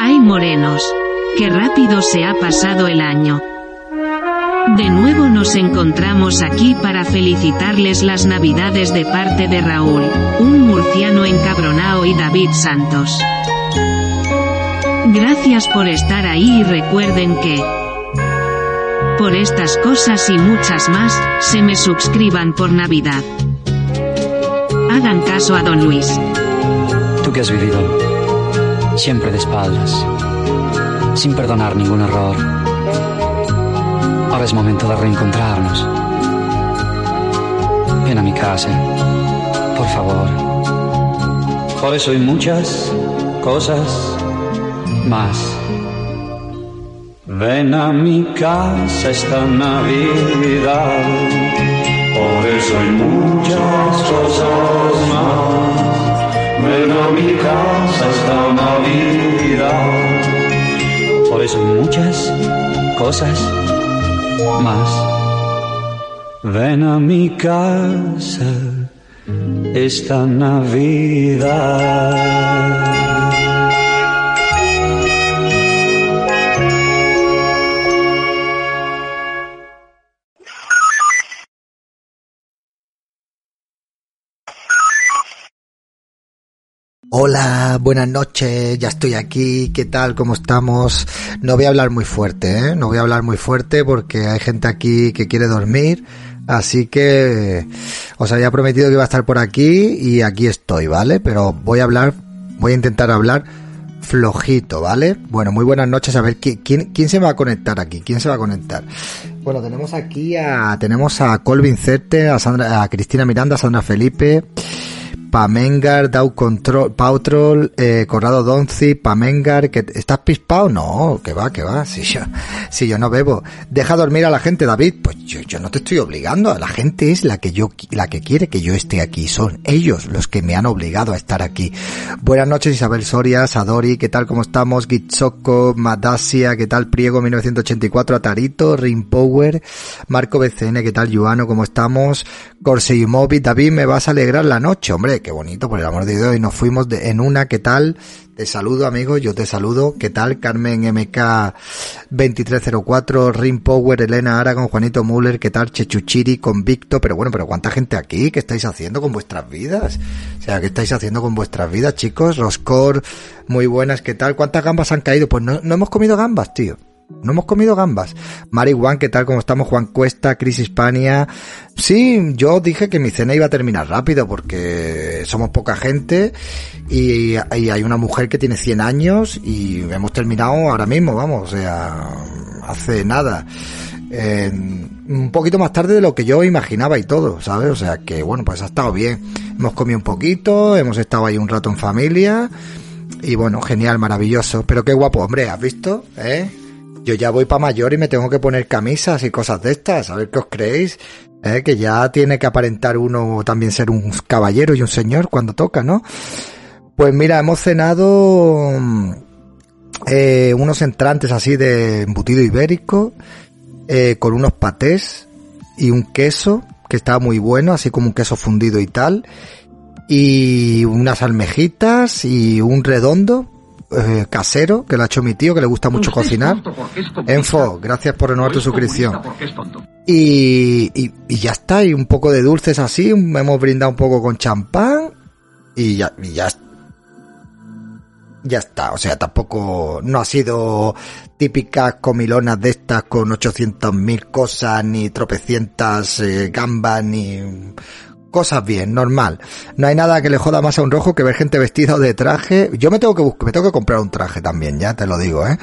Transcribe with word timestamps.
Ay 0.00 0.18
morenos. 0.18 0.82
Qué 1.38 1.48
rápido 1.48 2.02
se 2.02 2.24
ha 2.24 2.34
pasado 2.34 2.88
el 2.88 3.00
año. 3.00 3.40
De 4.76 4.90
nuevo 4.90 5.28
nos 5.28 5.54
encontramos 5.54 6.42
aquí 6.42 6.74
para 6.74 7.04
felicitarles 7.04 8.02
las 8.02 8.26
navidades 8.26 8.92
de 8.92 9.04
parte 9.04 9.46
de 9.46 9.60
Raúl, 9.60 10.02
un 10.40 10.62
murciano 10.62 11.24
encabronao 11.24 12.04
y 12.04 12.14
David 12.14 12.50
Santos. 12.50 13.20
Gracias 15.14 15.68
por 15.68 15.86
estar 15.86 16.26
ahí 16.26 16.60
y 16.60 16.64
recuerden 16.64 17.36
que... 17.36 17.62
Por 19.18 19.36
estas 19.36 19.78
cosas 19.78 20.28
y 20.30 20.36
muchas 20.36 20.88
más, 20.88 21.16
se 21.38 21.62
me 21.62 21.76
suscriban 21.76 22.54
por 22.54 22.72
Navidad. 22.72 23.22
Hagan 24.96 25.20
caso 25.20 25.54
a 25.54 25.62
don 25.62 25.84
Luis. 25.84 26.18
Tú 27.22 27.30
que 27.30 27.40
has 27.40 27.50
vivido 27.50 27.78
siempre 28.96 29.30
de 29.30 29.36
espaldas, 29.36 30.06
sin 31.14 31.34
perdonar 31.34 31.76
ningún 31.76 32.00
error. 32.00 32.34
Ahora 34.32 34.42
es 34.42 34.54
momento 34.54 34.88
de 34.88 34.96
reencontrarnos. 34.96 35.86
Ven 38.06 38.16
a 38.16 38.22
mi 38.22 38.32
casa, 38.32 38.70
por 39.76 39.86
favor. 39.88 40.28
Por 41.78 41.94
eso 41.94 42.12
hay 42.12 42.18
muchas 42.18 42.90
cosas 43.44 44.16
más. 45.06 45.36
Ven 47.26 47.74
a 47.74 47.92
mi 47.92 48.24
casa 48.32 49.10
esta 49.10 49.44
Navidad, 49.44 50.88
eso 52.66 52.78
hay 52.78 52.90
muchas 52.90 54.02
cosas 54.10 54.94
más. 55.12 55.46
Ven 56.64 56.90
a 56.90 57.08
mi 57.16 57.30
casa 57.34 58.04
esta 58.10 58.38
Navidad, 58.62 59.86
por 61.30 61.40
eso 61.44 61.56
hay 61.58 61.64
muchas 61.80 62.32
cosas 62.98 63.38
más. 64.62 64.90
Ven 66.42 66.82
a 66.82 66.98
mi 66.98 67.30
casa 67.30 68.52
esta 69.74 70.26
Navidad. 70.26 70.96
Hola, 87.28 87.80
buenas 87.82 88.06
noches, 88.06 88.78
ya 88.78 88.86
estoy 88.86 89.14
aquí, 89.14 89.70
¿qué 89.70 89.84
tal? 89.84 90.14
¿Cómo 90.14 90.34
estamos? 90.34 91.08
No 91.42 91.56
voy 91.56 91.64
a 91.64 91.70
hablar 91.70 91.90
muy 91.90 92.04
fuerte, 92.04 92.56
¿eh? 92.56 92.76
No 92.76 92.86
voy 92.86 92.98
a 92.98 93.00
hablar 93.00 93.24
muy 93.24 93.36
fuerte 93.36 93.84
porque 93.84 94.28
hay 94.28 94.38
gente 94.38 94.68
aquí 94.68 95.12
que 95.12 95.26
quiere 95.26 95.48
dormir, 95.48 96.04
así 96.46 96.86
que 96.86 97.66
os 98.18 98.30
había 98.30 98.52
prometido 98.52 98.86
que 98.86 98.92
iba 98.92 99.02
a 99.02 99.06
estar 99.06 99.24
por 99.24 99.38
aquí 99.38 99.98
y 100.00 100.22
aquí 100.22 100.46
estoy, 100.46 100.86
¿vale? 100.86 101.18
Pero 101.18 101.52
voy 101.52 101.80
a 101.80 101.82
hablar, 101.82 102.14
voy 102.60 102.70
a 102.70 102.74
intentar 102.76 103.10
hablar 103.10 103.42
flojito, 104.02 104.80
¿vale? 104.80 105.16
Bueno, 105.28 105.50
muy 105.50 105.64
buenas 105.64 105.88
noches, 105.88 106.14
a 106.14 106.20
ver, 106.20 106.36
¿quién, 106.36 106.58
quién 106.62 107.08
se 107.08 107.18
va 107.18 107.30
a 107.30 107.34
conectar 107.34 107.80
aquí? 107.80 108.02
¿Quién 108.02 108.20
se 108.20 108.28
va 108.28 108.36
a 108.36 108.38
conectar? 108.38 108.84
Bueno, 109.42 109.60
tenemos 109.60 109.94
aquí 109.94 110.36
a, 110.36 110.76
tenemos 110.78 111.20
a 111.20 111.38
Colvin 111.38 111.76
Certe, 111.76 112.28
a 112.28 112.38
Sandra, 112.38 112.82
a 112.82 112.88
Cristina 112.88 113.24
Miranda, 113.24 113.56
a 113.56 113.58
Sandra 113.58 113.82
Felipe, 113.82 114.44
Pamengar, 115.36 116.10
Dow 116.10 116.34
Control, 116.34 116.94
Pautrol, 116.94 117.70
eh, 117.76 118.06
Corrado 118.08 118.42
Donzi, 118.42 118.94
Pamengar, 118.94 119.70
que 119.70 119.84
estás 119.94 120.20
pispado, 120.20 120.70
no, 120.70 121.20
que 121.22 121.34
va, 121.34 121.52
que 121.52 121.62
va, 121.62 121.84
si 121.84 122.04
yo, 122.04 122.22
si 122.70 122.88
yo 122.88 122.96
no 122.96 123.10
bebo. 123.10 123.42
Deja 123.68 123.96
dormir 123.96 124.24
a 124.24 124.30
la 124.30 124.38
gente, 124.38 124.64
David, 124.64 124.94
pues 125.02 125.18
yo, 125.26 125.42
yo 125.42 125.60
no 125.60 125.70
te 125.70 125.76
estoy 125.76 125.98
obligando, 125.98 126.58
la 126.58 126.68
gente 126.68 127.12
es 127.12 127.22
la 127.22 127.36
que 127.36 127.52
yo, 127.52 127.70
la 127.90 128.08
que 128.08 128.22
quiere 128.22 128.48
que 128.48 128.62
yo 128.62 128.72
esté 128.72 129.02
aquí, 129.02 129.28
son 129.28 129.60
ellos 129.64 130.06
los 130.06 130.26
que 130.26 130.40
me 130.40 130.56
han 130.56 130.64
obligado 130.64 131.12
a 131.12 131.18
estar 131.18 131.42
aquí. 131.42 131.70
Buenas 132.22 132.48
noches 132.48 132.74
Isabel 132.74 133.04
Soria, 133.04 133.46
Sadori, 133.46 133.98
¿qué 133.98 134.08
tal, 134.08 134.26
cómo 134.26 134.40
estamos? 134.40 134.86
Gitsoko, 134.86 135.74
Madasia, 135.76 136.56
¿qué 136.56 136.66
tal? 136.66 136.88
Priego 136.88 137.20
1984, 137.20 138.16
Atarito, 138.16 138.78
Power, 139.10 139.62
Marco 140.08 140.38
BCN, 140.38 140.82
¿qué 140.82 140.92
tal? 140.92 141.10
Yuano, 141.10 141.46
¿cómo 141.46 141.62
estamos? 141.62 142.24
Corse 142.62 142.96
y 142.96 143.04
Moby, 143.04 143.40
David, 143.40 143.72
me 143.72 143.84
vas 143.84 144.08
a 144.08 144.12
alegrar 144.12 144.46
la 144.46 144.60
noche, 144.60 144.94
hombre, 144.94 145.25
qué 145.26 145.32
bonito, 145.32 145.68
por 145.68 145.80
el 145.80 145.86
amor 145.86 146.04
de 146.04 146.16
Dios, 146.16 146.36
y 146.36 146.38
nos 146.38 146.54
fuimos 146.54 146.86
en 146.92 147.18
una, 147.18 147.46
¿qué 147.46 147.58
tal? 147.58 147.96
Te 148.36 148.46
saludo, 148.46 148.86
amigo, 148.86 149.18
yo 149.18 149.34
te 149.34 149.44
saludo, 149.44 149.96
¿qué 149.98 150.08
tal? 150.08 150.38
Carmen 150.38 150.82
MK 150.82 151.52
2304, 152.10 153.32
Rim 153.32 153.58
Power, 153.58 154.02
Elena 154.02 154.38
Aragon, 154.38 154.68
Juanito 154.68 155.02
Muller, 155.02 155.40
¿qué 155.40 155.50
tal? 155.50 155.72
Chechuchiri, 155.72 156.38
Convicto, 156.38 157.00
pero 157.00 157.16
bueno, 157.16 157.32
pero 157.32 157.44
¿cuánta 157.44 157.72
gente 157.72 157.96
aquí? 157.96 158.30
¿Qué 158.30 158.38
estáis 158.38 158.64
haciendo 158.66 159.00
con 159.00 159.10
vuestras 159.10 159.50
vidas? 159.50 159.98
O 160.38 160.42
sea, 160.42 160.60
¿qué 160.60 160.66
estáis 160.66 160.92
haciendo 160.92 161.20
con 161.20 161.34
vuestras 161.34 161.72
vidas, 161.72 161.96
chicos? 161.96 162.36
Roscor, 162.36 163.02
muy 163.48 163.66
buenas, 163.66 164.02
¿qué 164.02 164.14
tal? 164.14 164.36
¿Cuántas 164.36 164.62
gambas 164.62 164.92
han 164.92 165.00
caído? 165.00 165.28
Pues 165.28 165.42
no, 165.42 165.58
no 165.60 165.74
hemos 165.74 165.90
comido 165.90 166.16
gambas, 166.16 166.54
tío. 166.54 166.76
No 167.08 167.32
hemos 167.32 167.44
comido 167.44 167.76
gambas. 167.76 168.14
Mari 168.50 168.72
Juan, 168.72 168.98
¿qué 168.98 169.08
tal? 169.08 169.26
¿Cómo 169.26 169.38
estamos? 169.38 169.68
Juan 169.68 169.86
Cuesta, 169.86 170.36
Cris 170.36 170.58
Hispania. 170.58 171.28
Sí, 171.76 172.32
yo 172.34 172.60
dije 172.60 172.88
que 172.88 172.98
mi 172.98 173.10
cena 173.10 173.34
iba 173.34 173.46
a 173.46 173.50
terminar 173.50 173.88
rápido 173.88 174.26
porque 174.26 175.22
somos 175.24 175.50
poca 175.50 175.76
gente 175.76 176.32
y, 176.88 177.36
hay 177.36 177.82
una 177.84 177.96
mujer 177.96 178.28
que 178.28 178.38
tiene 178.38 178.56
100 178.56 178.80
años 178.80 179.40
y 179.42 179.82
hemos 179.82 180.12
terminado 180.12 180.52
ahora 180.52 180.86
mismo, 180.86 181.14
vamos, 181.14 181.52
o 181.52 181.56
sea, 181.56 182.08
hace 182.64 183.04
nada. 183.04 183.46
un 184.10 185.30
poquito 185.32 185.58
más 185.58 185.72
tarde 185.72 185.94
de 185.94 186.00
lo 186.00 186.14
que 186.14 186.24
yo 186.24 186.42
imaginaba 186.42 186.98
y 186.98 187.04
todo, 187.04 187.40
¿sabes? 187.40 187.70
O 187.70 187.76
sea 187.76 187.98
que 187.98 188.22
bueno, 188.24 188.44
pues 188.44 188.62
ha 188.62 188.66
estado 188.66 188.92
bien. 188.92 189.20
Hemos 189.56 189.74
comido 189.74 189.98
un 189.98 190.04
poquito, 190.04 190.76
hemos 190.76 190.98
estado 190.98 191.26
ahí 191.26 191.38
un 191.38 191.48
rato 191.48 191.70
en 191.70 191.76
familia 191.76 192.50
y 193.22 193.36
bueno, 193.36 193.62
genial, 193.62 193.98
maravilloso. 194.00 194.64
Pero 194.66 194.84
qué 194.84 194.92
guapo, 194.92 195.20
hombre, 195.20 195.48
¿has 195.48 195.60
visto? 195.60 196.04
¿Eh? 196.16 196.65
Yo 197.06 197.14
ya 197.14 197.30
voy 197.30 197.44
para 197.44 197.60
mayor 197.60 197.94
y 197.94 197.98
me 197.98 198.08
tengo 198.08 198.28
que 198.28 198.40
poner 198.40 198.66
camisas 198.66 199.22
y 199.22 199.30
cosas 199.30 199.62
de 199.62 199.70
estas, 199.70 200.10
a 200.10 200.16
ver 200.16 200.28
qué 200.28 200.40
os 200.40 200.46
creéis, 200.50 200.98
¿eh? 201.44 201.62
que 201.64 201.76
ya 201.76 202.10
tiene 202.10 202.36
que 202.38 202.46
aparentar 202.46 202.98
uno 202.98 203.42
también 203.44 203.70
ser 203.70 203.90
un 203.90 204.10
caballero 204.26 204.74
y 204.74 204.82
un 204.82 204.88
señor 204.88 205.28
cuando 205.28 205.52
toca, 205.52 205.84
¿no? 205.84 206.02
Pues 206.96 207.14
mira, 207.14 207.38
hemos 207.38 207.60
cenado 207.60 208.72
eh, 210.08 210.52
unos 210.58 210.82
entrantes 210.82 211.30
así 211.30 211.56
de 211.56 212.02
embutido 212.02 212.42
ibérico, 212.42 213.12
eh, 213.86 214.16
con 214.18 214.32
unos 214.32 214.54
patés 214.54 215.28
y 215.78 215.92
un 215.92 216.12
queso 216.12 216.64
que 216.88 216.96
estaba 216.96 217.20
muy 217.20 217.38
bueno, 217.38 217.72
así 217.72 217.90
como 217.90 218.08
un 218.08 218.14
queso 218.14 218.34
fundido 218.34 218.80
y 218.80 218.88
tal, 218.88 219.24
y 220.08 220.84
unas 220.84 221.22
almejitas 221.22 222.24
y 222.24 222.60
un 222.60 222.82
redondo 222.82 223.55
eh, 223.90 224.26
casero 224.28 224.84
que 224.84 224.96
lo 224.96 225.02
ha 225.02 225.06
hecho 225.06 225.22
mi 225.22 225.34
tío, 225.34 225.54
que 225.54 225.60
le 225.60 225.66
gusta 225.66 225.90
mucho 225.90 226.10
cocinar. 226.10 226.62
Enfo, 227.26 227.78
gracias 227.80 228.14
por 228.14 228.30
renovar 228.30 228.52
tu 228.52 228.60
suscripción. 228.60 229.20
Y, 230.06 230.90
y, 230.94 231.36
ya 231.36 231.52
está, 231.52 231.84
y 231.84 231.94
un 231.94 232.06
poco 232.06 232.30
de 232.30 232.42
dulces 232.42 232.78
así, 232.78 233.10
hemos 233.10 233.60
brindado 233.60 233.90
un 233.90 233.96
poco 233.96 234.22
con 234.22 234.36
champán 234.36 235.12
y 235.74 235.96
ya, 235.96 236.12
y 236.22 236.32
ya 236.32 236.48
ya 238.46 238.58
está, 238.58 238.92
o 238.92 238.98
sea, 238.98 239.16
tampoco 239.16 240.00
no 240.02 240.20
ha 240.20 240.24
sido 240.24 240.94
típicas 241.36 241.96
comilonas 242.00 242.60
de 242.60 242.70
estas 242.70 243.04
con 243.04 243.30
800.000 243.30 244.30
cosas, 244.30 244.84
ni 244.84 245.10
tropecientas 245.10 246.20
eh, 246.20 246.50
gambas, 246.50 247.02
ni 247.04 247.74
cosas 248.30 248.64
bien, 248.64 248.94
normal. 248.94 249.40
No 249.76 249.86
hay 249.86 249.94
nada 249.94 250.20
que 250.22 250.30
le 250.30 250.38
joda 250.38 250.62
más 250.62 250.78
a 250.78 250.82
un 250.82 250.90
rojo 250.90 251.14
que 251.14 251.22
ver 251.22 251.34
gente 251.34 251.58
vestida 251.58 251.98
de 251.98 252.14
traje. 252.14 252.70
Yo 252.74 252.90
me 252.90 252.98
tengo 252.98 253.14
que 253.14 253.22
buscar, 253.22 253.46
me 253.46 253.52
tengo 253.52 253.66
que 253.66 253.72
comprar 253.72 254.00
un 254.00 254.10
traje 254.10 254.40
también, 254.40 254.78
ya 254.78 254.94
te 254.94 255.06
lo 255.06 255.18
digo, 255.18 255.46
¿eh? 255.46 255.58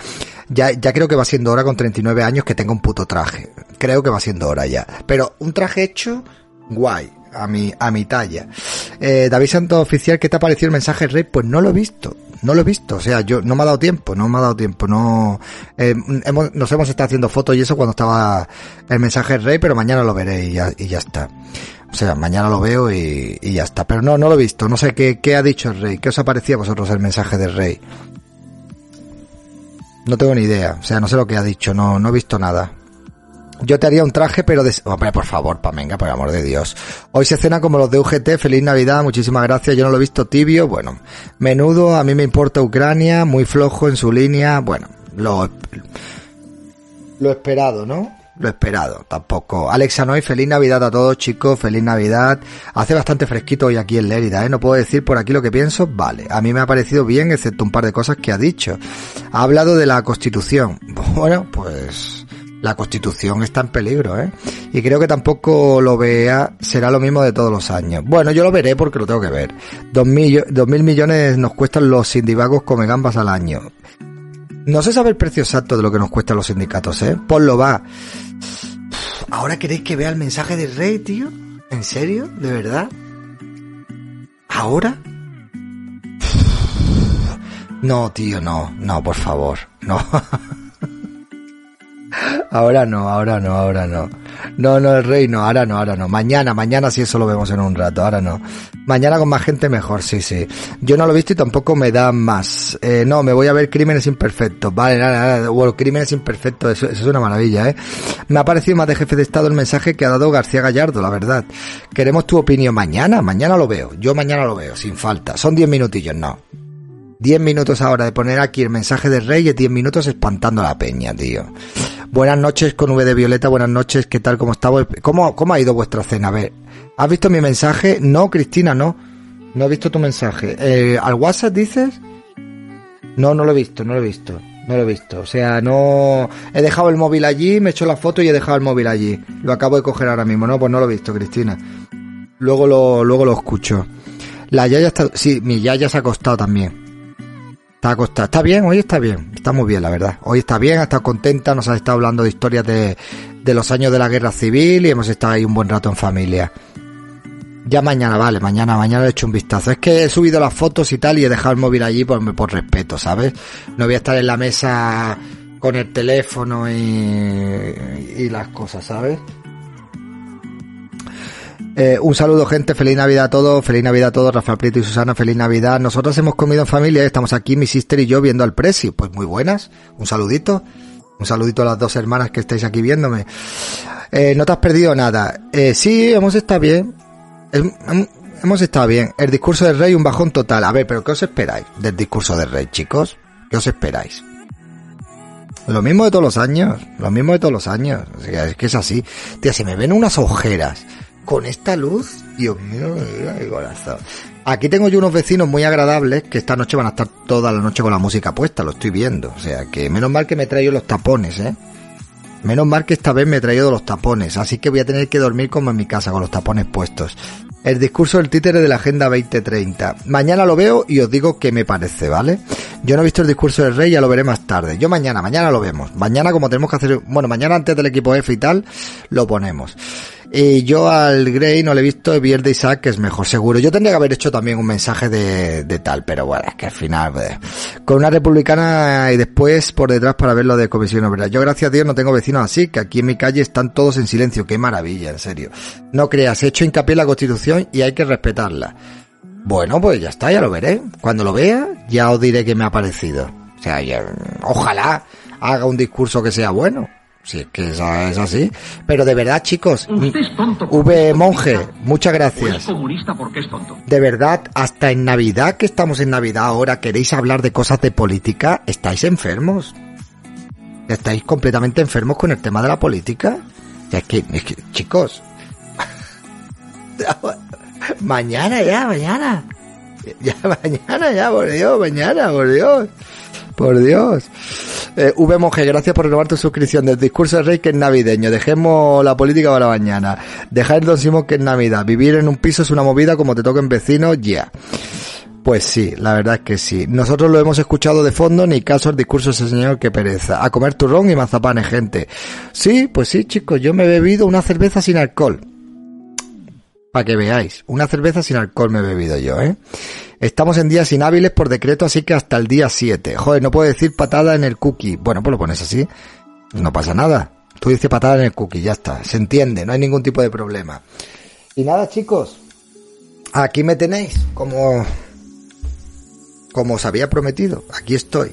Ya, 0.49 0.71
ya 0.71 0.93
creo 0.93 1.07
que 1.07 1.15
va 1.15 1.25
siendo 1.25 1.51
hora 1.51 1.63
con 1.63 1.75
39 1.75 2.23
años 2.23 2.45
que 2.45 2.55
tenga 2.55 2.71
un 2.71 2.81
puto 2.81 3.05
traje. 3.05 3.51
Creo 3.77 4.03
que 4.03 4.09
va 4.09 4.19
siendo 4.19 4.49
hora 4.49 4.65
ya. 4.65 4.85
Pero 5.05 5.35
un 5.39 5.53
traje 5.53 5.83
hecho, 5.83 6.23
guay, 6.69 7.11
a 7.33 7.47
mi, 7.47 7.73
a 7.79 7.91
mi 7.91 8.05
talla. 8.05 8.47
Eh, 8.99 9.27
David 9.29 9.47
Santos 9.47 9.81
Oficial, 9.81 10.19
¿qué 10.19 10.29
te 10.29 10.37
ha 10.37 10.39
parecido 10.39 10.67
el 10.67 10.73
mensaje 10.73 11.07
rey? 11.07 11.23
Pues 11.23 11.45
no 11.45 11.61
lo 11.61 11.69
he 11.69 11.73
visto. 11.73 12.15
No 12.41 12.53
lo 12.53 12.59
he 12.59 12.65
visto, 12.65 12.97
o 12.97 12.99
sea, 12.99 13.21
yo 13.21 13.41
no 13.41 13.55
me 13.55 13.63
ha 13.63 13.67
dado 13.67 13.79
tiempo, 13.79 14.15
no 14.15 14.27
me 14.27 14.37
ha 14.37 14.41
dado 14.41 14.57
tiempo, 14.57 14.85
no 14.85 15.39
eh, 15.77 15.95
hemos, 16.25 16.53
nos 16.53 16.69
hemos 16.73 16.89
estado 16.89 17.05
haciendo 17.05 17.29
fotos 17.29 17.55
y 17.55 17.61
eso 17.61 17.77
cuando 17.77 17.91
estaba 17.91 18.49
el 18.89 18.99
mensaje 18.99 19.37
rey, 19.37 19.59
pero 19.59 19.75
mañana 19.75 20.03
lo 20.03 20.13
veré 20.13 20.51
ya, 20.51 20.69
y 20.77 20.87
ya 20.87 20.97
está. 20.97 21.29
O 21.93 21.95
sea, 21.95 22.15
mañana 22.15 22.49
lo 22.49 22.59
veo 22.59 22.91
y, 22.91 23.39
ya 23.43 23.63
está. 23.63 23.85
Pero 23.85 24.01
no, 24.01 24.17
no 24.17 24.27
lo 24.27 24.33
he 24.33 24.39
visto. 24.39 24.67
No 24.67 24.77
sé 24.77 24.95
qué, 24.95 25.19
qué 25.19 25.35
ha 25.35 25.43
dicho 25.43 25.69
el 25.69 25.79
rey. 25.79 25.97
¿Qué 25.99 26.09
os 26.09 26.17
ha 26.17 26.23
parecido 26.23 26.57
a 26.57 26.63
vosotros 26.63 26.89
el 26.89 26.99
mensaje 26.99 27.37
del 27.37 27.53
rey? 27.53 27.79
No 30.07 30.17
tengo 30.17 30.33
ni 30.33 30.41
idea. 30.41 30.77
O 30.79 30.83
sea, 30.83 30.99
no 30.99 31.07
sé 31.07 31.15
lo 31.15 31.27
que 31.27 31.37
ha 31.37 31.43
dicho. 31.43 31.75
No, 31.75 31.99
no 31.99 32.09
he 32.09 32.11
visto 32.11 32.39
nada. 32.39 32.71
Yo 33.61 33.79
te 33.79 33.85
haría 33.85 34.03
un 34.03 34.09
traje, 34.09 34.43
pero 34.43 34.63
de... 34.63 34.73
Hombre, 34.85 35.11
por 35.11 35.25
favor, 35.25 35.61
Pamenga, 35.61 35.95
por 35.99 36.09
amor 36.09 36.31
de 36.31 36.41
Dios. 36.41 36.75
Hoy 37.11 37.25
se 37.25 37.37
cena 37.37 37.61
como 37.61 37.77
los 37.77 37.91
de 37.91 37.99
UGT. 37.99 38.39
Feliz 38.39 38.63
Navidad, 38.63 39.03
muchísimas 39.03 39.43
gracias. 39.43 39.77
Yo 39.77 39.85
no 39.85 39.91
lo 39.91 39.97
he 39.97 39.99
visto 39.99 40.25
tibio. 40.25 40.67
Bueno, 40.67 40.97
menudo, 41.37 41.95
a 41.95 42.03
mí 42.03 42.15
me 42.15 42.23
importa 42.23 42.59
Ucrania, 42.63 43.23
muy 43.23 43.45
flojo 43.45 43.87
en 43.87 43.97
su 43.97 44.11
línea. 44.11 44.59
Bueno, 44.61 44.87
lo, 45.15 45.47
lo 47.19 47.31
esperado, 47.31 47.85
¿no? 47.85 48.22
Lo 48.39 48.49
esperado, 48.49 49.05
tampoco. 49.07 49.71
Alexa 49.71 50.05
Noy, 50.05 50.21
feliz 50.21 50.47
Navidad 50.47 50.83
a 50.83 50.89
todos, 50.89 51.17
chicos, 51.17 51.59
feliz 51.59 51.83
Navidad. 51.83 52.39
Hace 52.73 52.95
bastante 52.95 53.27
fresquito 53.27 53.67
hoy 53.67 53.77
aquí 53.77 53.99
en 53.99 54.09
Lérida, 54.09 54.43
¿eh? 54.43 54.49
No 54.49 54.59
puedo 54.59 54.73
decir 54.73 55.05
por 55.05 55.19
aquí 55.19 55.33
lo 55.33 55.41
que 55.41 55.51
pienso, 55.51 55.85
vale. 55.85 56.25
A 56.31 56.41
mí 56.41 56.51
me 56.51 56.59
ha 56.59 56.65
parecido 56.65 57.05
bien, 57.05 57.31
excepto 57.31 57.63
un 57.63 57.69
par 57.71 57.85
de 57.85 57.93
cosas 57.93 58.17
que 58.17 58.31
ha 58.31 58.37
dicho. 58.39 58.79
Ha 59.31 59.43
hablado 59.43 59.75
de 59.75 59.85
la 59.85 60.01
Constitución. 60.01 60.79
Bueno, 61.13 61.45
pues 61.51 62.25
la 62.63 62.75
Constitución 62.75 63.43
está 63.43 63.61
en 63.61 63.67
peligro, 63.67 64.19
¿eh? 64.19 64.31
Y 64.71 64.81
creo 64.81 64.99
que 64.99 65.07
tampoco 65.07 65.79
lo 65.79 65.95
vea, 65.95 66.55
será 66.59 66.89
lo 66.89 66.99
mismo 66.99 67.21
de 67.21 67.33
todos 67.33 67.51
los 67.51 67.69
años. 67.69 68.03
Bueno, 68.03 68.31
yo 68.31 68.43
lo 68.43 68.51
veré 68.51 68.75
porque 68.75 68.97
lo 68.97 69.05
tengo 69.05 69.21
que 69.21 69.29
ver. 69.29 69.53
Dos 69.91 70.07
mil, 70.07 70.43
dos 70.49 70.67
mil 70.67 70.81
millones 70.81 71.37
nos 71.37 71.53
cuestan 71.53 71.89
los 71.89 72.15
indivagos 72.15 72.63
come 72.63 72.87
gambas 72.87 73.15
al 73.15 73.29
año. 73.29 73.61
No 74.65 74.81
se 74.81 74.93
sabe 74.93 75.09
el 75.09 75.17
precio 75.17 75.43
exacto 75.43 75.75
de 75.75 75.83
lo 75.83 75.91
que 75.91 75.99
nos 75.99 76.09
cuestan 76.09 76.37
los 76.37 76.47
sindicatos, 76.47 77.01
¿eh? 77.01 77.17
Ponlo 77.27 77.57
va. 77.57 77.83
¿Ahora 79.29 79.59
queréis 79.59 79.81
que 79.81 79.95
vea 79.95 80.09
el 80.09 80.15
mensaje 80.15 80.55
del 80.55 80.75
rey, 80.75 80.99
tío? 80.99 81.29
¿En 81.69 81.83
serio? 81.83 82.27
¿De 82.27 82.51
verdad? 82.51 82.89
¿Ahora? 84.47 84.97
No, 87.81 88.11
tío, 88.11 88.39
no, 88.39 88.73
no, 88.79 89.03
por 89.03 89.15
favor, 89.15 89.59
no. 89.81 89.99
Ahora 92.51 92.85
no, 92.85 93.09
ahora 93.09 93.39
no, 93.39 93.53
ahora 93.53 93.87
no. 93.87 94.09
No, 94.57 94.79
no, 94.79 94.97
el 94.97 95.03
rey 95.03 95.27
no, 95.27 95.43
ahora 95.43 95.65
no, 95.65 95.77
ahora 95.77 95.95
no. 95.95 96.07
Mañana, 96.07 96.53
mañana 96.53 96.91
sí 96.91 97.01
eso 97.01 97.17
lo 97.17 97.25
vemos 97.25 97.49
en 97.51 97.59
un 97.59 97.73
rato, 97.73 98.03
ahora 98.03 98.21
no. 98.21 98.41
Mañana 98.85 99.17
con 99.17 99.29
más 99.29 99.41
gente 99.41 99.69
mejor, 99.69 100.03
sí, 100.03 100.21
sí. 100.21 100.47
Yo 100.81 100.97
no 100.97 101.05
lo 101.05 101.13
he 101.13 101.15
visto 101.15 101.33
y 101.33 101.35
tampoco 101.35 101.75
me 101.75 101.91
da 101.91 102.11
más. 102.11 102.77
Eh, 102.81 103.03
no, 103.07 103.23
me 103.23 103.33
voy 103.33 103.47
a 103.47 103.53
ver 103.53 103.69
Crímenes 103.69 104.05
Imperfectos. 104.07 104.73
Vale, 104.73 104.99
nada, 104.99 105.39
nada. 105.39 105.73
Crímenes 105.75 106.11
Imperfectos, 106.11 106.71
eso, 106.73 106.85
eso 106.87 107.01
es 107.01 107.07
una 107.07 107.19
maravilla, 107.19 107.69
¿eh? 107.69 107.75
Me 108.27 108.39
ha 108.39 108.45
parecido 108.45 108.77
más 108.77 108.87
de 108.87 108.95
jefe 108.95 109.15
de 109.15 109.23
Estado 109.23 109.47
el 109.47 109.53
mensaje 109.53 109.95
que 109.95 110.05
ha 110.05 110.09
dado 110.09 110.29
García 110.31 110.61
Gallardo, 110.61 111.01
la 111.01 111.09
verdad. 111.09 111.45
Queremos 111.93 112.27
tu 112.27 112.37
opinión 112.37 112.75
mañana, 112.75 113.21
mañana 113.21 113.57
lo 113.57 113.67
veo. 113.67 113.91
Yo 113.99 114.13
mañana 114.13 114.45
lo 114.45 114.55
veo, 114.55 114.75
sin 114.75 114.97
falta. 114.97 115.37
Son 115.37 115.55
10 115.55 115.69
minutillos, 115.69 116.15
no. 116.15 116.39
10 117.23 117.39
minutos 117.39 117.81
ahora 117.81 118.03
de 118.03 118.11
poner 118.11 118.39
aquí 118.41 118.61
el 118.61 118.69
mensaje 118.69 119.09
del 119.09 119.25
rey 119.25 119.47
y 119.47 119.53
10 119.53 119.71
minutos 119.71 120.07
espantando 120.07 120.61
a 120.61 120.65
la 120.65 120.77
peña, 120.77 121.13
tío. 121.13 121.45
Buenas 122.13 122.37
noches 122.37 122.75
con 122.75 122.91
V 122.91 123.05
de 123.05 123.15
Violeta, 123.15 123.47
buenas 123.47 123.69
noches, 123.69 124.05
¿qué 124.05 124.19
tal? 124.19 124.37
¿Cómo 124.37 124.51
estamos? 124.51 124.85
¿Cómo, 125.01 125.35
cómo 125.35 125.51
ha 125.55 125.59
ido 125.59 125.73
vuestra 125.73 126.03
cena? 126.03 126.27
A 126.27 126.31
ver, 126.31 126.53
¿has 126.95 127.09
visto 127.09 127.27
mi 127.27 127.41
mensaje? 127.41 127.97
No, 127.99 128.29
Cristina, 128.29 128.75
no. 128.75 128.95
No 129.55 129.65
he 129.65 129.67
visto 129.67 129.89
tu 129.89 129.97
mensaje. 129.97 130.55
Eh, 130.59 130.99
¿Al 131.01 131.15
WhatsApp 131.15 131.55
dices? 131.55 131.99
No, 133.17 133.33
no 133.33 133.43
lo 133.43 133.51
he 133.51 133.55
visto, 133.55 133.83
no 133.83 133.95
lo 133.95 133.99
he 133.99 134.03
visto. 134.03 134.39
No 134.67 134.75
lo 134.75 134.83
he 134.83 134.85
visto. 134.85 135.21
O 135.21 135.25
sea, 135.25 135.59
no... 135.59 136.29
He 136.53 136.61
dejado 136.61 136.89
el 136.89 136.97
móvil 136.97 137.25
allí, 137.25 137.59
me 137.59 137.71
he 137.71 137.71
hecho 137.71 137.87
la 137.87 137.97
foto 137.97 138.21
y 138.21 138.27
he 138.27 138.33
dejado 138.33 138.57
el 138.57 138.63
móvil 138.63 138.85
allí. 138.85 139.19
Lo 139.41 139.51
acabo 139.51 139.77
de 139.77 139.81
coger 139.81 140.07
ahora 140.07 140.23
mismo. 140.23 140.45
No, 140.45 140.59
pues 140.59 140.71
no 140.71 140.79
lo 140.79 140.85
he 140.85 140.93
visto, 140.93 141.15
Cristina. 141.15 141.57
Luego 142.37 142.67
lo, 142.67 143.03
luego 143.03 143.25
lo 143.25 143.33
escucho. 143.33 143.87
La 144.51 144.67
Yaya 144.67 144.89
está... 144.89 145.09
Sí, 145.15 145.41
mi 145.41 145.61
Yaya 145.61 145.89
se 145.89 145.97
ha 145.97 146.01
acostado 146.01 146.37
también. 146.37 146.82
Está. 147.91 148.23
Está 148.23 148.41
bien, 148.41 148.63
hoy 148.63 148.79
está 148.79 148.97
bien. 148.97 149.31
Está 149.35 149.51
muy 149.51 149.65
bien, 149.67 149.81
la 149.81 149.89
verdad. 149.89 150.17
Hoy 150.21 150.39
está 150.39 150.57
bien, 150.57 150.79
ha 150.79 150.83
estado 150.83 151.03
contenta, 151.03 151.53
nos 151.53 151.67
ha 151.67 151.75
estado 151.75 151.95
hablando 151.95 152.23
de 152.23 152.29
historias 152.29 152.65
de, 152.65 152.97
de 153.43 153.53
los 153.53 153.71
años 153.71 153.91
de 153.91 153.99
la 153.99 154.07
guerra 154.07 154.31
civil 154.31 154.85
y 154.85 154.89
hemos 154.89 155.09
estado 155.09 155.33
ahí 155.33 155.43
un 155.43 155.53
buen 155.53 155.67
rato 155.67 155.89
en 155.89 155.97
familia. 155.97 156.49
Ya 157.65 157.81
mañana, 157.81 158.17
vale, 158.17 158.39
mañana, 158.39 158.77
mañana 158.77 159.01
le 159.01 159.07
he 159.07 159.11
hecho 159.11 159.25
un 159.25 159.33
vistazo. 159.33 159.71
Es 159.71 159.79
que 159.79 160.05
he 160.05 160.09
subido 160.09 160.39
las 160.39 160.53
fotos 160.53 160.93
y 160.93 160.97
tal 160.97 161.19
y 161.19 161.25
he 161.25 161.29
dejado 161.29 161.51
el 161.51 161.59
móvil 161.59 161.83
allí 161.83 162.05
por, 162.05 162.33
por 162.33 162.53
respeto, 162.53 162.97
¿sabes? 162.97 163.33
No 163.75 163.83
voy 163.83 163.95
a 163.95 163.97
estar 163.97 164.17
en 164.17 164.27
la 164.27 164.37
mesa 164.37 165.17
con 165.59 165.75
el 165.75 165.91
teléfono 165.91 166.69
y, 166.69 166.73
y 166.73 168.29
las 168.29 168.47
cosas, 168.49 168.85
¿sabes? 168.85 169.19
Eh, 171.75 171.97
un 171.99 172.13
saludo 172.13 172.45
gente, 172.45 172.75
feliz 172.75 172.95
Navidad 172.95 173.25
a 173.25 173.29
todos, 173.31 173.65
feliz 173.65 173.83
Navidad 173.83 174.09
a 174.09 174.11
todos, 174.11 174.33
Rafael 174.33 174.59
Prieto 174.59 174.79
y 174.79 174.83
Susana, 174.83 175.15
feliz 175.15 175.35
Navidad. 175.35 175.79
Nosotros 175.79 176.15
hemos 176.19 176.35
comido 176.35 176.61
en 176.61 176.67
familia, 176.67 177.03
estamos 177.03 177.33
aquí, 177.33 177.55
mi 177.55 177.65
sister 177.65 177.99
y 177.99 178.05
yo, 178.05 178.21
viendo 178.21 178.43
al 178.43 178.53
precio. 178.53 178.93
Pues 178.95 179.11
muy 179.11 179.25
buenas, 179.25 179.71
un 179.97 180.05
saludito. 180.05 180.63
Un 181.19 181.25
saludito 181.27 181.61
a 181.61 181.65
las 181.65 181.79
dos 181.79 181.95
hermanas 181.95 182.31
que 182.31 182.41
estáis 182.41 182.63
aquí 182.63 182.81
viéndome. 182.81 183.25
Eh, 184.11 184.33
no 184.35 184.45
te 184.45 184.51
has 184.51 184.57
perdido 184.57 184.93
nada. 184.93 185.39
Eh, 185.53 185.73
sí, 185.73 186.11
hemos 186.11 186.35
estado 186.35 186.59
bien. 186.59 186.93
Hemos 188.43 188.61
estado 188.61 188.87
bien. 188.87 189.11
El 189.17 189.31
discurso 189.31 189.63
del 189.65 189.77
rey, 189.77 189.93
un 189.93 190.03
bajón 190.03 190.31
total. 190.31 190.63
A 190.63 190.71
ver, 190.71 190.85
pero 190.85 191.03
¿qué 191.03 191.13
os 191.13 191.23
esperáis 191.23 191.65
del 191.79 191.95
discurso 191.95 192.35
del 192.35 192.51
rey, 192.51 192.67
chicos? 192.71 193.17
¿Qué 193.49 193.57
os 193.57 193.67
esperáis? 193.67 194.23
Lo 195.67 195.81
mismo 195.81 196.03
de 196.03 196.11
todos 196.11 196.23
los 196.23 196.37
años, 196.37 196.81
lo 196.99 197.09
mismo 197.09 197.31
de 197.31 197.39
todos 197.39 197.53
los 197.53 197.67
años. 197.67 198.01
O 198.17 198.21
sea, 198.21 198.45
es 198.47 198.55
que 198.57 198.65
es 198.65 198.75
así. 198.75 199.05
Tía, 199.39 199.53
se 199.53 199.63
me 199.63 199.75
ven 199.77 199.93
unas 199.93 200.17
ojeras 200.17 200.83
con 201.25 201.45
esta 201.45 201.75
luz, 201.75 202.23
Dios 202.37 202.59
mío, 202.59 202.95
mi 203.39 203.47
corazón. 203.47 203.97
Aquí 204.45 204.67
tengo 204.67 204.89
yo 204.89 204.99
unos 204.99 205.13
vecinos 205.13 205.47
muy 205.47 205.63
agradables 205.63 206.23
que 206.23 206.37
esta 206.37 206.55
noche 206.55 206.75
van 206.75 206.87
a 206.87 206.89
estar 206.89 207.07
toda 207.07 207.51
la 207.51 207.59
noche 207.59 207.81
con 207.81 207.91
la 207.91 207.97
música 207.97 208.35
puesta, 208.35 208.63
lo 208.63 208.71
estoy 208.71 208.89
viendo. 208.89 209.33
O 209.35 209.39
sea 209.39 209.65
que 209.65 209.89
menos 209.89 210.11
mal 210.11 210.27
que 210.27 210.35
me 210.35 210.43
he 210.43 210.47
traído 210.47 210.71
los 210.71 210.85
tapones, 210.85 211.39
¿eh? 211.39 211.55
Menos 212.43 212.67
mal 212.67 212.85
que 212.85 212.93
esta 212.93 213.13
vez 213.13 213.25
me 213.25 213.37
he 213.37 213.41
traído 213.41 213.71
los 213.71 213.85
tapones, 213.85 214.35
así 214.35 214.57
que 214.57 214.69
voy 214.69 214.81
a 214.81 214.85
tener 214.85 215.07
que 215.07 215.17
dormir 215.17 215.49
como 215.49 215.71
en 215.71 215.77
mi 215.77 215.85
casa 215.85 216.11
con 216.11 216.19
los 216.19 216.29
tapones 216.29 216.65
puestos. 216.65 217.17
El 217.63 217.79
discurso 217.79 218.17
del 218.17 218.29
títere 218.29 218.59
de 218.59 218.67
la 218.67 218.75
Agenda 218.75 219.07
2030. 219.07 219.95
Mañana 220.07 220.45
lo 220.45 220.57
veo 220.57 220.83
y 220.85 220.99
os 220.99 221.09
digo 221.09 221.39
qué 221.39 221.53
me 221.53 221.63
parece, 221.63 222.09
¿vale? 222.09 222.39
Yo 222.83 222.97
no 222.97 223.01
he 223.01 223.05
visto 223.05 223.21
el 223.21 223.29
discurso 223.29 223.63
del 223.63 223.77
rey, 223.77 223.91
ya 223.91 224.01
lo 224.01 224.09
veré 224.09 224.25
más 224.25 224.45
tarde. 224.45 224.77
Yo 224.77 224.89
mañana, 224.89 225.21
mañana 225.21 225.49
lo 225.49 225.61
vemos. 225.61 225.95
Mañana 225.95 226.33
como 226.33 226.49
tenemos 226.49 226.69
que 226.69 226.75
hacer, 226.75 226.99
bueno, 227.07 227.29
mañana 227.29 227.55
antes 227.55 227.73
del 227.77 227.85
equipo 227.85 228.13
F 228.13 228.33
y 228.33 228.35
tal, 228.35 228.65
lo 229.07 229.25
ponemos. 229.25 229.77
Y 230.35 230.63
yo 230.63 230.89
al 230.89 231.31
Grey 231.31 231.61
no 231.61 231.75
le 231.75 231.81
he 231.81 231.83
visto, 231.83 232.19
vi 232.19 232.33
el 232.33 232.41
de 232.41 232.49
Isaac, 232.49 232.81
que 232.81 232.89
es 232.89 232.97
mejor 232.97 233.27
seguro. 233.27 233.59
Yo 233.59 233.71
tendría 233.71 233.91
que 233.91 233.97
haber 233.97 234.13
hecho 234.13 234.31
también 234.31 234.57
un 234.57 234.65
mensaje 234.65 235.07
de, 235.07 235.63
de 235.63 235.77
tal, 235.77 236.03
pero 236.05 236.25
bueno, 236.25 236.45
es 236.47 236.55
que 236.55 236.65
al 236.65 236.71
final, 236.71 237.13
pues, 237.13 237.37
con 237.85 237.97
una 237.97 238.09
republicana 238.09 239.11
y 239.13 239.17
después 239.17 239.71
por 239.73 239.91
detrás 239.91 240.15
para 240.15 240.33
ver 240.33 240.45
lo 240.45 240.57
de 240.57 240.69
Comisión 240.69 241.05
Obrera. 241.05 241.27
Yo 241.27 241.39
gracias 241.39 241.69
a 241.69 241.71
Dios 241.71 241.85
no 241.85 241.93
tengo 241.93 242.11
vecinos 242.11 242.43
así, 242.43 242.69
que 242.69 242.79
aquí 242.79 243.01
en 243.01 243.05
mi 243.05 243.15
calle 243.15 243.41
están 243.41 243.75
todos 243.75 243.97
en 243.97 244.07
silencio. 244.07 244.47
Qué 244.47 244.57
maravilla, 244.57 245.11
en 245.11 245.19
serio. 245.19 245.51
No 245.91 246.09
creas, 246.09 246.41
he 246.41 246.47
hecho 246.47 246.65
hincapié 246.65 246.93
en 246.93 246.97
la 246.97 247.05
Constitución 247.05 247.67
y 247.71 247.83
hay 247.83 247.91
que 247.91 248.03
respetarla. 248.03 248.75
Bueno, 249.43 249.79
pues 249.79 250.01
ya 250.01 250.09
está, 250.09 250.31
ya 250.31 250.41
lo 250.41 250.49
veré. 250.49 250.81
Cuando 250.99 251.23
lo 251.23 251.33
vea, 251.33 251.85
ya 251.89 252.09
os 252.09 252.19
diré 252.19 252.43
qué 252.43 252.55
me 252.55 252.63
ha 252.63 252.71
parecido. 252.71 253.29
O 253.59 253.61
sea, 253.61 253.77
ojalá 254.41 255.03
haga 255.39 255.65
un 255.65 255.77
discurso 255.77 256.23
que 256.23 256.31
sea 256.31 256.49
bueno. 256.49 256.89
Si 257.23 257.39
es 257.39 257.47
que 257.47 257.69
es 257.69 257.79
así. 257.79 258.51
Pero 258.85 259.05
de 259.05 259.15
verdad, 259.15 259.41
chicos, 259.41 259.87
V 259.89 261.13
Monje, 261.13 261.57
muchas 261.83 262.13
gracias. 262.13 262.67
De 263.87 263.99
verdad, 263.99 264.41
hasta 264.53 264.91
en 264.91 265.05
Navidad, 265.05 265.55
que 265.55 265.65
estamos 265.65 266.01
en 266.01 266.09
Navidad 266.09 266.45
ahora, 266.45 266.81
queréis 266.81 267.13
hablar 267.13 267.41
de 267.41 267.51
cosas 267.53 267.79
de 267.79 267.91
política, 267.91 268.61
estáis 268.65 269.05
enfermos. 269.05 269.73
Estáis 270.89 271.23
completamente 271.23 271.79
enfermos 271.79 272.17
con 272.17 272.31
el 272.31 272.41
tema 272.41 272.61
de 272.61 272.67
la 272.67 272.77
política. 272.77 273.37
Es 273.89 274.03
que, 274.03 274.25
es 274.33 274.43
que 274.43 274.55
chicos, 274.73 275.23
mañana 278.01 278.61
ya, 278.61 278.87
mañana. 278.87 279.43
Ya, 280.19 280.35
mañana 280.43 281.11
ya, 281.13 281.31
por 281.31 281.49
Dios, 281.49 281.79
mañana, 281.79 282.29
por 282.31 282.51
Dios. 282.51 282.89
Por 283.55 283.83
Dios. 283.83 284.25
Eh, 284.95 285.13
gracias 285.65 285.93
por 285.93 286.05
renovar 286.05 286.27
tu 286.27 286.37
suscripción 286.37 286.85
del 286.85 286.97
discurso 286.97 287.37
del 287.37 287.45
rey 287.45 287.59
que 287.59 287.69
es 287.69 287.75
navideño. 287.75 288.31
Dejemos 288.31 289.03
la 289.03 289.15
política 289.15 289.51
para 289.51 289.67
mañana. 289.67 290.17
Dejar 290.49 290.79
el 290.79 290.85
Don 290.85 290.97
Simón 290.97 291.25
que 291.25 291.35
es 291.35 291.41
Navidad. 291.41 291.85
Vivir 291.85 292.15
en 292.15 292.27
un 292.27 292.37
piso 292.37 292.63
es 292.63 292.71
una 292.71 292.83
movida 292.83 293.15
como 293.15 293.35
te 293.35 293.43
toquen 293.43 293.69
vecinos, 293.69 294.17
ya. 294.21 294.51
Pues 295.43 295.65
sí, 295.65 295.93
la 295.97 296.13
verdad 296.13 296.35
es 296.35 296.41
que 296.41 296.57
sí. 296.57 296.85
Nosotros 296.87 297.29
lo 297.29 297.39
hemos 297.39 297.59
escuchado 297.59 298.03
de 298.03 298.11
fondo, 298.11 298.47
ni 298.47 298.61
caso 298.61 298.89
el 298.89 298.95
discurso 298.95 299.29
de 299.29 299.35
ese 299.35 299.49
señor 299.49 299.77
que 299.77 299.91
pereza. 299.91 300.43
A 300.43 300.49
comer 300.49 300.73
turrón 300.75 301.09
y 301.09 301.15
mazapanes, 301.15 301.67
gente. 301.67 302.07
Sí, 302.53 302.87
pues 302.87 303.09
sí, 303.09 303.25
chicos, 303.25 303.59
yo 303.59 303.73
me 303.73 303.83
he 303.83 303.87
bebido 303.87 304.25
una 304.25 304.41
cerveza 304.41 304.81
sin 304.81 304.97
alcohol. 304.97 305.41
Para 306.93 307.05
que 307.05 307.15
veáis, 307.15 307.63
una 307.67 307.87
cerveza 307.87 308.23
sin 308.23 308.37
alcohol 308.37 308.69
me 308.69 308.79
he 308.79 308.83
bebido 308.83 309.17
yo, 309.17 309.41
¿eh? 309.41 309.55
Estamos 310.23 310.57
en 310.57 310.69
días 310.69 310.89
inhábiles 310.93 311.31
por 311.31 311.49
decreto, 311.49 311.83
así 311.83 312.03
que 312.03 312.13
hasta 312.13 312.37
el 312.37 312.47
día 312.47 312.69
7. 312.69 313.17
Joder, 313.17 313.43
no 313.43 313.51
puedo 313.51 313.67
decir 313.67 313.93
patada 313.93 314.35
en 314.35 314.45
el 314.45 314.55
cookie. 314.55 314.95
Bueno, 314.95 315.21
pues 315.21 315.31
lo 315.31 315.37
pones 315.37 315.61
así. 315.61 315.85
No 316.53 316.71
pasa 316.71 316.93
nada. 316.93 317.29
Tú 317.59 317.71
dices 317.71 317.89
patada 317.89 318.15
en 318.15 318.21
el 318.21 318.31
cookie, 318.31 318.61
ya 318.61 318.71
está. 318.71 319.03
Se 319.03 319.17
entiende, 319.17 319.65
no 319.65 319.73
hay 319.73 319.79
ningún 319.79 320.01
tipo 320.01 320.21
de 320.21 320.29
problema. 320.29 320.81
Y 321.55 321.65
nada, 321.65 321.89
chicos. 321.89 322.37
Aquí 323.33 323.65
me 323.65 323.75
tenéis, 323.75 324.15
como, 324.33 324.85
como 326.53 326.75
os 326.75 326.85
había 326.85 327.09
prometido. 327.09 327.65
Aquí 327.77 327.93
estoy. 327.93 328.31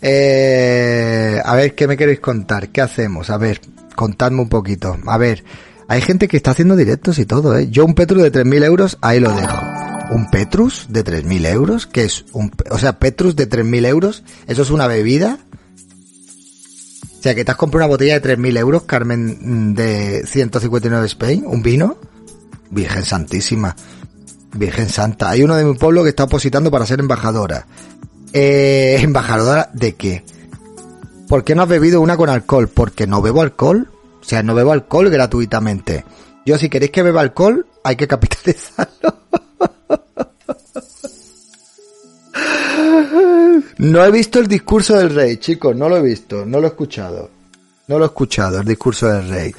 Eh, 0.00 1.40
a 1.44 1.56
ver, 1.56 1.74
¿qué 1.74 1.88
me 1.88 1.96
queréis 1.96 2.20
contar? 2.20 2.68
¿Qué 2.68 2.82
hacemos? 2.82 3.30
A 3.30 3.36
ver, 3.36 3.60
contadme 3.96 4.42
un 4.42 4.48
poquito. 4.48 4.96
A 5.06 5.18
ver, 5.18 5.42
hay 5.88 6.02
gente 6.02 6.28
que 6.28 6.36
está 6.36 6.52
haciendo 6.52 6.76
directos 6.76 7.18
y 7.18 7.26
todo, 7.26 7.58
¿eh? 7.58 7.66
Yo 7.68 7.84
un 7.84 7.94
Petrus 7.94 8.22
de 8.22 8.30
3.000 8.30 8.64
euros, 8.64 8.98
ahí 9.00 9.18
lo 9.18 9.32
dejo. 9.32 9.85
¿Un 10.10 10.30
Petrus 10.30 10.86
de 10.88 11.04
3.000 11.04 11.46
euros? 11.46 11.86
¿Qué 11.86 12.04
es? 12.04 12.24
Un, 12.32 12.52
o 12.70 12.78
sea, 12.78 12.98
Petrus 12.98 13.34
de 13.36 13.48
3.000 13.48 13.86
euros, 13.86 14.22
¿eso 14.46 14.62
es 14.62 14.70
una 14.70 14.86
bebida? 14.86 15.38
O 17.18 17.22
sea, 17.22 17.34
que 17.34 17.44
te 17.44 17.50
has 17.50 17.56
comprado 17.56 17.86
una 17.86 17.92
botella 17.92 18.20
de 18.20 18.36
3.000 18.36 18.58
euros, 18.58 18.82
Carmen, 18.84 19.74
de 19.74 20.24
159 20.26 21.06
Spain, 21.06 21.44
un 21.46 21.62
vino. 21.62 21.98
Virgen 22.70 23.04
Santísima. 23.04 23.74
Virgen 24.52 24.88
Santa. 24.88 25.30
Hay 25.30 25.42
uno 25.42 25.56
de 25.56 25.64
mi 25.64 25.74
pueblo 25.74 26.02
que 26.02 26.10
está 26.10 26.24
opositando 26.24 26.70
para 26.70 26.86
ser 26.86 27.00
embajadora. 27.00 27.66
Eh, 28.32 28.98
¿Embajadora 29.02 29.70
de 29.72 29.94
qué? 29.94 30.24
¿Por 31.28 31.42
qué 31.42 31.54
no 31.54 31.62
has 31.62 31.68
bebido 31.68 32.00
una 32.00 32.16
con 32.16 32.28
alcohol? 32.28 32.68
Porque 32.68 33.06
no 33.06 33.22
bebo 33.22 33.42
alcohol. 33.42 33.90
O 34.20 34.24
sea, 34.24 34.42
no 34.42 34.54
bebo 34.54 34.72
alcohol 34.72 35.10
gratuitamente. 35.10 36.04
Yo, 36.44 36.58
si 36.58 36.68
queréis 36.68 36.92
que 36.92 37.02
beba 37.02 37.20
alcohol, 37.20 37.66
hay 37.82 37.96
que 37.96 38.06
capitalizarlo. 38.06 39.16
No 43.78 44.04
he 44.04 44.10
visto 44.10 44.38
el 44.38 44.46
discurso 44.46 44.96
del 44.96 45.14
rey, 45.14 45.36
chicos, 45.38 45.74
no 45.76 45.88
lo 45.88 45.96
he 45.96 46.02
visto, 46.02 46.44
no 46.44 46.60
lo 46.60 46.66
he 46.66 46.70
escuchado. 46.70 47.30
No 47.88 47.98
lo 47.98 48.04
he 48.04 48.08
escuchado, 48.08 48.60
el 48.60 48.66
discurso 48.66 49.06
del 49.06 49.28
rey. 49.28 49.54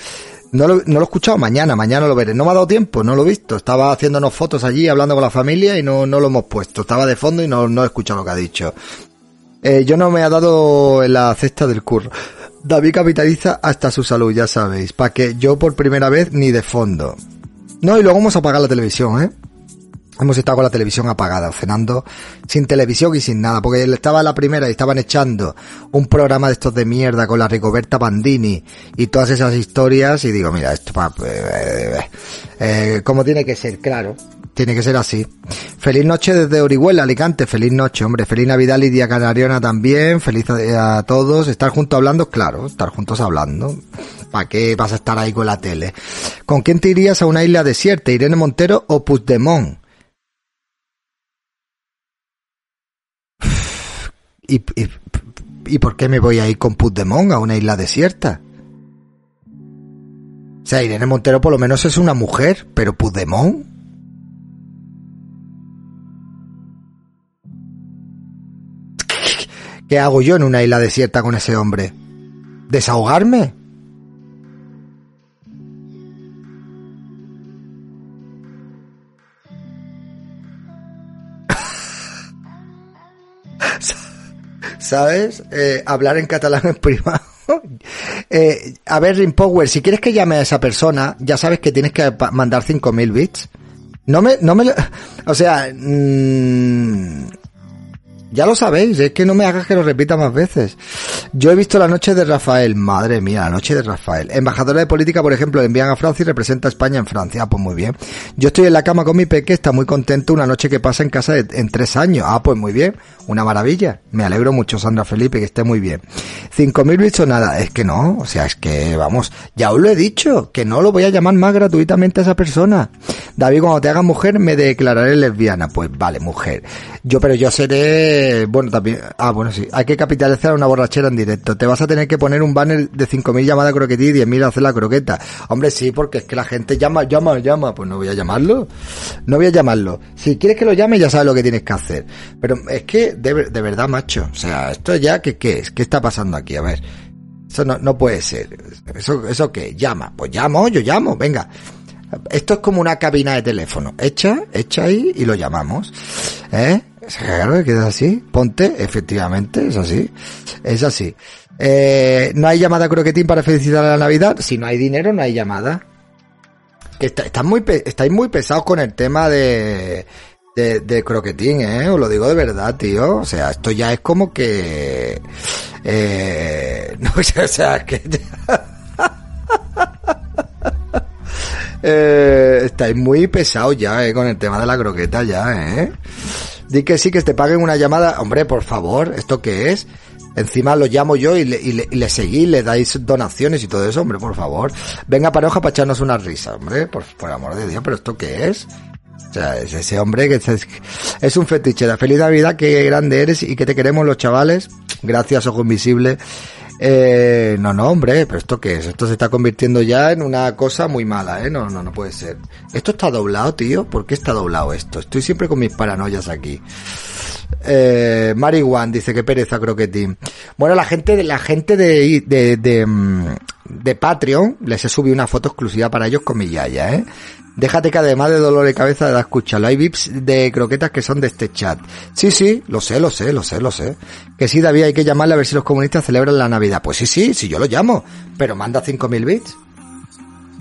No 0.52 0.68
lo, 0.68 0.76
no 0.86 0.94
lo 0.96 1.00
he 1.02 1.04
escuchado 1.04 1.38
mañana, 1.38 1.76
mañana 1.76 2.08
lo 2.08 2.16
veré. 2.16 2.34
No 2.34 2.46
me 2.46 2.52
ha 2.52 2.54
dado 2.54 2.68
tiempo, 2.68 3.04
no 3.04 3.16
lo 3.16 3.24
he 3.24 3.30
visto. 3.30 3.58
Estaba 3.58 3.92
haciéndonos 3.92 4.34
fotos 4.34 4.64
allí, 4.64 4.88
hablando 4.88 5.16
con 5.16 5.22
la 5.22 5.30
familia 5.30 5.78
y 5.78 5.84
no, 5.84 6.06
no 6.06 6.20
lo 6.20 6.28
hemos 6.28 6.46
puesto. 6.46 6.82
Estaba 6.82 7.06
de 7.06 7.16
fondo 7.16 7.44
y 7.44 7.48
no, 7.48 7.68
no 7.68 7.84
he 7.84 7.86
escuchado 7.86 8.20
lo 8.20 8.26
que 8.26 8.32
ha 8.32 8.36
dicho. 8.36 8.74
Eh, 9.62 9.84
yo 9.86 9.98
no 9.98 10.12
me 10.12 10.24
ha 10.24 10.30
dado 10.30 11.04
en 11.04 11.14
la 11.14 11.34
cesta 11.36 11.68
del 11.68 11.84
curro. 11.84 12.12
David 12.64 12.92
capitaliza 12.94 13.60
hasta 13.62 13.92
su 13.92 14.04
salud, 14.04 14.32
ya 14.32 14.48
sabéis. 14.48 14.94
Para 14.94 15.14
que 15.14 15.36
yo 15.38 15.58
por 15.58 15.76
primera 15.76 16.10
vez 16.10 16.32
ni 16.32 16.52
de 16.52 16.62
fondo. 16.62 17.16
No, 17.82 17.98
y 17.98 18.04
luego 18.04 18.18
vamos 18.18 18.36
a 18.36 18.40
apagar 18.40 18.62
la 18.62 18.68
televisión, 18.68 19.22
¿eh? 19.22 19.30
Hemos 20.20 20.38
estado 20.38 20.56
con 20.56 20.64
la 20.64 20.70
televisión 20.70 21.08
apagada, 21.10 21.52
cenando 21.52 22.04
sin 22.48 22.66
televisión 22.66 23.16
y 23.16 23.22
sin 23.22 23.42
nada, 23.42 23.62
porque 23.62 23.84
estaba 23.84 24.24
la 24.24 24.34
primera 24.34 24.68
y 24.68 24.72
estaban 24.72 24.98
echando 24.98 25.56
un 25.92 26.08
programa 26.08 26.48
de 26.48 26.54
estos 26.54 26.74
de 26.74 26.86
mierda 26.86 27.28
con 27.28 27.40
la 27.40 27.48
Ricoberta 27.48 27.98
Bandini 27.98 28.64
y 28.96 29.08
todas 29.08 29.30
esas 29.30 29.54
historias 29.54 30.26
y 30.26 30.32
digo, 30.32 30.52
mira, 30.52 30.74
esto 30.74 30.94
pa, 30.94 31.14
eh, 31.24 32.00
eh, 32.60 33.02
como 33.04 33.24
tiene 33.24 33.46
que 33.46 33.56
ser, 33.56 33.80
claro, 33.80 34.16
tiene 34.54 34.74
que 34.74 34.82
ser 34.82 34.98
así. 34.98 35.26
Feliz 35.78 36.04
noche 36.04 36.34
desde 36.34 36.62
Orihuela, 36.62 37.04
Alicante, 37.04 37.46
feliz 37.46 37.72
noche, 37.72 38.04
hombre, 38.04 38.26
feliz 38.26 38.48
Navidad 38.48 38.80
Lidia 38.80 39.08
Canariona 39.08 39.62
también, 39.62 40.20
feliz 40.20 40.50
a, 40.50 40.98
a 40.98 41.04
todos, 41.04 41.48
estar 41.48 41.70
juntos 41.70 41.96
hablando, 41.96 42.30
claro, 42.32 42.66
estar 42.66 42.90
juntos 42.90 43.22
hablando. 43.22 43.78
¿Para 44.32 44.50
qué 44.50 44.76
vas 44.76 44.92
a 44.92 44.96
estar 44.96 45.18
ahí 45.20 45.32
con 45.32 45.46
la 45.46 45.62
tele? 45.62 45.94
¿Con 46.46 46.62
quién 46.62 46.80
te 46.80 46.90
irías 46.90 47.22
a 47.22 47.28
una 47.28 47.44
isla 47.44 47.64
desierta, 47.64 48.12
Irene 48.12 48.36
Montero 48.36 48.84
o 48.88 49.06
Puigdemont? 49.06 49.78
¿Y, 54.48 54.56
y, 54.56 54.90
y 55.66 55.80
por 55.80 55.96
qué 55.96 56.08
me 56.08 56.20
voy 56.20 56.40
a 56.40 56.50
ir 56.50 56.58
con 56.58 56.76
Puigdemont 56.76 57.32
a 57.32 57.40
una 57.40 57.58
isla 57.58 57.76
desierta? 57.76 58.42
O 60.64 60.66
sea, 60.66 60.84
Irene 60.84 61.06
Montero 61.06 61.40
por 61.40 61.52
lo 61.52 61.58
menos 61.58 61.86
es 61.86 61.98
una 61.98 62.14
mujer, 62.14 62.68
pero 62.74 62.94
Puigdemont... 62.94 63.66
¿Qué 69.88 70.00
hago 70.00 70.22
yo 70.22 70.36
en 70.36 70.44
una 70.44 70.62
isla 70.64 70.80
desierta 70.80 71.22
con 71.24 71.36
ese 71.36 71.56
hombre? 71.56 71.94
¿Desahogarme? 72.70 73.54
¿Sabes? 84.88 85.44
Eh, 85.52 85.84
hablar 85.86 86.18
en 86.18 86.26
catalán 86.26 86.62
en 86.64 86.76
privado. 86.76 87.22
eh, 88.30 88.74
a 88.86 89.00
ver, 89.00 89.18
Rimpower, 89.18 89.68
si 89.68 89.82
quieres 89.82 90.02
que 90.02 90.14
llame 90.14 90.36
a 90.36 90.42
esa 90.42 90.60
persona, 90.60 91.16
ya 91.20 91.38
sabes 91.38 91.60
que 91.60 91.72
tienes 91.72 91.92
que 91.92 92.14
mandar 92.32 92.64
5000 92.64 93.12
bits. 93.12 93.50
No 94.06 94.22
me, 94.22 94.38
no 94.42 94.56
me, 94.56 94.74
o 95.26 95.36
sea, 95.36 95.70
mmm, 95.74 97.28
ya 98.32 98.46
lo 98.46 98.56
sabéis, 98.56 99.00
es 99.00 99.12
que 99.12 99.26
no 99.26 99.34
me 99.34 99.46
hagas 99.46 99.68
que 99.68 99.76
lo 99.76 99.84
repita 99.84 100.18
más 100.18 100.34
veces. 100.34 100.78
Yo 101.34 101.52
he 101.52 101.56
visto 101.56 101.80
la 101.80 101.88
noche 101.88 102.14
de 102.14 102.26
Rafael, 102.26 102.76
madre 102.76 103.22
mía, 103.22 103.42
la 103.42 103.50
noche 103.50 103.76
de 103.76 103.82
Rafael. 103.82 104.30
Embajadora 104.32 104.80
de 104.80 104.88
política, 104.88 105.22
por 105.22 105.34
ejemplo, 105.34 105.62
le 105.62 105.68
envían 105.68 105.90
a 105.90 105.96
Francia 105.96 106.24
y 106.24 106.26
representa 106.26 106.68
a 106.68 106.70
España 106.70 107.00
en 107.00 107.06
Francia. 107.06 107.44
Ah, 107.44 107.50
pues 107.50 107.62
muy 107.62 107.76
bien. 107.76 107.96
Yo 108.36 108.48
estoy 108.48 108.66
en 108.66 108.74
la 108.74 108.84
cama 108.84 109.04
con 109.04 109.16
mi 109.16 109.26
peque, 109.26 109.54
está 109.54 109.72
muy 109.72 109.86
contento 109.86 110.34
una 110.34 110.46
noche 110.48 110.70
que 110.70 110.80
pasa 110.80 111.04
en 111.04 111.10
casa 111.10 111.38
en 111.38 111.70
tres 111.70 111.96
años. 111.96 112.26
Ah, 112.28 112.42
pues 112.44 112.58
muy 112.58 112.74
bien. 112.74 112.96
Una 113.28 113.44
maravilla. 113.44 114.02
Me 114.12 114.24
alegro 114.24 114.54
mucho, 114.54 114.80
Sandra 114.80 115.04
Felipe, 115.04 115.40
que 115.40 115.46
esté 115.46 115.64
muy 115.64 115.80
bien. 115.80 116.02
Cinco 116.52 116.86
mil 116.86 116.98
bits 116.98 117.20
o 117.20 117.26
nada. 117.26 117.60
Es 117.60 117.72
que 117.72 117.84
no, 117.84 118.18
o 118.20 118.26
sea, 118.26 118.46
es 118.46 118.56
que, 118.56 118.96
vamos, 118.96 119.32
ya 119.56 119.72
os 119.72 119.80
lo 119.80 119.90
he 119.90 119.96
dicho, 119.96 120.52
que 120.52 120.64
no 120.64 120.82
lo 120.82 120.92
voy 120.92 121.04
a 121.04 121.10
llamar 121.10 121.34
más 121.34 121.54
gratuitamente 121.54 122.22
a 122.22 122.24
esa 122.24 122.36
persona. 122.36 122.90
David, 123.36 123.62
cuando 123.62 123.82
te 123.82 123.90
hagas 123.90 124.04
mujer, 124.04 124.40
me 124.40 124.56
declararé 124.56 125.16
lesbiana. 125.16 125.68
Pues 125.68 125.90
vale, 125.92 126.20
mujer. 126.20 126.64
Yo, 127.04 127.20
pero 127.20 127.36
yo 127.36 127.52
seré, 127.52 128.17
bueno, 128.48 128.72
también, 128.72 129.00
ah, 129.18 129.32
bueno, 129.32 129.52
sí, 129.52 129.68
hay 129.72 129.86
que 129.86 129.98
capitalizar 129.98 130.54
una 130.54 130.66
borrachera 130.66 131.08
en 131.08 131.16
directo. 131.16 131.58
Te 131.58 131.66
vas 131.66 131.82
a 131.82 131.88
tener 131.88 132.08
que 132.08 132.18
poner 132.18 132.42
un 132.42 132.54
banner 132.54 132.90
de 132.90 133.08
5.000 133.08 133.46
llamadas 133.46 133.72
a 133.72 133.76
croquetí 133.76 134.08
y 134.08 134.14
10.000 134.14 134.44
a 134.44 134.48
hacer 134.48 134.64
la 134.64 134.74
croqueta. 134.74 135.20
Hombre, 135.50 135.72
sí, 135.72 135.92
porque 135.92 136.20
es 136.20 136.24
que 136.26 136.36
la 136.36 136.44
gente 136.44 136.78
llama, 136.78 137.04
llama, 137.04 137.40
llama. 137.40 137.74
Pues 137.74 137.90
no 137.90 137.98
voy 137.98 138.08
a 138.10 138.14
llamarlo. 138.14 138.68
No 139.26 139.38
voy 139.38 139.48
a 139.48 139.50
llamarlo. 139.50 140.00
Si 140.16 140.38
quieres 140.38 140.58
que 140.58 140.66
lo 140.66 140.74
llame, 140.74 141.00
ya 141.00 141.10
sabes 141.10 141.26
lo 141.26 141.34
que 141.34 141.44
tienes 141.44 141.64
que 141.64 141.74
hacer. 141.74 142.06
Pero 142.40 142.56
es 142.70 142.84
que, 142.84 143.14
de, 143.14 143.46
de 143.46 143.62
verdad, 143.62 143.88
macho. 143.88 144.30
O 144.32 144.36
sea, 144.36 144.72
esto 144.72 144.96
ya, 144.96 145.22
¿qué, 145.22 145.38
qué 145.38 145.60
es? 145.60 145.72
¿Qué 145.72 145.82
está 145.82 146.00
pasando 146.02 146.38
aquí? 146.38 146.56
A 146.56 146.62
ver. 146.62 146.82
Eso 147.50 147.64
no, 147.66 147.78
no 147.78 147.98
puede 147.98 148.22
ser. 148.22 148.58
¿Eso, 148.94 149.28
eso 149.28 149.52
qué? 149.52 149.76
Llama. 149.76 150.14
Pues 150.16 150.34
llamo, 150.34 150.68
yo 150.68 150.82
llamo, 150.82 151.16
venga. 151.16 151.50
Esto 152.30 152.56
es 152.56 152.60
como 152.60 152.80
una 152.82 152.96
cabina 152.98 153.34
de 153.36 153.42
teléfono. 153.42 153.94
Echa, 153.98 154.44
echa 154.54 154.84
ahí 154.84 155.12
y 155.16 155.26
lo 155.26 155.36
llamamos. 155.36 155.94
¿Eh? 156.52 156.82
Claro, 157.16 157.64
queda 157.64 157.88
así. 157.88 158.24
Ponte, 158.32 158.76
efectivamente, 158.78 159.68
es 159.68 159.78
así. 159.78 160.12
Es 160.64 160.84
así. 160.84 161.16
Eh, 161.60 162.32
no 162.36 162.48
hay 162.48 162.60
llamada 162.60 162.90
croquetín 162.90 163.26
para 163.26 163.44
felicitar 163.44 163.84
a 163.84 163.92
la 163.92 163.98
Navidad. 163.98 164.38
Si 164.40 164.58
no 164.58 164.68
hay 164.68 164.78
dinero, 164.78 165.14
no 165.14 165.22
hay 165.22 165.34
llamada. 165.34 165.86
Que 167.00 167.14
muy, 167.44 167.64
estáis 167.86 168.12
muy 168.12 168.28
pesados 168.30 168.64
con 168.64 168.80
el 168.80 168.94
tema 168.94 169.30
de, 169.30 170.06
de, 170.56 170.80
de, 170.80 171.04
croquetín, 171.04 171.62
eh. 171.62 171.90
Os 171.90 172.00
lo 172.00 172.10
digo 172.10 172.28
de 172.28 172.34
verdad, 172.34 172.76
tío. 172.76 173.18
O 173.18 173.26
sea, 173.26 173.52
esto 173.52 173.72
ya 173.72 173.94
es 173.94 174.00
como 174.00 174.34
que, 174.34 175.22
eh, 175.84 176.96
no 177.00 177.24
sé, 177.24 177.42
o 177.42 177.48
sea, 177.48 177.86
que, 177.86 178.02
eh, 181.84 182.62
estáis 182.66 182.96
muy 182.96 183.28
pesados 183.28 183.78
ya, 183.78 184.06
eh, 184.06 184.14
con 184.14 184.28
el 184.28 184.38
tema 184.38 184.60
de 184.60 184.66
la 184.66 184.78
croqueta 184.78 185.24
ya, 185.24 185.54
eh. 185.54 185.92
Di 186.70 186.84
que 186.84 186.98
sí, 186.98 187.12
que 187.12 187.22
te 187.22 187.34
paguen 187.34 187.62
una 187.62 187.76
llamada. 187.76 188.20
Hombre, 188.20 188.46
por 188.46 188.64
favor, 188.64 189.14
¿esto 189.16 189.42
qué 189.42 189.72
es? 189.72 189.88
Encima 190.36 190.76
lo 190.76 190.86
llamo 190.86 191.16
yo 191.16 191.36
y 191.36 191.46
le, 191.46 191.60
y 191.60 191.72
le, 191.72 191.88
le 191.90 192.10
seguís, 192.10 192.48
le 192.48 192.62
dais 192.62 193.00
donaciones 193.06 193.64
y 193.64 193.68
todo 193.68 193.88
eso, 193.90 194.02
hombre, 194.02 194.20
por 194.20 194.36
favor. 194.36 194.72
Venga, 195.08 195.32
pareja, 195.32 195.62
para 195.62 195.72
echarnos 195.72 196.00
una 196.00 196.18
risa, 196.18 196.56
hombre, 196.56 196.86
por, 196.88 197.04
por 197.04 197.32
amor 197.32 197.56
de 197.56 197.68
Dios, 197.68 197.82
pero 197.84 197.96
¿esto 197.96 198.16
qué 198.16 198.48
es? 198.50 198.68
O 199.30 199.34
sea, 199.34 199.58
es 199.58 199.74
ese 199.74 200.00
hombre 200.00 200.30
que 200.30 200.36
es, 200.36 200.68
es 201.22 201.38
un 201.38 201.48
fetichera. 201.48 201.98
Feliz 201.98 202.20
Navidad, 202.20 202.56
qué 202.56 202.84
grande 202.84 203.22
eres 203.22 203.44
y 203.44 203.56
que 203.56 203.66
te 203.66 203.76
queremos 203.76 204.06
los 204.06 204.18
chavales. 204.18 204.70
Gracias, 205.02 205.48
Ojo 205.48 205.62
Invisible. 205.62 206.18
Eh, 206.80 207.58
no, 207.60 207.74
no, 207.74 207.90
hombre, 207.90 208.26
pero 208.26 208.38
¿esto 208.38 208.60
qué 208.60 208.76
es? 208.76 208.86
Esto 208.86 209.08
se 209.08 209.14
está 209.14 209.30
convirtiendo 209.30 209.82
ya 209.82 210.12
en 210.12 210.22
una 210.22 210.56
cosa 210.56 210.88
muy 210.88 211.06
mala, 211.06 211.44
¿eh? 211.44 211.50
No, 211.50 211.70
no, 211.70 211.82
no 211.82 211.92
puede 211.92 212.12
ser. 212.12 212.38
¿Esto 212.74 212.92
está 212.92 213.10
doblado, 213.10 213.56
tío? 213.56 213.86
¿Por 213.86 214.06
qué 214.06 214.14
está 214.14 214.32
doblado 214.32 214.74
esto? 214.74 215.00
Estoy 215.00 215.22
siempre 215.22 215.48
con 215.48 215.60
mis 215.60 215.74
paranoias 215.74 216.28
aquí. 216.28 216.62
Eh, 217.64 218.34
Marihuan 218.38 218.92
dice 218.92 219.14
que 219.14 219.24
pereza 219.24 219.60
croquetín. 219.60 220.18
Bueno, 220.58 220.76
la 220.76 220.86
gente, 220.86 221.24
la 221.24 221.40
gente 221.40 221.78
de, 221.78 222.24
de, 222.26 222.58
de, 222.58 222.86
de 223.66 223.96
Patreon 223.96 224.58
les 224.66 224.86
he 224.86 224.90
subido 224.90 225.14
una 225.14 225.28
foto 225.28 225.50
exclusiva 225.50 225.90
para 225.90 226.08
ellos 226.08 226.22
con 226.22 226.38
mi 226.38 226.48
yaya, 226.48 226.94
¿eh? 226.94 227.06
Déjate 227.58 227.90
que 227.90 227.98
además 227.98 228.30
de 228.30 228.38
dolor 228.38 228.68
de 228.68 228.76
cabeza 228.76 229.10
da 229.10 229.22
escucharlo. 229.22 229.66
Hay 229.66 229.76
VIPs 229.76 230.12
de 230.14 230.52
croquetas 230.52 230.92
que 230.92 231.02
son 231.02 231.20
de 231.20 231.26
este 231.26 231.52
chat. 231.52 231.80
Sí, 232.14 232.30
sí, 232.30 232.64
lo 232.68 232.80
sé, 232.80 233.00
lo 233.00 233.10
sé, 233.10 233.34
lo 233.34 233.42
sé, 233.42 233.60
lo 233.60 233.72
sé. 233.72 233.98
Que 234.38 234.48
sí, 234.48 234.62
David, 234.62 234.84
hay 234.84 234.94
que 234.94 235.04
llamarle 235.04 235.34
a 235.34 235.38
ver 235.38 235.46
si 235.48 235.56
los 235.56 235.64
comunistas 235.64 236.06
celebran 236.06 236.38
la 236.38 236.48
Navidad. 236.48 236.84
Pues 236.84 236.98
sí, 236.98 237.08
sí, 237.08 237.34
si 237.34 237.48
yo 237.48 237.58
lo 237.58 237.66
llamo. 237.66 238.06
Pero 238.38 238.56
manda 238.56 238.84
5.000 238.84 239.26
bits. 239.26 239.58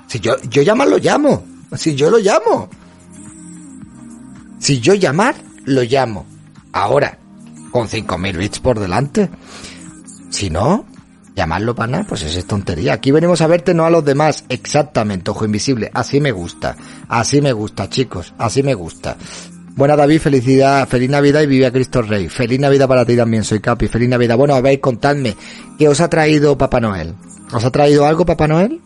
Si 0.06 0.20
yo, 0.20 0.40
yo 0.48 0.62
llamar 0.62 0.88
lo 0.88 0.96
llamo. 0.96 1.44
Si 1.76 1.94
yo 1.94 2.08
lo 2.10 2.16
llamo. 2.16 2.70
Si 4.58 4.80
yo 4.80 4.94
llamar, 4.94 5.34
lo 5.66 5.82
llamo. 5.82 6.26
Ahora, 6.72 7.18
con 7.72 7.88
5.000 7.88 8.38
bits 8.38 8.60
por 8.60 8.80
delante. 8.80 9.28
Si 10.30 10.48
no, 10.48 10.86
llamarlo 11.36 11.74
para 11.74 11.92
nada, 11.92 12.04
pues 12.08 12.22
eso 12.22 12.38
es 12.38 12.46
tontería. 12.46 12.94
Aquí 12.94 13.12
venimos 13.12 13.42
a 13.42 13.46
verte, 13.46 13.74
no 13.74 13.84
a 13.84 13.90
los 13.90 14.04
demás. 14.04 14.44
Exactamente, 14.48 15.30
ojo 15.30 15.44
invisible. 15.44 15.90
Así 15.92 16.20
me 16.20 16.32
gusta. 16.32 16.74
Así 17.08 17.42
me 17.42 17.52
gusta, 17.52 17.88
chicos. 17.88 18.32
Así 18.38 18.62
me 18.62 18.74
gusta. 18.74 19.16
Buena 19.76 19.94
David, 19.94 20.20
felicidad, 20.20 20.88
feliz 20.88 21.10
Navidad 21.10 21.42
y 21.42 21.46
vive 21.46 21.66
a 21.66 21.70
Cristo 21.70 22.00
Rey. 22.00 22.30
Feliz 22.30 22.58
Navidad 22.58 22.88
para 22.88 23.04
ti 23.04 23.14
también, 23.14 23.44
soy 23.44 23.60
Capi. 23.60 23.86
Feliz 23.86 24.08
Navidad. 24.08 24.38
Bueno, 24.38 24.54
a 24.56 24.62
contadme, 24.80 25.36
¿qué 25.78 25.86
os 25.88 26.00
ha 26.00 26.08
traído 26.08 26.56
Papá 26.56 26.80
Noel? 26.80 27.14
¿Os 27.52 27.62
ha 27.62 27.70
traído 27.70 28.06
algo 28.06 28.24
Papá 28.24 28.48
Noel? 28.48 28.80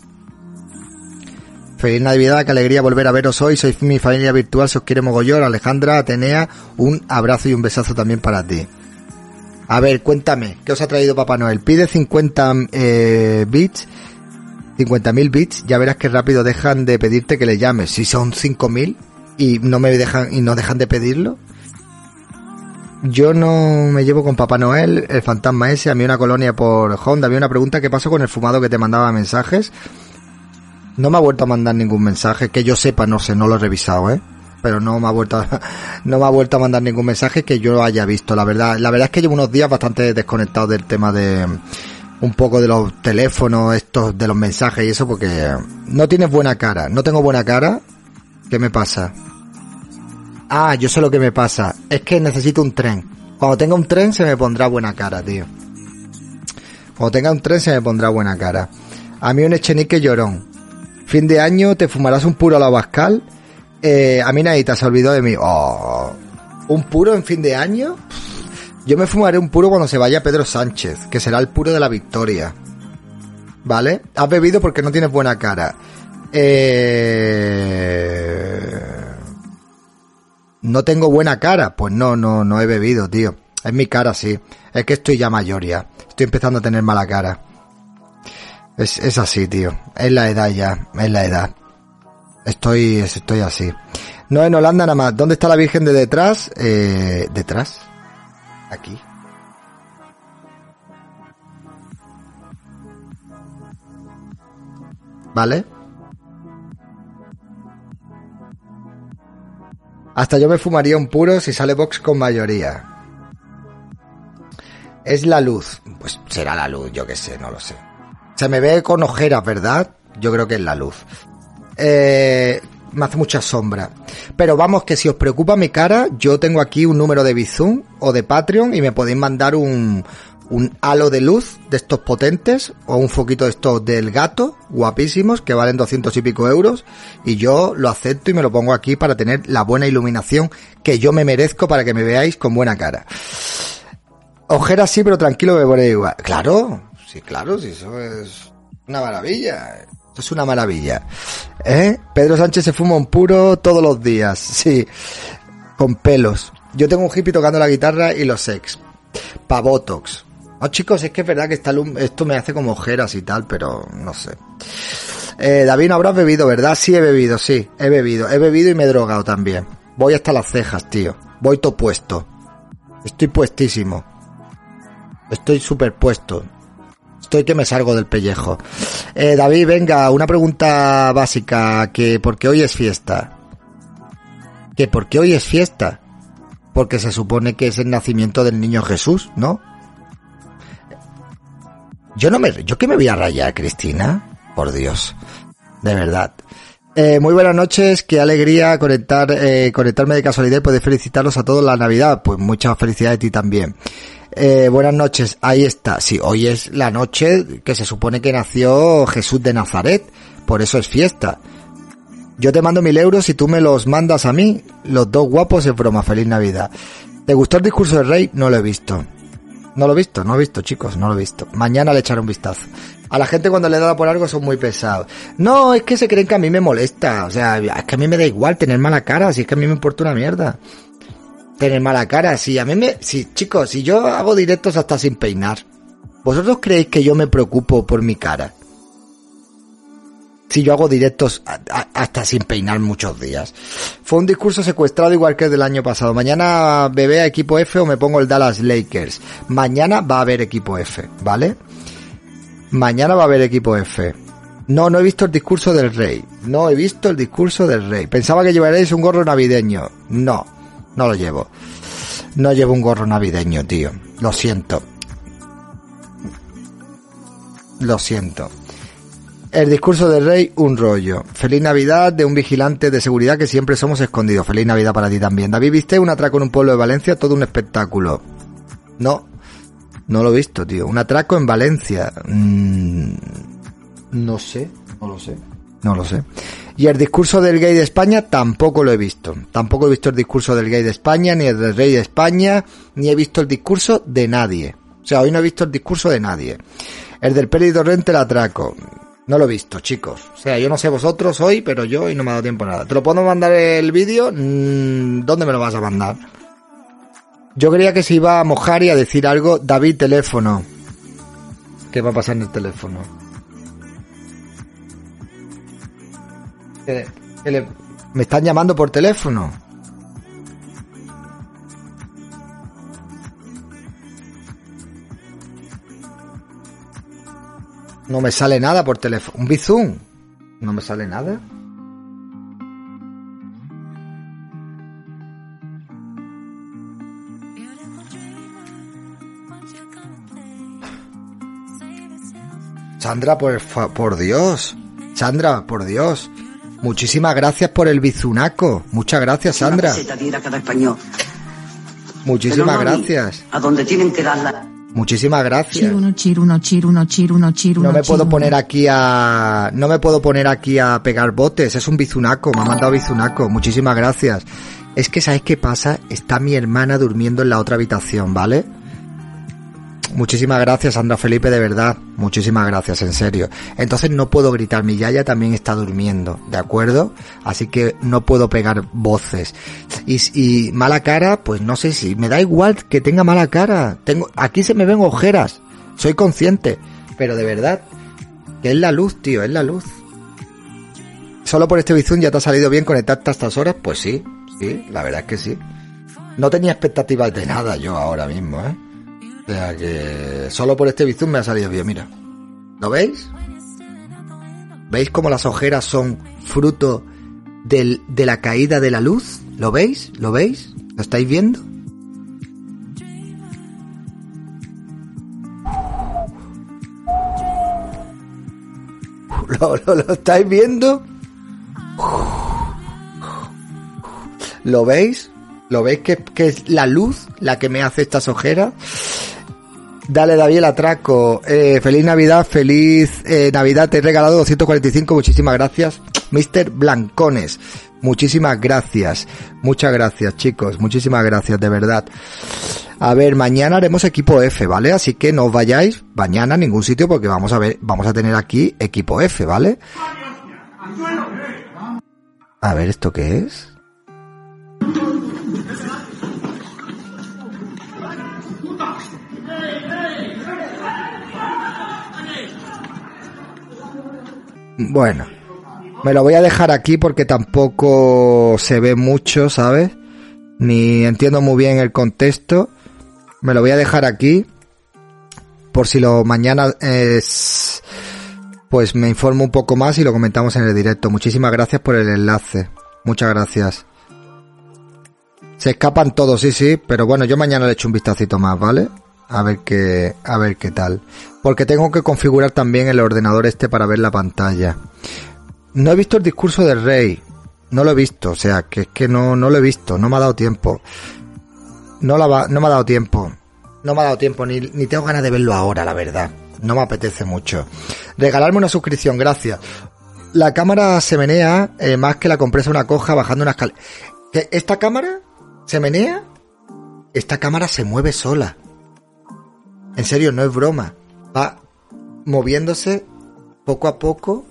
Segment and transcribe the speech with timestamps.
[1.79, 3.57] Feliz Navidad, qué alegría volver a veros hoy.
[3.57, 5.45] Sois mi familia virtual, se os quiere mogollón.
[5.45, 8.67] Alejandra, Atenea, un abrazo y un besazo también para ti.
[9.71, 11.61] A ver, cuéntame, ¿qué os ha traído Papá Noel?
[11.61, 13.87] Pide 50 eh, bits,
[14.77, 17.93] 50.000 bits, ya verás que rápido dejan de pedirte que le llames.
[17.93, 18.97] Si son 5.000
[19.39, 21.39] y no me dejan y no dejan de pedirlo.
[23.05, 26.99] Yo no me llevo con Papá Noel, el fantasma ese, a mí una colonia por
[27.05, 27.27] Honda.
[27.27, 29.71] Había una pregunta, ¿qué pasó con el fumado que te mandaba mensajes?
[30.97, 33.55] No me ha vuelto a mandar ningún mensaje, que yo sepa, no sé, no lo
[33.55, 34.21] he revisado, ¿eh?
[34.63, 35.61] Pero no me ha vuelto a,
[36.05, 38.37] no me ha vuelto a mandar ningún mensaje que yo haya visto.
[38.37, 41.47] La verdad la verdad es que llevo unos días bastante desconectado del tema de
[42.21, 45.55] un poco de los teléfonos estos de los mensajes y eso porque
[45.87, 46.89] no tienes buena cara.
[46.89, 47.81] No tengo buena cara.
[48.49, 49.13] Qué me pasa
[50.51, 51.75] ah yo sé lo que me pasa.
[51.89, 53.09] Es que necesito un tren.
[53.39, 55.47] Cuando tenga un tren se me pondrá buena cara tío.
[56.99, 58.69] Cuando tenga un tren se me pondrá buena cara.
[59.21, 60.45] A mí un echenique llorón.
[61.07, 63.23] Fin de año te fumarás un puro a la Bascal
[63.83, 65.35] eh, a mí nadie te se olvidado de mí.
[65.39, 66.13] Oh,
[66.69, 67.97] ¿Un puro en fin de año?
[68.87, 71.81] Yo me fumaré un puro cuando se vaya Pedro Sánchez, que será el puro de
[71.81, 72.55] la victoria.
[73.65, 74.03] ¿Vale?
[74.15, 75.75] Has bebido porque no tienes buena cara.
[76.33, 77.21] Eh...
[80.63, 81.77] No tengo buena cara.
[81.77, 83.37] Pues no, no, no he bebido, tío.
[83.63, 84.39] Es mi cara, sí.
[84.73, 85.89] Es que estoy ya mayor ya.
[86.09, 87.41] Estoy empezando a tener mala cara.
[88.79, 89.79] Es así, tío.
[89.97, 90.89] Es la edad ya.
[90.99, 91.55] Es la edad.
[92.51, 93.73] Estoy, estoy así.
[94.29, 95.17] No en Holanda nada más.
[95.17, 96.51] ¿Dónde está la Virgen de detrás?
[96.57, 97.79] Eh, detrás.
[98.71, 99.01] Aquí.
[105.33, 105.65] ¿Vale?
[110.17, 112.85] Hasta yo me fumaría un puro si sale Vox con mayoría.
[115.05, 115.81] Es la luz.
[116.01, 117.77] Pues será la luz, yo qué sé, no lo sé.
[118.35, 119.95] Se me ve con ojeras, ¿verdad?
[120.19, 121.05] Yo creo que es la luz
[121.81, 122.61] eh,
[122.93, 123.91] me hace mucha sombra.
[124.37, 127.83] Pero vamos, que si os preocupa mi cara, yo tengo aquí un número de Bizum
[127.99, 130.05] o de Patreon y me podéis mandar un,
[130.51, 135.41] un halo de luz de estos potentes o un foquito de estos del gato, guapísimos,
[135.41, 136.85] que valen 200 y pico euros.
[137.25, 140.51] Y yo lo acepto y me lo pongo aquí para tener la buena iluminación
[140.83, 143.07] que yo me merezco para que me veáis con buena cara.
[144.49, 146.17] Ojeras sí, pero tranquilo me pone igual.
[146.17, 148.51] Claro, sí, claro, sí, eso es
[148.89, 151.07] una maravilla es una maravilla.
[151.65, 151.99] ¿Eh?
[152.15, 154.87] Pedro Sánchez se fuma un puro todos los días, sí,
[155.77, 156.53] con pelos.
[156.75, 158.79] Yo tengo un hippie tocando la guitarra y los ex.
[159.47, 160.25] Pavotox.
[160.61, 163.89] Oh, chicos, es que es verdad que esto me hace como ojeras y tal, pero
[163.95, 164.37] no sé.
[165.39, 166.75] Eh, David, no habrás bebido, ¿verdad?
[166.75, 168.29] Sí he bebido, sí, he bebido.
[168.29, 169.67] He bebido y me he drogado también.
[169.97, 171.17] Voy hasta las cejas, tío.
[171.41, 172.27] Voy todo puesto.
[173.05, 174.05] Estoy puestísimo.
[175.31, 176.45] Estoy superpuesto.
[177.31, 178.59] Estoy que me salgo del pellejo.
[179.15, 183.39] Eh, David, venga, una pregunta básica, que porque hoy es fiesta.
[184.75, 186.01] Que porque hoy es fiesta.
[186.75, 189.61] Porque se supone que es el nacimiento del niño Jesús, ¿no?
[192.17, 194.37] Yo no me, yo que me voy a rayar, Cristina.
[194.57, 195.15] Por Dios.
[195.83, 196.33] De verdad.
[196.97, 201.45] Eh, muy buenas noches, qué alegría conectar, eh, conectarme de casualidad y poder felicitarlos a
[201.45, 202.23] todos la Navidad.
[202.25, 203.77] Pues muchas felicidades a ti también.
[204.33, 206.01] Eh, buenas noches, ahí está.
[206.01, 210.05] Sí, hoy es la noche que se supone que nació Jesús de Nazaret,
[210.47, 211.39] por eso es fiesta.
[212.39, 214.63] Yo te mando mil euros y tú me los mandas a mí.
[214.85, 216.71] Los dos guapos es broma, feliz Navidad.
[217.27, 218.31] ¿Te gustó el discurso del rey?
[218.33, 219.05] No lo he visto.
[219.75, 221.47] No lo he visto, no lo he visto, chicos, no lo he visto.
[221.53, 222.63] Mañana le echaré un vistazo.
[223.11, 225.07] A la gente cuando le da por algo son muy pesados.
[225.37, 227.27] No, es que se creen que a mí me molesta.
[227.27, 229.55] O sea, es que a mí me da igual tener mala cara, si es que
[229.55, 230.59] a mí me importa una mierda
[231.61, 232.37] tener mala cara.
[232.39, 235.59] Si a mí me, si chicos, si yo hago directos hasta sin peinar,
[236.25, 238.55] ¿vosotros creéis que yo me preocupo por mi cara?
[240.49, 241.43] Si yo hago directos
[241.95, 243.55] hasta sin peinar muchos días.
[244.03, 246.13] Fue un discurso secuestrado igual que el del año pasado.
[246.13, 249.21] Mañana bebé a equipo F o me pongo el Dallas Lakers.
[249.47, 251.55] Mañana va a haber equipo F, ¿vale?
[252.73, 254.13] Mañana va a haber equipo F.
[254.67, 256.25] No, no he visto el discurso del rey.
[256.47, 258.09] No he visto el discurso del rey.
[258.09, 259.89] Pensaba que llevaréis un gorro navideño.
[260.09, 260.60] No.
[260.97, 261.49] No lo llevo.
[262.37, 263.91] No llevo un gorro navideño, tío.
[264.21, 264.83] Lo siento.
[267.81, 268.51] Lo siento.
[269.53, 271.25] El discurso del rey, un rollo.
[271.35, 274.47] Feliz Navidad de un vigilante de seguridad que siempre somos escondidos.
[274.47, 275.51] Feliz Navidad para ti también.
[275.51, 278.23] David, viste un atraco en un pueblo de Valencia, todo un espectáculo.
[279.01, 279.27] No,
[280.07, 280.87] no lo he visto, tío.
[280.87, 282.13] Un atraco en Valencia.
[282.29, 283.13] Mm,
[284.13, 285.37] no sé, no lo sé.
[285.83, 286.23] No lo sé.
[286.81, 289.35] Y el discurso del gay de España tampoco lo he visto.
[289.53, 292.65] Tampoco he visto el discurso del gay de España, ni el del rey de España,
[292.95, 294.75] ni he visto el discurso de nadie.
[295.03, 296.57] O sea, hoy no he visto el discurso de nadie.
[297.21, 298.75] El del Pérez Torrente el atraco.
[299.27, 300.23] No lo he visto, chicos.
[300.35, 302.65] O sea, yo no sé vosotros hoy, pero yo hoy no me ha dado tiempo
[302.65, 302.87] a nada.
[302.87, 304.33] ¿Te lo puedo mandar el vídeo?
[304.33, 306.17] Mm, ¿Dónde me lo vas a mandar?
[307.57, 309.59] Yo creía que se iba a mojar y a decir algo.
[309.59, 310.63] David, teléfono.
[311.93, 313.30] ¿Qué va a pasar en el teléfono?
[318.15, 319.51] Me están llamando por teléfono.
[328.09, 329.39] No me sale nada por teléfono.
[329.39, 329.97] Un bizum.
[330.61, 331.41] No me sale nada.
[342.99, 343.61] Sandra, por,
[343.95, 344.77] por Dios.
[345.15, 346.31] Sandra, por Dios.
[346.83, 348.85] Muchísimas gracias por el bizunaco.
[348.93, 349.95] Muchas gracias, Sandra.
[352.25, 353.45] Muchísimas gracias.
[353.51, 354.67] A donde tienen que darla.
[354.95, 355.93] Muchísimas gracias.
[355.93, 361.87] No me puedo poner aquí a no me puedo poner aquí a pegar botes, es
[361.87, 363.49] un bizunaco, me ha mandado bizunaco.
[363.49, 364.45] Muchísimas gracias.
[364.97, 368.65] Es que sabes qué pasa, está mi hermana durmiendo en la otra habitación, ¿vale?
[370.15, 371.97] Muchísimas gracias, Sandra Felipe, de verdad.
[372.17, 373.49] Muchísimas gracias, en serio.
[373.77, 377.13] Entonces no puedo gritar, mi yaya también está durmiendo, ¿de acuerdo?
[377.45, 379.55] Así que no puedo pegar voces.
[380.07, 383.99] Y, mala cara, pues no sé si, me da igual que tenga mala cara.
[384.05, 385.61] Tengo, aquí se me ven ojeras.
[385.97, 386.79] Soy consciente.
[387.17, 387.83] Pero de verdad,
[388.63, 389.85] que es la luz, tío, es la luz.
[391.45, 394.23] Solo por este bizum ya te ha salido bien conectarte a estas horas, pues sí,
[394.59, 395.59] sí, la verdad es que sí.
[396.37, 398.90] No tenía expectativas de nada yo ahora mismo, ¿eh?
[399.51, 402.07] O sea que solo por este bizum me ha salido bien, mira.
[402.79, 403.29] ¿Lo veis?
[404.93, 407.05] ¿Veis cómo las ojeras son fruto
[407.65, 409.41] del, de la caída de la luz?
[409.59, 410.13] ¿Lo veis?
[410.21, 410.73] ¿Lo veis?
[410.95, 411.59] ¿Lo estáis viendo?
[419.59, 421.03] ¿Lo, lo estáis viendo?
[424.63, 425.29] ¿Lo veis?
[425.71, 428.75] ¿Lo veis que, que, es la luz la que me hace estas ojeras?
[430.11, 431.41] Dale, David, el atraco.
[431.47, 433.89] Eh, feliz Navidad, feliz eh, Navidad.
[433.89, 435.15] Te he regalado 245.
[435.15, 436.01] Muchísimas gracias.
[436.33, 436.71] Mr.
[436.71, 437.61] Blancones.
[438.03, 439.29] Muchísimas gracias.
[439.63, 440.81] Muchas gracias, chicos.
[440.81, 442.05] Muchísimas gracias, de verdad.
[442.99, 444.93] A ver, mañana haremos equipo F, ¿vale?
[444.93, 448.13] Así que no os vayáis mañana a ningún sitio porque vamos a ver, vamos a
[448.13, 449.79] tener aquí equipo F, ¿vale?
[452.61, 453.69] A ver, ¿esto qué es?
[464.89, 465.27] Bueno,
[466.05, 469.91] me lo voy a dejar aquí porque tampoco se ve mucho, ¿sabes?
[470.59, 472.71] Ni entiendo muy bien el contexto.
[473.43, 474.47] Me lo voy a dejar aquí
[475.73, 477.83] por si lo mañana es
[478.71, 481.11] pues me informo un poco más y lo comentamos en el directo.
[481.11, 482.71] Muchísimas gracias por el enlace.
[483.05, 483.85] Muchas gracias.
[485.59, 488.89] Se escapan todos, sí, sí, pero bueno, yo mañana le echo un vistacito más, ¿vale?
[489.29, 491.03] A ver qué, a ver qué tal.
[491.43, 494.77] Porque tengo que configurar también el ordenador este para ver la pantalla.
[495.75, 497.23] No he visto el discurso del rey.
[497.71, 500.09] No lo he visto, o sea, que es que no, no lo he visto, no
[500.09, 500.81] me ha dado tiempo.
[502.01, 503.33] No, la no me ha dado tiempo.
[503.85, 506.31] No me ha dado tiempo, ni, ni tengo ganas de verlo ahora, la verdad.
[506.63, 507.67] No me apetece mucho.
[508.19, 509.61] Regalarme una suscripción, gracias.
[510.33, 513.79] La cámara se menea eh, más que la compresa una coja bajando una escalera.
[514.33, 515.21] ¿Esta cámara
[515.67, 516.25] se menea?
[517.15, 518.57] Esta cámara se mueve sola.
[519.97, 520.95] En serio, no es broma.
[521.37, 521.61] Va
[522.25, 523.05] moviéndose
[523.65, 524.45] poco a poco.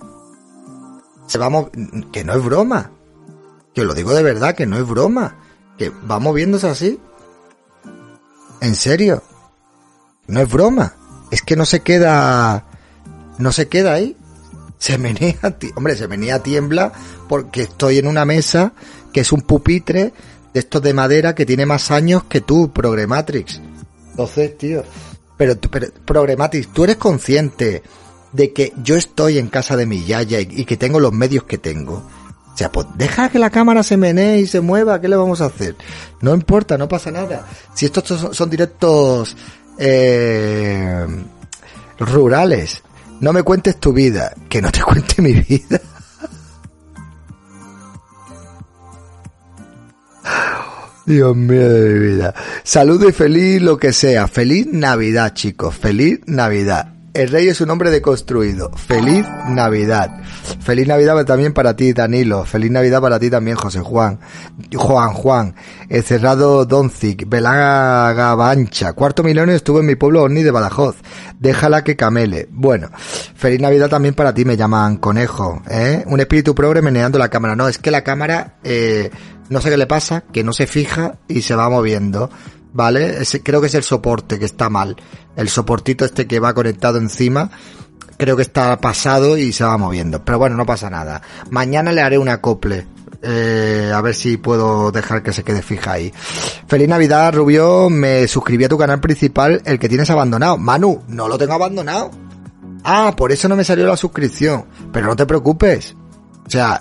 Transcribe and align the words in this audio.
Se 1.26 1.38
va 1.38 1.50
que 2.12 2.24
no 2.24 2.32
es 2.34 2.44
broma. 2.44 2.90
Que 3.74 3.84
lo 3.84 3.94
digo 3.94 4.12
de 4.12 4.22
verdad, 4.22 4.54
que 4.54 4.66
no 4.66 4.76
es 4.76 4.86
broma. 4.86 5.36
Que 5.78 5.90
va 5.90 6.18
moviéndose 6.18 6.68
así. 6.68 7.00
En 8.60 8.74
serio. 8.74 9.22
No 10.26 10.40
es 10.40 10.50
broma. 10.50 10.94
Es 11.30 11.42
que 11.42 11.56
no 11.56 11.64
se 11.64 11.80
queda. 11.80 12.64
No 13.38 13.52
se 13.52 13.68
queda 13.68 13.94
ahí. 13.94 14.16
Se 14.78 14.96
menea, 14.96 15.36
hombre, 15.76 15.94
se 15.94 16.08
menea 16.08 16.42
tiembla 16.42 16.92
porque 17.28 17.62
estoy 17.62 17.98
en 17.98 18.06
una 18.06 18.24
mesa 18.24 18.72
que 19.12 19.20
es 19.20 19.30
un 19.30 19.42
pupitre 19.42 20.14
de 20.54 20.60
estos 20.60 20.80
de 20.80 20.94
madera 20.94 21.34
que 21.34 21.44
tiene 21.44 21.66
más 21.66 21.90
años 21.90 22.24
que 22.24 22.40
tú, 22.40 22.72
Progrematrix. 22.72 23.60
Entonces, 24.10 24.56
tío, 24.56 24.82
pero, 25.40 25.56
pero 25.58 25.86
Progrematis, 26.04 26.68
tú 26.68 26.84
eres 26.84 26.96
consciente 26.96 27.82
de 28.30 28.52
que 28.52 28.74
yo 28.82 28.96
estoy 28.96 29.38
en 29.38 29.48
casa 29.48 29.74
de 29.74 29.86
mi 29.86 30.04
yaya 30.04 30.38
y, 30.38 30.66
que 30.66 30.76
tengo 30.76 31.00
los 31.00 31.14
medios 31.14 31.44
que 31.44 31.56
tengo. 31.56 32.06
O 32.52 32.56
sea, 32.58 32.70
pues 32.70 32.86
deja 32.96 33.30
que 33.30 33.38
la 33.38 33.48
cámara 33.48 33.82
se 33.82 33.96
menee 33.96 34.40
y 34.40 34.46
se 34.46 34.60
mueva, 34.60 35.00
¿qué 35.00 35.08
le 35.08 35.16
vamos 35.16 35.40
a 35.40 35.46
hacer? 35.46 35.76
No 36.20 36.34
importa, 36.34 36.76
no 36.76 36.88
pasa 36.88 37.10
nada. 37.10 37.46
Si 37.72 37.86
estos 37.86 38.36
son, 38.36 38.50
directos 38.50 39.34
eh, 39.78 41.06
rurales, 41.98 42.82
no 43.20 43.32
me 43.32 43.42
cuentes 43.42 43.80
tu 43.80 43.94
vida, 43.94 44.34
que 44.50 44.60
no 44.60 44.70
te 44.70 44.82
cuente 44.84 45.22
mi 45.22 45.32
vida. 45.32 45.80
Dios 51.10 51.34
mío 51.34 51.68
de 51.68 51.90
mi 51.90 51.98
vida. 51.98 52.34
Salud 52.62 53.04
y 53.04 53.10
feliz 53.10 53.60
lo 53.60 53.78
que 53.78 53.92
sea. 53.92 54.28
Feliz 54.28 54.68
Navidad, 54.70 55.34
chicos. 55.34 55.74
Feliz 55.74 56.20
Navidad. 56.26 56.94
El 57.12 57.28
rey 57.30 57.48
es 57.48 57.60
un 57.60 57.68
hombre 57.70 57.90
deconstruido. 57.90 58.70
Feliz 58.76 59.26
Navidad. 59.48 60.22
Feliz 60.60 60.86
Navidad 60.86 61.24
también 61.24 61.52
para 61.52 61.74
ti, 61.74 61.92
Danilo. 61.92 62.44
Feliz 62.44 62.70
Navidad 62.70 63.00
para 63.00 63.18
ti 63.18 63.28
también, 63.28 63.56
José 63.56 63.80
Juan. 63.80 64.20
Juan 64.72 65.12
Juan. 65.12 65.56
El 65.88 66.04
cerrado 66.04 66.64
Doncic. 66.64 67.28
Belaga 67.28 68.32
Bancha. 68.36 68.92
Cuarto 68.92 69.24
milenio 69.24 69.56
estuvo 69.56 69.80
en 69.80 69.86
mi 69.86 69.96
pueblo 69.96 70.22
Orni 70.22 70.44
de 70.44 70.52
Badajoz. 70.52 70.94
Déjala 71.40 71.82
que 71.82 71.96
camele. 71.96 72.46
Bueno. 72.52 72.88
Feliz 73.34 73.60
Navidad 73.60 73.88
también 73.88 74.14
para 74.14 74.32
ti, 74.32 74.44
me 74.44 74.56
llaman 74.56 74.98
conejo. 74.98 75.60
¿eh? 75.68 76.04
Un 76.06 76.20
espíritu 76.20 76.54
progre 76.54 76.82
meneando 76.82 77.18
la 77.18 77.30
cámara. 77.30 77.56
No, 77.56 77.66
es 77.66 77.78
que 77.78 77.90
la 77.90 78.04
cámara, 78.04 78.58
eh, 78.62 79.10
no 79.50 79.60
sé 79.60 79.68
qué 79.68 79.76
le 79.76 79.86
pasa, 79.86 80.22
que 80.32 80.42
no 80.42 80.52
se 80.54 80.66
fija 80.66 81.18
y 81.28 81.42
se 81.42 81.54
va 81.54 81.68
moviendo. 81.68 82.30
¿vale? 82.72 83.18
creo 83.42 83.60
que 83.60 83.66
es 83.66 83.74
el 83.74 83.82
soporte 83.82 84.38
que 84.38 84.44
está 84.44 84.68
mal. 84.68 84.96
El 85.36 85.48
soportito 85.48 86.04
este 86.04 86.26
que 86.26 86.40
va 86.40 86.54
conectado 86.54 86.98
encima, 86.98 87.50
creo 88.16 88.36
que 88.36 88.42
está 88.42 88.76
pasado 88.78 89.36
y 89.36 89.52
se 89.52 89.64
va 89.64 89.76
moviendo. 89.78 90.24
Pero 90.24 90.38
bueno, 90.38 90.56
no 90.56 90.66
pasa 90.66 90.90
nada. 90.90 91.22
Mañana 91.50 91.92
le 91.92 92.02
haré 92.02 92.18
un 92.18 92.28
acople. 92.28 92.86
Eh, 93.22 93.92
a 93.94 94.00
ver 94.00 94.14
si 94.14 94.38
puedo 94.38 94.90
dejar 94.92 95.22
que 95.22 95.32
se 95.32 95.42
quede 95.42 95.62
fija 95.62 95.92
ahí. 95.92 96.12
Feliz 96.66 96.88
Navidad, 96.88 97.34
Rubio. 97.34 97.90
Me 97.90 98.26
suscribí 98.28 98.64
a 98.64 98.68
tu 98.68 98.78
canal 98.78 99.00
principal, 99.00 99.60
el 99.64 99.78
que 99.78 99.88
tienes 99.88 100.10
abandonado. 100.10 100.56
Manu, 100.56 101.02
no 101.08 101.28
lo 101.28 101.36
tengo 101.36 101.54
abandonado. 101.54 102.10
Ah, 102.82 103.14
por 103.16 103.30
eso 103.30 103.48
no 103.48 103.56
me 103.56 103.64
salió 103.64 103.86
la 103.86 103.96
suscripción. 103.96 104.64
Pero 104.92 105.06
no 105.06 105.16
te 105.16 105.26
preocupes. 105.26 105.94
O 106.46 106.50
sea, 106.50 106.80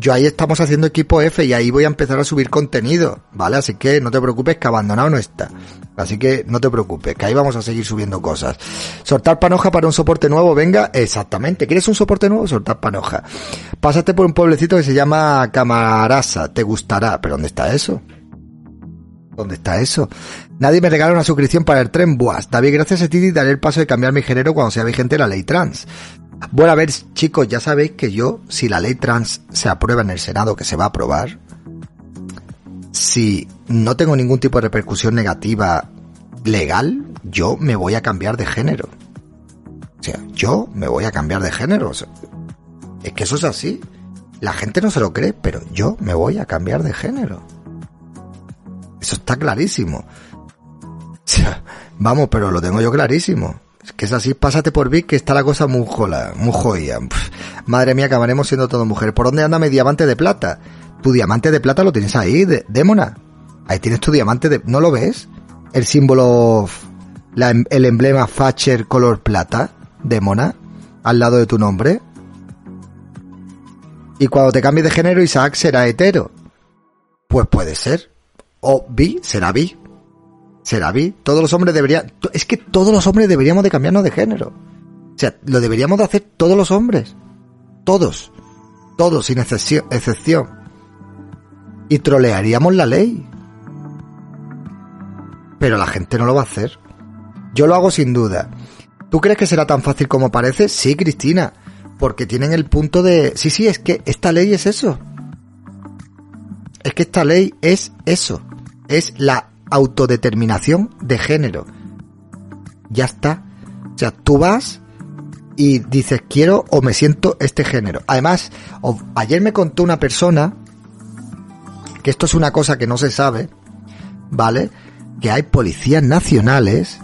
yo 0.00 0.14
ahí 0.14 0.24
estamos 0.24 0.58
haciendo 0.60 0.86
equipo 0.86 1.20
F 1.20 1.44
y 1.44 1.52
ahí 1.52 1.70
voy 1.70 1.84
a 1.84 1.88
empezar 1.88 2.18
a 2.18 2.24
subir 2.24 2.48
contenido, 2.48 3.20
¿vale? 3.32 3.58
Así 3.58 3.74
que 3.74 4.00
no 4.00 4.10
te 4.10 4.20
preocupes 4.20 4.56
que 4.56 4.66
abandonado 4.66 5.10
no 5.10 5.18
está. 5.18 5.50
Así 5.96 6.18
que 6.18 6.44
no 6.48 6.58
te 6.58 6.70
preocupes, 6.70 7.14
que 7.14 7.26
ahí 7.26 7.34
vamos 7.34 7.54
a 7.56 7.62
seguir 7.62 7.84
subiendo 7.84 8.22
cosas. 8.22 8.56
Soltar 9.02 9.38
panoja 9.38 9.70
para 9.70 9.86
un 9.86 9.92
soporte 9.92 10.30
nuevo, 10.30 10.54
venga, 10.54 10.90
exactamente. 10.94 11.66
¿Quieres 11.66 11.86
un 11.88 11.94
soporte 11.94 12.30
nuevo? 12.30 12.46
Soltar 12.46 12.80
panoja. 12.80 13.22
Pásate 13.78 14.14
por 14.14 14.24
un 14.24 14.32
pueblecito 14.32 14.76
que 14.76 14.82
se 14.82 14.94
llama 14.94 15.50
Camarasa, 15.52 16.52
te 16.52 16.62
gustará. 16.62 17.20
¿Pero 17.20 17.34
dónde 17.34 17.48
está 17.48 17.74
eso? 17.74 18.00
¿Dónde 19.36 19.56
está 19.56 19.80
eso? 19.80 20.08
Nadie 20.58 20.80
me 20.80 20.90
regala 20.90 21.12
una 21.12 21.24
suscripción 21.24 21.64
para 21.64 21.80
el 21.80 21.90
tren 21.90 22.16
Buas. 22.16 22.50
David, 22.50 22.74
gracias 22.74 23.02
a 23.02 23.08
ti 23.08 23.30
daré 23.32 23.50
el 23.50 23.60
paso 23.60 23.80
de 23.80 23.86
cambiar 23.86 24.12
mi 24.12 24.22
género 24.22 24.54
cuando 24.54 24.70
sea 24.70 24.84
vigente 24.84 25.18
la 25.18 25.26
ley 25.26 25.42
trans. 25.42 25.86
Bueno, 26.52 26.72
a 26.72 26.74
ver, 26.74 26.90
chicos, 27.14 27.46
ya 27.48 27.60
sabéis 27.60 27.92
que 27.92 28.12
yo, 28.12 28.40
si 28.48 28.68
la 28.68 28.80
ley 28.80 28.94
trans 28.94 29.42
se 29.52 29.68
aprueba 29.68 30.02
en 30.02 30.10
el 30.10 30.18
Senado, 30.18 30.56
que 30.56 30.64
se 30.64 30.76
va 30.76 30.84
a 30.84 30.88
aprobar, 30.88 31.38
si 32.92 33.46
no 33.68 33.96
tengo 33.96 34.16
ningún 34.16 34.40
tipo 34.40 34.58
de 34.58 34.62
repercusión 34.62 35.14
negativa 35.14 35.88
legal, 36.44 37.04
yo 37.22 37.56
me 37.56 37.76
voy 37.76 37.94
a 37.94 38.02
cambiar 38.02 38.36
de 38.36 38.46
género. 38.46 38.88
O 39.98 40.02
sea, 40.02 40.18
yo 40.32 40.68
me 40.74 40.88
voy 40.88 41.04
a 41.04 41.12
cambiar 41.12 41.42
de 41.42 41.52
género. 41.52 41.92
es 43.02 43.12
que 43.12 43.24
eso 43.24 43.36
es 43.36 43.44
así. 43.44 43.80
La 44.40 44.54
gente 44.54 44.80
no 44.80 44.90
se 44.90 45.00
lo 45.00 45.12
cree, 45.12 45.34
pero 45.34 45.60
yo 45.72 45.96
me 46.00 46.14
voy 46.14 46.38
a 46.38 46.46
cambiar 46.46 46.82
de 46.82 46.94
género. 46.94 47.42
Eso 49.00 49.16
está 49.16 49.36
clarísimo. 49.36 50.04
O 51.12 51.18
sea, 51.24 51.62
vamos, 51.98 52.28
pero 52.30 52.50
lo 52.50 52.60
tengo 52.60 52.80
yo 52.80 52.90
clarísimo. 52.90 53.60
Que 53.96 54.04
es 54.04 54.12
así, 54.12 54.34
pásate 54.34 54.72
por 54.72 54.90
Vic 54.90 55.06
que 55.06 55.16
está 55.16 55.34
la 55.34 55.44
cosa 55.44 55.66
muy 55.66 55.86
jola, 55.88 56.32
muy 56.36 56.52
joya. 56.52 56.98
madre 57.66 57.94
mía, 57.94 58.06
acabaremos 58.06 58.48
siendo 58.48 58.68
todo 58.68 58.84
mujer. 58.84 59.14
¿Por 59.14 59.26
dónde 59.26 59.42
anda 59.42 59.58
mi 59.58 59.68
diamante 59.68 60.06
de 60.06 60.16
plata? 60.16 60.58
Tu 61.02 61.12
diamante 61.12 61.50
de 61.50 61.60
plata 61.60 61.82
lo 61.82 61.92
tienes 61.92 62.14
ahí, 62.14 62.44
de, 62.44 62.64
démona. 62.68 63.16
Ahí 63.66 63.78
tienes 63.78 64.00
tu 64.00 64.10
diamante 64.12 64.48
de... 64.48 64.60
¿No 64.64 64.80
lo 64.80 64.90
ves? 64.90 65.28
El 65.72 65.86
símbolo, 65.86 66.68
em, 67.36 67.64
el 67.70 67.84
emblema 67.84 68.26
Facher 68.26 68.86
color 68.86 69.20
plata, 69.20 69.70
démona, 70.02 70.54
al 71.02 71.18
lado 71.18 71.36
de 71.36 71.46
tu 71.46 71.58
nombre. 71.58 72.02
Y 74.18 74.26
cuando 74.26 74.52
te 74.52 74.60
cambies 74.60 74.84
de 74.84 74.90
género, 74.90 75.22
Isaac 75.22 75.54
será 75.54 75.86
hetero. 75.86 76.30
Pues 77.28 77.46
puede 77.46 77.74
ser. 77.74 78.10
O 78.60 78.84
bi, 78.88 79.20
será 79.22 79.52
bi. 79.52 79.79
Será 80.70 80.92
vi. 80.92 81.10
Todos 81.24 81.42
los 81.42 81.52
hombres 81.52 81.74
deberían... 81.74 82.12
Es 82.32 82.44
que 82.44 82.56
todos 82.56 82.92
los 82.92 83.04
hombres 83.08 83.28
deberíamos 83.28 83.64
de 83.64 83.70
cambiarnos 83.70 84.04
de 84.04 84.12
género. 84.12 84.52
O 85.16 85.18
sea, 85.18 85.36
lo 85.44 85.60
deberíamos 85.60 85.98
de 85.98 86.04
hacer 86.04 86.20
todos 86.36 86.56
los 86.56 86.70
hombres. 86.70 87.16
Todos. 87.82 88.30
Todos, 88.96 89.26
sin 89.26 89.38
excepción. 89.40 90.48
Y 91.88 91.98
trolearíamos 91.98 92.72
la 92.72 92.86
ley. 92.86 93.28
Pero 95.58 95.76
la 95.76 95.88
gente 95.88 96.18
no 96.18 96.24
lo 96.24 96.36
va 96.36 96.42
a 96.42 96.44
hacer. 96.44 96.78
Yo 97.52 97.66
lo 97.66 97.74
hago 97.74 97.90
sin 97.90 98.12
duda. 98.12 98.48
¿Tú 99.10 99.20
crees 99.20 99.38
que 99.38 99.48
será 99.48 99.66
tan 99.66 99.82
fácil 99.82 100.06
como 100.06 100.30
parece? 100.30 100.68
Sí, 100.68 100.94
Cristina. 100.94 101.52
Porque 101.98 102.26
tienen 102.26 102.52
el 102.52 102.66
punto 102.66 103.02
de... 103.02 103.32
Sí, 103.34 103.50
sí, 103.50 103.66
es 103.66 103.80
que 103.80 104.02
esta 104.04 104.30
ley 104.30 104.54
es 104.54 104.66
eso. 104.66 105.00
Es 106.84 106.94
que 106.94 107.02
esta 107.02 107.24
ley 107.24 107.54
es 107.60 107.90
eso. 108.04 108.40
Es 108.86 109.14
la 109.18 109.49
autodeterminación 109.70 110.94
de 111.00 111.18
género. 111.18 111.66
Ya 112.90 113.04
está. 113.04 113.44
O 113.94 113.98
sea, 113.98 114.10
tú 114.10 114.38
vas 114.38 114.80
y 115.56 115.78
dices 115.78 116.22
quiero 116.28 116.64
o 116.70 116.82
me 116.82 116.94
siento 116.94 117.36
este 117.40 117.64
género. 117.64 118.02
Además, 118.06 118.50
ayer 119.14 119.40
me 119.40 119.52
contó 119.52 119.82
una 119.82 119.98
persona 119.98 120.54
que 122.02 122.10
esto 122.10 122.26
es 122.26 122.34
una 122.34 122.50
cosa 122.52 122.78
que 122.78 122.86
no 122.86 122.96
se 122.96 123.10
sabe, 123.10 123.50
¿vale? 124.30 124.70
Que 125.20 125.30
hay 125.30 125.42
policías 125.42 126.02
nacionales 126.02 126.98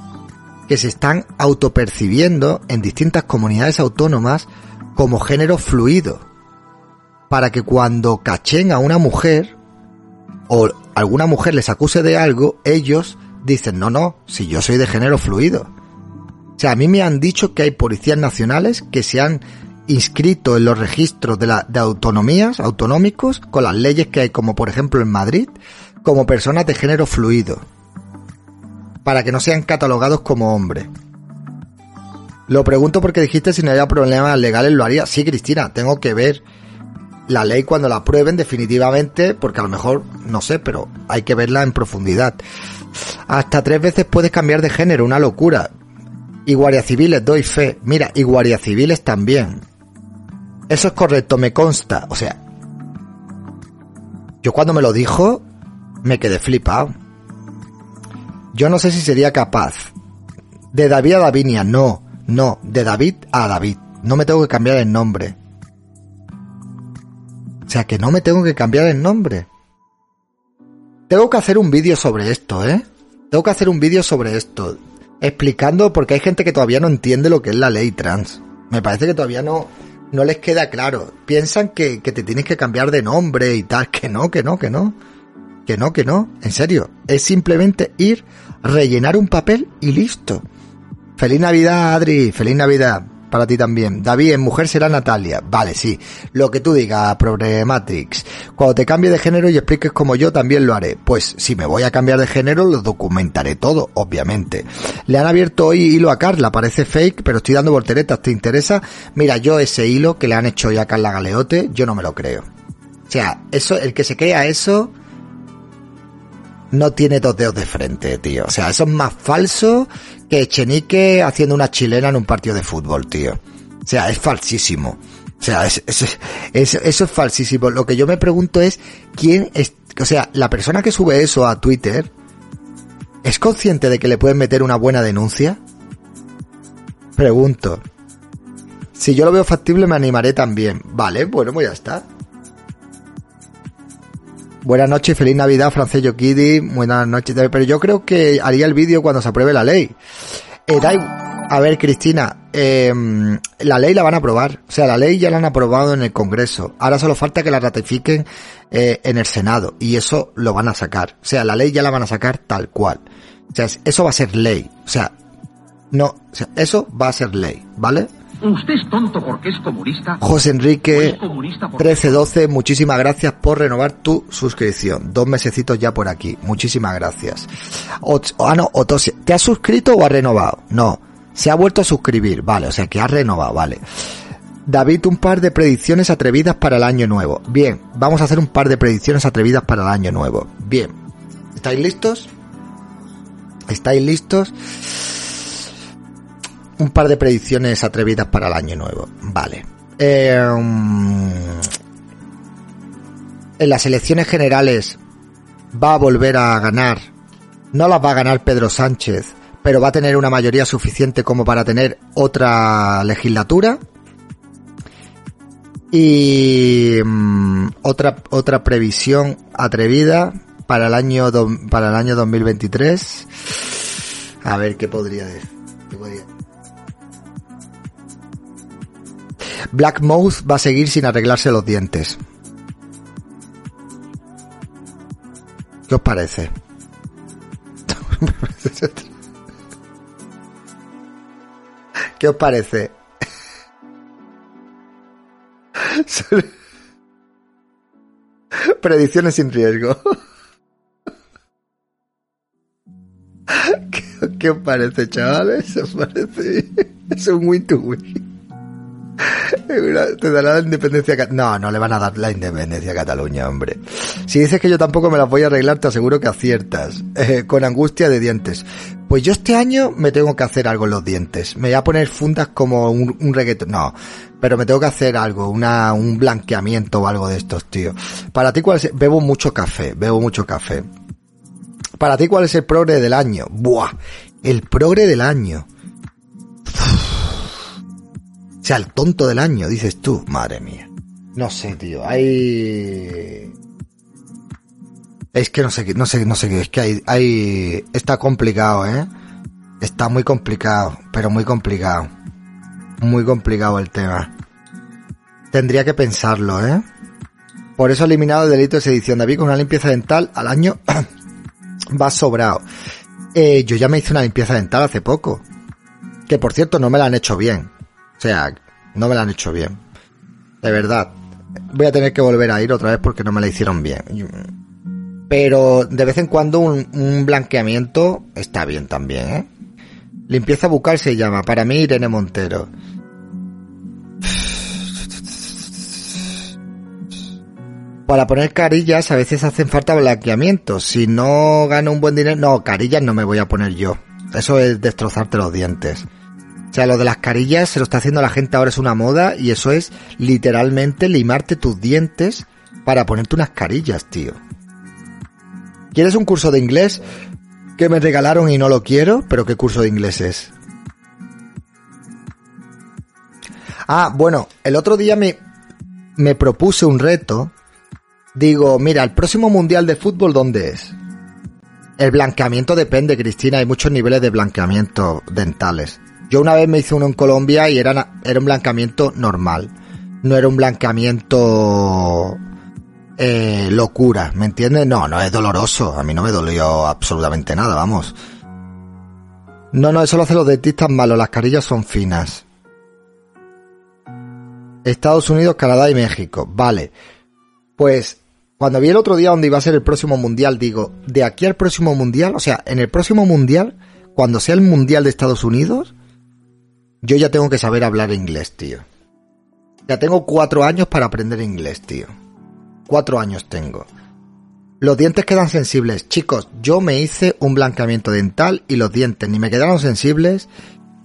que 0.68 0.76
se 0.76 0.88
están 0.88 1.26
autopercibiendo 1.38 2.62
en 2.68 2.83
distintas 2.83 3.24
comunidades 3.24 3.79
autónomas 3.79 4.48
como 4.94 5.20
género 5.20 5.59
fluido. 5.59 6.20
Para 7.29 7.50
que 7.50 7.62
cuando 7.62 8.18
cachen 8.18 8.72
a 8.72 8.79
una 8.79 8.98
mujer 8.98 9.57
o 10.48 10.68
alguna 10.94 11.26
mujer 11.26 11.54
les 11.54 11.68
acuse 11.68 12.02
de 12.02 12.16
algo, 12.16 12.61
ellos 12.64 13.18
dicen, 13.44 13.78
no, 13.78 13.90
no, 13.90 14.16
si 14.26 14.46
yo 14.46 14.62
soy 14.62 14.76
de 14.76 14.87
género 14.87 15.18
fluido. 15.18 15.68
O 16.56 16.59
sea, 16.59 16.72
a 16.72 16.76
mí 16.76 16.88
me 16.88 17.02
han 17.02 17.20
dicho 17.20 17.54
que 17.54 17.62
hay 17.62 17.70
policías 17.70 18.18
nacionales 18.18 18.82
que 18.90 19.02
se 19.02 19.20
han 19.20 19.40
inscrito 19.87 20.56
en 20.56 20.64
los 20.64 20.78
registros 20.78 21.38
de, 21.38 21.78
autonomías, 21.78 22.61
autonómicos, 22.61 23.40
con 23.40 23.64
las 23.64 23.74
leyes 23.74 24.09
que 24.09 24.20
hay, 24.20 24.30
como 24.30 24.54
por 24.54 24.68
ejemplo 24.68 25.00
en 25.00 25.11
Madrid, 25.11 25.48
como 26.02 26.26
personas 26.26 26.66
de 26.66 26.74
género 26.74 27.06
fluido. 27.06 27.61
Para 29.04 29.22
que 29.22 29.32
no 29.32 29.40
sean 29.40 29.62
catalogados 29.62 30.22
como 30.22 30.54
hombres. 30.54 30.87
Lo 32.48 32.64
pregunto 32.64 33.00
porque 33.00 33.20
dijiste 33.20 33.52
si 33.52 33.62
no 33.62 33.70
había 33.70 33.88
problemas 33.88 34.38
legales, 34.38 34.72
lo 34.72 34.85
haría. 34.85 35.06
Sí, 35.06 35.24
Cristina, 35.24 35.72
tengo 35.72 36.00
que 36.00 36.14
ver 36.14 36.42
la 37.28 37.44
ley 37.44 37.64
cuando 37.64 37.88
la 37.88 37.96
aprueben 37.96 38.36
definitivamente, 38.36 39.34
porque 39.34 39.60
a 39.60 39.62
lo 39.62 39.68
mejor, 39.68 40.04
no 40.26 40.40
sé, 40.40 40.58
pero 40.58 40.88
hay 41.08 41.22
que 41.22 41.34
verla 41.34 41.62
en 41.62 41.72
profundidad. 41.72 42.34
Hasta 43.26 43.62
tres 43.62 43.80
veces 43.80 44.04
puedes 44.04 44.30
cambiar 44.30 44.62
de 44.62 44.70
género, 44.70 45.04
una 45.04 45.18
locura. 45.18 45.70
Y 46.44 46.54
guardias 46.54 46.86
civiles, 46.86 47.24
doy 47.24 47.42
fe. 47.42 47.78
Mira, 47.82 48.12
y 48.14 48.22
civiles 48.58 49.02
también. 49.02 49.60
Eso 50.68 50.88
es 50.88 50.94
correcto, 50.94 51.38
me 51.38 51.52
consta. 51.52 52.06
O 52.08 52.14
sea, 52.14 52.40
yo 54.42 54.52
cuando 54.52 54.72
me 54.72 54.82
lo 54.82 54.92
dijo, 54.92 55.42
me 56.02 56.20
quedé 56.20 56.38
flipado. 56.38 56.94
Yo 58.54 58.68
no 58.68 58.78
sé 58.78 58.92
si 58.92 59.00
sería 59.00 59.32
capaz. 59.32 59.74
De 60.72 60.88
David 60.88 61.14
a 61.14 61.18
Davinia, 61.18 61.64
no, 61.64 62.04
no, 62.26 62.58
de 62.62 62.84
David 62.84 63.16
a 63.32 63.48
David. 63.48 63.76
No 64.02 64.14
me 64.16 64.24
tengo 64.24 64.42
que 64.42 64.48
cambiar 64.48 64.76
el 64.76 64.92
nombre. 64.92 65.36
O 67.66 67.70
sea 67.70 67.85
que 67.85 67.98
no 67.98 68.11
me 68.11 68.20
tengo 68.20 68.44
que 68.44 68.55
cambiar 68.55 68.87
el 68.87 69.02
nombre. 69.02 69.46
Tengo 71.09 71.29
que 71.29 71.37
hacer 71.37 71.59
un 71.59 71.70
vídeo 71.70 71.96
sobre 71.96 72.31
esto, 72.31 72.66
¿eh? 72.66 72.83
Tengo 73.31 73.42
que 73.42 73.50
hacer 73.50 73.68
un 73.68 73.81
vídeo 73.81 74.02
sobre 74.02 74.37
esto. 74.37 74.79
Explicando 75.20 75.92
porque 75.92 76.14
hay 76.14 76.20
gente 76.20 76.44
que 76.44 76.52
todavía 76.52 76.81
no 76.81 76.87
entiende 76.87 77.31
lo 77.31 77.42
que 77.42 77.50
es 77.50 77.57
la 77.57 77.70
ley 77.70 77.90
trans. 77.90 78.40
Me 78.70 78.83
parece 78.83 79.07
que 79.07 79.14
todavía 79.14 79.42
no, 79.42 79.66
no 80.12 80.24
les 80.24 80.38
queda 80.38 80.70
claro. 80.70 81.12
Piensan 81.26 81.70
que, 81.70 82.00
que 82.00 82.12
te 82.12 82.22
tienes 82.22 82.44
que 82.44 82.57
cambiar 82.57 82.90
de 82.90 83.02
nombre 83.02 83.57
y 83.57 83.64
tal. 83.64 83.90
Que 83.90 84.09
no, 84.09 84.31
que 84.31 84.42
no, 84.42 84.59
que 84.59 84.70
no. 84.70 84.94
Que 85.66 85.76
no, 85.76 85.92
que 85.92 86.05
no. 86.05 86.29
En 86.42 86.52
serio. 86.52 86.90
Es 87.09 87.22
simplemente 87.22 87.92
ir, 87.98 88.24
rellenar 88.62 89.16
un 89.16 89.26
papel 89.26 89.68
y 89.81 89.90
listo. 89.90 90.42
Feliz 91.16 91.40
Navidad, 91.40 91.94
Adri. 91.94 92.31
Feliz 92.31 92.55
Navidad 92.55 93.07
para 93.30 93.46
ti 93.46 93.56
también. 93.56 94.02
David, 94.02 94.32
en 94.32 94.40
mujer 94.40 94.68
será 94.68 94.88
Natalia. 94.88 95.42
Vale, 95.44 95.74
sí. 95.74 95.98
Lo 96.32 96.50
que 96.50 96.60
tú 96.60 96.72
digas, 96.72 97.16
Problematrix. 97.16 98.24
Cuando 98.54 98.74
te 98.74 98.86
cambie 98.86 99.10
de 99.10 99.18
género 99.18 99.48
y 99.48 99.56
expliques 99.56 99.92
como 99.92 100.16
yo, 100.16 100.32
también 100.32 100.66
lo 100.66 100.74
haré. 100.74 100.96
Pues 101.02 101.34
si 101.38 101.56
me 101.56 101.66
voy 101.66 101.82
a 101.82 101.90
cambiar 101.90 102.18
de 102.18 102.26
género, 102.26 102.64
lo 102.64 102.82
documentaré 102.82 103.56
todo, 103.56 103.90
obviamente. 103.94 104.64
Le 105.06 105.18
han 105.18 105.26
abierto 105.26 105.66
hoy 105.66 105.82
hilo 105.82 106.10
a 106.10 106.18
Carla, 106.18 106.52
parece 106.52 106.84
fake, 106.84 107.22
pero 107.22 107.38
estoy 107.38 107.54
dando 107.54 107.72
volteretas. 107.72 108.20
¿Te 108.22 108.30
interesa? 108.30 108.82
Mira, 109.14 109.36
yo 109.36 109.58
ese 109.58 109.86
hilo 109.86 110.18
que 110.18 110.28
le 110.28 110.34
han 110.34 110.46
hecho 110.46 110.68
hoy 110.68 110.78
a 110.78 110.86
Carla 110.86 111.12
Galeote, 111.12 111.70
yo 111.72 111.86
no 111.86 111.94
me 111.94 112.02
lo 112.02 112.14
creo. 112.14 112.42
O 113.06 113.10
sea, 113.10 113.42
eso, 113.52 113.78
el 113.78 113.94
que 113.94 114.04
se 114.04 114.16
crea 114.16 114.46
eso, 114.46 114.90
no 116.76 116.92
tiene 116.92 117.20
dos 117.20 117.36
dedos 117.36 117.54
de 117.54 117.66
frente, 117.66 118.18
tío. 118.18 118.44
O 118.46 118.50
sea, 118.50 118.70
eso 118.70 118.84
es 118.84 118.90
más 118.90 119.12
falso 119.12 119.88
que 120.28 120.40
Echenique 120.40 121.22
haciendo 121.22 121.54
una 121.54 121.70
chilena 121.70 122.08
en 122.10 122.16
un 122.16 122.24
partido 122.24 122.54
de 122.54 122.62
fútbol, 122.62 123.06
tío. 123.06 123.32
O 123.82 123.86
sea, 123.86 124.08
es 124.08 124.18
falsísimo. 124.18 124.98
O 125.38 125.42
sea, 125.42 125.66
es- 125.66 125.82
eso 125.86 127.04
es 127.04 127.10
falsísimo. 127.10 127.70
Lo 127.70 127.84
que 127.86 127.96
yo 127.96 128.06
me 128.06 128.16
pregunto 128.16 128.60
es, 128.60 128.78
¿quién 129.14 129.50
es, 129.54 129.72
o 130.00 130.04
sea, 130.04 130.28
la 130.32 130.48
persona 130.50 130.82
que 130.82 130.92
sube 130.92 131.22
eso 131.22 131.46
a 131.46 131.60
Twitter, 131.60 132.10
¿es 133.22 133.38
consciente 133.38 133.88
de 133.90 133.98
que 133.98 134.08
le 134.08 134.18
pueden 134.18 134.38
meter 134.38 134.62
una 134.62 134.76
buena 134.76 135.02
denuncia? 135.02 135.58
Pregunto. 137.16 137.80
Si 138.92 139.14
yo 139.14 139.24
lo 139.26 139.32
veo 139.32 139.44
factible, 139.44 139.86
me 139.86 139.94
animaré 139.96 140.32
también. 140.32 140.80
Vale, 140.84 141.24
bueno, 141.26 141.52
pues 141.52 141.66
ya 141.68 141.72
está. 141.72 142.02
Buenas 144.66 144.88
noches, 144.88 145.16
feliz 145.16 145.37
Navidad, 145.37 145.70
Francés 145.70 146.02
Kiddy. 146.16 146.59
Buenas 146.59 147.07
noches. 147.07 147.37
Pero 147.37 147.62
yo 147.62 147.79
creo 147.79 148.05
que 148.05 148.40
haría 148.42 148.66
el 148.66 148.74
vídeo 148.74 149.00
cuando 149.00 149.22
se 149.22 149.29
apruebe 149.29 149.52
la 149.52 149.62
ley. 149.62 149.94
Eh, 150.66 150.81
da 150.81 151.46
a 151.48 151.61
ver, 151.61 151.79
Cristina, 151.79 152.48
eh, 152.52 152.92
la 153.61 153.79
ley 153.79 153.94
la 153.94 154.02
van 154.02 154.14
a 154.14 154.16
aprobar. 154.16 154.62
O 154.68 154.72
sea, 154.72 154.88
la 154.88 154.98
ley 154.98 155.18
ya 155.18 155.31
la 155.31 155.37
han 155.37 155.44
aprobado 155.44 155.94
en 155.94 156.02
el 156.02 156.12
Congreso. 156.12 156.74
Ahora 156.81 156.98
solo 156.98 157.14
falta 157.14 157.44
que 157.44 157.52
la 157.52 157.61
ratifiquen 157.61 158.26
eh, 158.72 159.00
en 159.05 159.18
el 159.18 159.26
Senado. 159.26 159.76
Y 159.79 159.94
eso 159.94 160.33
lo 160.35 160.52
van 160.52 160.66
a 160.66 160.74
sacar. 160.74 161.11
O 161.22 161.24
sea, 161.24 161.44
la 161.44 161.55
ley 161.55 161.70
ya 161.70 161.85
la 161.85 161.90
van 161.90 162.02
a 162.02 162.09
sacar 162.09 162.38
tal 162.38 162.68
cual. 162.70 162.98
O 163.48 163.55
sea, 163.55 163.66
es- 163.66 163.79
eso 163.85 164.02
va 164.02 164.11
a 164.11 164.14
ser 164.14 164.35
ley. 164.35 164.68
O 164.85 164.88
sea, 164.88 165.12
no, 165.92 166.07
o 166.07 166.35
sea, 166.35 166.48
eso 166.57 166.88
va 167.00 167.07
a 167.07 167.12
ser 167.12 167.37
ley, 167.37 167.64
¿vale? 167.76 168.09
Usted 168.42 168.75
es 168.75 168.90
tonto 168.90 169.25
porque 169.25 169.49
es 169.49 169.59
comunista. 169.61 170.18
José 170.20 170.51
Enrique 170.51 171.16
porque 171.18 171.88
1312, 171.88 172.49
muchísimas 172.49 172.99
gracias 172.99 173.33
por 173.33 173.59
renovar 173.59 173.92
tu 173.92 174.25
suscripción. 174.29 175.12
Dos 175.12 175.27
mesecitos 175.27 175.79
ya 175.79 175.94
por 175.94 176.09
aquí. 176.09 176.37
Muchísimas 176.42 176.94
gracias. 176.94 177.49
Ah, 178.38 178.55
no, 178.55 178.70
¿te 179.25 179.33
has 179.33 179.42
suscrito 179.42 179.94
o 179.94 180.05
has 180.05 180.12
renovado? 180.12 180.59
No. 180.70 181.01
Se 181.33 181.51
ha 181.51 181.55
vuelto 181.55 181.81
a 181.81 181.85
suscribir. 181.85 182.42
Vale, 182.42 182.66
o 182.66 182.72
sea 182.72 182.87
que 182.87 183.01
has 183.01 183.11
renovado, 183.11 183.55
vale. 183.55 183.81
David, 184.66 185.07
un 185.07 185.16
par 185.18 185.40
de 185.40 185.51
predicciones 185.51 186.11
atrevidas 186.11 186.57
para 186.57 186.77
el 186.77 186.83
año 186.83 187.07
nuevo. 187.07 187.40
Bien, 187.49 187.81
vamos 187.94 188.20
a 188.20 188.25
hacer 188.25 188.38
un 188.38 188.49
par 188.49 188.68
de 188.68 188.77
predicciones 188.77 189.25
atrevidas 189.25 189.62
para 189.64 189.83
el 189.83 189.88
año 189.88 190.12
nuevo. 190.12 190.46
Bien. 190.59 190.90
¿Estáis 191.55 191.79
listos? 191.79 192.29
¿Estáis 193.68 194.03
listos? 194.03 194.53
Un 196.78 196.90
par 196.90 197.08
de 197.08 197.16
predicciones 197.16 197.82
atrevidas 197.84 198.26
para 198.26 198.48
el 198.48 198.52
año 198.52 198.76
nuevo. 198.76 199.08
Vale. 199.22 199.64
Mm, 199.98 201.30
en 203.58 203.68
las 203.68 203.86
elecciones 203.86 204.26
generales 204.28 204.98
va 205.82 205.94
a 205.94 205.98
volver 205.98 206.36
a 206.36 206.58
ganar. 206.60 206.98
No 207.72 207.88
las 207.88 208.04
va 208.04 208.10
a 208.10 208.14
ganar 208.14 208.44
Pedro 208.44 208.68
Sánchez, 208.68 209.34
pero 209.62 209.80
va 209.80 209.88
a 209.88 209.92
tener 209.92 210.16
una 210.16 210.30
mayoría 210.30 210.66
suficiente 210.66 211.24
como 211.24 211.44
para 211.44 211.64
tener 211.64 211.98
otra 212.14 213.02
legislatura. 213.04 213.78
Y 215.90 216.98
mm, 217.04 217.68
otra 217.82 218.16
otra 218.30 218.64
previsión 218.64 219.38
atrevida 219.54 220.32
para 220.66 220.88
el 220.88 220.94
año 220.94 221.30
para 221.70 221.88
el 221.88 221.94
año 221.94 222.16
2023. 222.16 223.26
A 224.44 224.56
ver 224.56 224.76
qué 224.76 224.88
podría 224.88 225.26
decir. 225.26 225.55
Black 229.72 230.00
Mouth 230.00 230.42
va 230.48 230.57
a 230.57 230.59
seguir 230.59 230.88
sin 230.88 231.05
arreglarse 231.05 231.50
los 231.50 231.64
dientes. 231.64 232.18
¿Qué 235.88 235.94
os 235.94 236.00
parece? 236.00 236.50
¿Qué 242.18 242.29
os 242.29 242.37
parece? 242.37 242.90
Predicciones 248.81 249.35
sin 249.35 249.52
riesgo. 249.52 249.96
¿Qué, 253.90 254.02
qué 254.38 254.50
os 254.50 254.59
parece, 254.59 255.09
chavales? 255.09 255.76
¿Os 255.76 255.90
parece? 255.90 256.68
Es 257.11 257.26
un 257.29 257.46
win 257.48 257.66
to 257.66 257.79
win. 257.79 258.25
Te 260.20 260.30
dará 260.30 260.54
la 260.54 260.60
independencia. 260.60 261.28
No, 261.30 261.58
no 261.58 261.70
le 261.70 261.78
van 261.78 261.92
a 261.92 261.98
dar 261.98 262.16
la 262.18 262.30
independencia 262.30 262.92
a 262.92 262.94
Cataluña, 262.94 263.48
hombre. 263.48 263.78
Si 264.26 264.38
dices 264.40 264.60
que 264.60 264.68
yo 264.68 264.78
tampoco 264.78 265.10
me 265.10 265.18
las 265.18 265.28
voy 265.28 265.42
a 265.42 265.46
arreglar, 265.46 265.78
te 265.78 265.88
aseguro 265.88 266.20
que 266.20 266.28
aciertas. 266.28 267.02
Eh, 267.16 267.44
con 267.46 267.64
angustia 267.64 268.08
de 268.08 268.20
dientes. 268.20 268.64
Pues 269.08 269.22
yo 269.22 269.32
este 269.32 269.54
año 269.54 269.90
me 269.90 270.12
tengo 270.12 270.34
que 270.36 270.44
hacer 270.44 270.68
algo 270.68 270.84
en 270.84 270.90
los 270.90 271.04
dientes. 271.04 271.56
Me 271.56 271.68
voy 271.68 271.74
a 271.74 271.84
poner 271.84 272.08
fundas 272.08 272.48
como 272.48 272.90
un, 272.90 273.16
un. 273.20 273.56
No, 273.68 273.94
pero 274.40 274.56
me 274.56 274.66
tengo 274.66 274.80
que 274.80 274.86
hacer 274.86 275.16
algo, 275.16 275.48
una, 275.48 275.92
un 275.92 276.18
blanqueamiento 276.18 277.00
o 277.00 277.06
algo 277.06 277.28
de 277.28 277.36
estos, 277.36 277.64
tío. 277.66 277.94
Para 278.32 278.52
ti, 278.52 278.60
¿cuál 278.60 278.78
es? 278.78 278.90
Bebo 278.92 279.20
mucho 279.20 279.52
café, 279.54 279.94
bebo 279.96 280.20
mucho 280.20 280.44
café. 280.44 280.82
Para 281.98 282.16
ti, 282.16 282.28
¿cuál 282.28 282.44
es 282.44 282.54
el 282.54 282.64
progre 282.64 283.00
del 283.00 283.12
año? 283.12 283.46
Buah, 283.50 283.92
el 284.42 284.62
progre 284.62 285.06
del 285.06 285.20
año. 285.20 285.66
Sea, 288.66 288.76
el 288.79 288.92
tonto 288.92 289.29
del 289.29 289.38
año, 289.38 289.68
dices 289.68 290.00
tú. 290.00 290.24
Madre 290.26 290.61
mía. 290.61 290.88
No 291.37 291.50
sé, 291.50 291.76
tío. 291.76 292.05
Hay... 292.05 293.52
Es 295.33 295.50
que 295.50 295.62
no 295.62 295.70
sé, 295.70 295.94
no 295.94 296.05
sé, 296.07 296.26
no 296.26 296.35
sé. 296.35 296.61
Es 296.61 296.68
que 296.68 296.81
hay, 296.81 297.02
hay... 297.07 297.85
Está 297.92 298.16
complicado, 298.16 298.87
¿eh? 298.87 299.07
Está 299.81 300.09
muy 300.09 300.24
complicado, 300.24 300.98
pero 301.12 301.31
muy 301.31 301.44
complicado. 301.44 302.09
Muy 303.02 303.24
complicado 303.24 303.79
el 303.79 303.90
tema. 303.90 304.35
Tendría 305.52 305.85
que 305.85 305.94
pensarlo, 305.94 306.66
¿eh? 306.66 306.83
Por 307.76 307.90
eso 307.90 308.02
ha 308.02 308.07
eliminado 308.07 308.44
el 308.44 308.50
delito 308.50 308.79
de 308.79 308.81
sedición. 308.81 309.18
David, 309.18 309.37
con 309.37 309.46
una 309.46 309.57
limpieza 309.57 309.90
dental 309.90 310.31
al 310.35 310.48
año 310.48 310.81
va 312.00 312.11
sobrado. 312.11 312.62
Eh, 313.35 313.64
yo 313.64 313.76
ya 313.76 313.88
me 313.88 313.98
hice 313.98 314.12
una 314.12 314.22
limpieza 314.22 314.55
dental 314.55 314.83
hace 314.83 315.02
poco. 315.02 315.40
Que 316.26 316.38
por 316.38 316.52
cierto 316.52 316.81
no 316.81 316.90
me 316.90 316.98
la 316.98 317.05
han 317.05 317.14
hecho 317.14 317.37
bien. 317.37 317.75
O 318.16 318.20
sea, 318.20 318.55
no 318.94 319.09
me 319.09 319.14
la 319.14 319.22
han 319.22 319.31
hecho 319.31 319.52
bien. 319.52 319.79
De 320.62 320.70
verdad. 320.70 321.12
Voy 321.72 321.87
a 321.87 321.92
tener 321.92 322.12
que 322.12 322.20
volver 322.20 322.50
a 322.50 322.62
ir 322.62 322.72
otra 322.72 322.90
vez 322.90 322.98
porque 323.00 323.24
no 323.24 323.33
me 323.33 323.40
la 323.40 323.46
hicieron 323.46 323.83
bien. 323.83 324.02
Pero 325.29 325.85
de 325.85 326.05
vez 326.05 326.18
en 326.18 326.26
cuando 326.26 326.61
un, 326.61 327.24
blanqueamiento 327.26 328.24
está 328.35 328.64
bien 328.64 328.87
también, 328.87 329.29
¿eh? 329.29 329.46
Limpieza 330.29 330.68
bucal 330.68 330.98
se 330.98 331.16
llama. 331.16 331.42
Para 331.42 331.64
mí, 331.64 331.76
Irene 331.76 332.09
Montero. 332.09 332.68
Para 338.07 338.26
poner 338.26 338.52
carillas 338.52 339.11
a 339.11 339.16
veces 339.16 339.42
hacen 339.42 339.68
falta 339.68 339.94
blanqueamientos. 339.94 340.85
Si 340.85 341.07
no 341.07 341.66
gano 341.68 341.92
un 341.92 342.00
buen 342.00 342.14
dinero... 342.14 342.37
No, 342.37 342.62
carillas 342.62 343.02
no 343.02 343.14
me 343.14 343.24
voy 343.24 343.38
a 343.38 343.48
poner 343.48 343.74
yo. 343.74 343.98
Eso 344.33 344.59
es 344.61 344.81
destrozarte 344.81 345.37
los 345.37 345.52
dientes. 345.52 346.07
O 346.70 346.74
sea, 346.76 346.87
lo 346.87 346.98
de 346.98 347.05
las 347.05 347.18
carillas 347.18 347.68
se 347.68 347.79
lo 347.79 347.85
está 347.85 347.98
haciendo 347.98 348.20
la 348.20 348.29
gente 348.29 348.57
ahora 348.57 348.68
es 348.68 348.79
una 348.79 348.94
moda 348.94 349.37
y 349.37 349.50
eso 349.50 349.70
es 349.70 349.92
literalmente 350.18 351.09
limarte 351.09 351.57
tus 351.57 351.81
dientes 351.81 352.46
para 352.85 353.07
ponerte 353.07 353.35
unas 353.35 353.50
carillas, 353.50 354.05
tío. 354.05 354.33
¿Quieres 355.92 356.14
un 356.14 356.24
curso 356.24 356.50
de 356.50 356.59
inglés 356.59 357.00
que 357.79 357.88
me 357.88 358.00
regalaron 358.00 358.50
y 358.50 358.59
no 358.59 358.68
lo 358.68 358.83
quiero? 358.83 359.24
¿Pero 359.29 359.46
qué 359.46 359.57
curso 359.57 359.81
de 359.81 359.88
inglés 359.88 360.20
es? 360.20 360.52
Ah, 363.88 364.12
bueno, 364.14 364.48
el 364.64 364.76
otro 364.76 364.96
día 364.96 365.16
me, 365.16 365.38
me 366.16 366.35
propuse 366.35 366.85
un 366.85 366.98
reto. 366.98 367.52
Digo, 368.35 368.79
mira, 368.79 369.02
el 369.02 369.12
próximo 369.12 369.48
mundial 369.48 369.87
de 369.87 369.96
fútbol, 369.96 370.33
¿dónde 370.33 370.70
es? 370.70 370.94
El 371.98 372.11
blanqueamiento 372.11 372.74
depende, 372.74 373.16
Cristina, 373.16 373.59
hay 373.59 373.66
muchos 373.66 373.90
niveles 373.90 374.20
de 374.20 374.31
blanqueamiento 374.31 375.22
dentales. 375.33 376.00
Yo 376.30 376.40
una 376.40 376.54
vez 376.54 376.68
me 376.68 376.78
hice 376.78 376.94
uno 376.94 377.06
en 377.06 377.12
Colombia 377.12 377.68
y 377.70 377.78
era, 377.78 378.14
era 378.24 378.38
un 378.38 378.46
blanqueamiento 378.46 379.12
normal. 379.14 379.70
No 380.22 380.36
era 380.36 380.48
un 380.48 380.57
blanqueamiento 380.57 382.36
eh, 383.16 383.68
locura, 383.70 384.32
¿me 384.34 384.46
entiendes? 384.46 384.86
No, 384.86 385.07
no 385.09 385.20
es 385.20 385.30
doloroso. 385.30 385.98
A 385.98 386.03
mí 386.03 386.14
no 386.14 386.22
me 386.22 386.32
dolió 386.32 386.86
absolutamente 386.86 387.55
nada, 387.55 387.74
vamos. 387.74 388.14
No, 389.72 389.92
no, 389.92 390.03
eso 390.03 390.16
lo 390.16 390.22
hacen 390.24 390.36
los 390.36 390.46
dentistas 390.46 390.88
malos. 390.88 391.18
Las 391.18 391.30
carillas 391.30 391.64
son 391.64 391.84
finas. 391.84 392.44
Estados 394.84 395.28
Unidos, 395.30 395.57
Canadá 395.57 395.90
y 395.90 395.94
México. 395.94 396.48
Vale. 396.48 396.92
Pues 397.76 398.18
cuando 398.59 398.80
vi 398.80 398.88
el 398.88 398.96
otro 398.96 399.16
día 399.16 399.30
donde 399.30 399.48
iba 399.48 399.59
a 399.59 399.61
ser 399.61 399.74
el 399.74 399.82
próximo 399.82 400.16
mundial, 400.16 400.59
digo, 400.59 400.92
de 401.07 401.24
aquí 401.24 401.44
al 401.44 401.57
próximo 401.57 401.94
mundial, 401.94 402.34
o 402.36 402.40
sea, 402.40 402.62
en 402.66 402.78
el 402.78 402.88
próximo 402.88 403.26
mundial, 403.26 403.76
cuando 404.14 404.40
sea 404.40 404.55
el 404.55 404.62
mundial 404.62 405.05
de 405.05 405.11
Estados 405.11 405.44
Unidos, 405.44 405.95
yo 407.07 407.16
ya 407.16 407.30
tengo 407.30 407.48
que 407.48 407.59
saber 407.59 407.84
hablar 407.84 408.12
inglés, 408.12 408.52
tío. 408.57 408.80
Ya 409.88 409.98
tengo 409.98 410.26
cuatro 410.26 410.64
años 410.64 410.88
para 410.88 411.07
aprender 411.07 411.40
inglés, 411.40 411.80
tío. 411.80 412.09
Cuatro 412.88 413.20
años 413.20 413.48
tengo. 413.48 413.86
Los 414.80 414.96
dientes 414.96 415.24
quedan 415.24 415.48
sensibles. 415.48 416.09
Chicos, 416.09 416.48
yo 416.61 416.80
me 416.80 417.00
hice 417.00 417.36
un 417.38 417.54
blanqueamiento 417.54 418.11
dental 418.11 418.64
y 418.66 418.74
los 418.74 418.92
dientes 418.92 419.28
ni 419.28 419.38
me 419.38 419.50
quedaron 419.50 419.78
sensibles, 419.78 420.48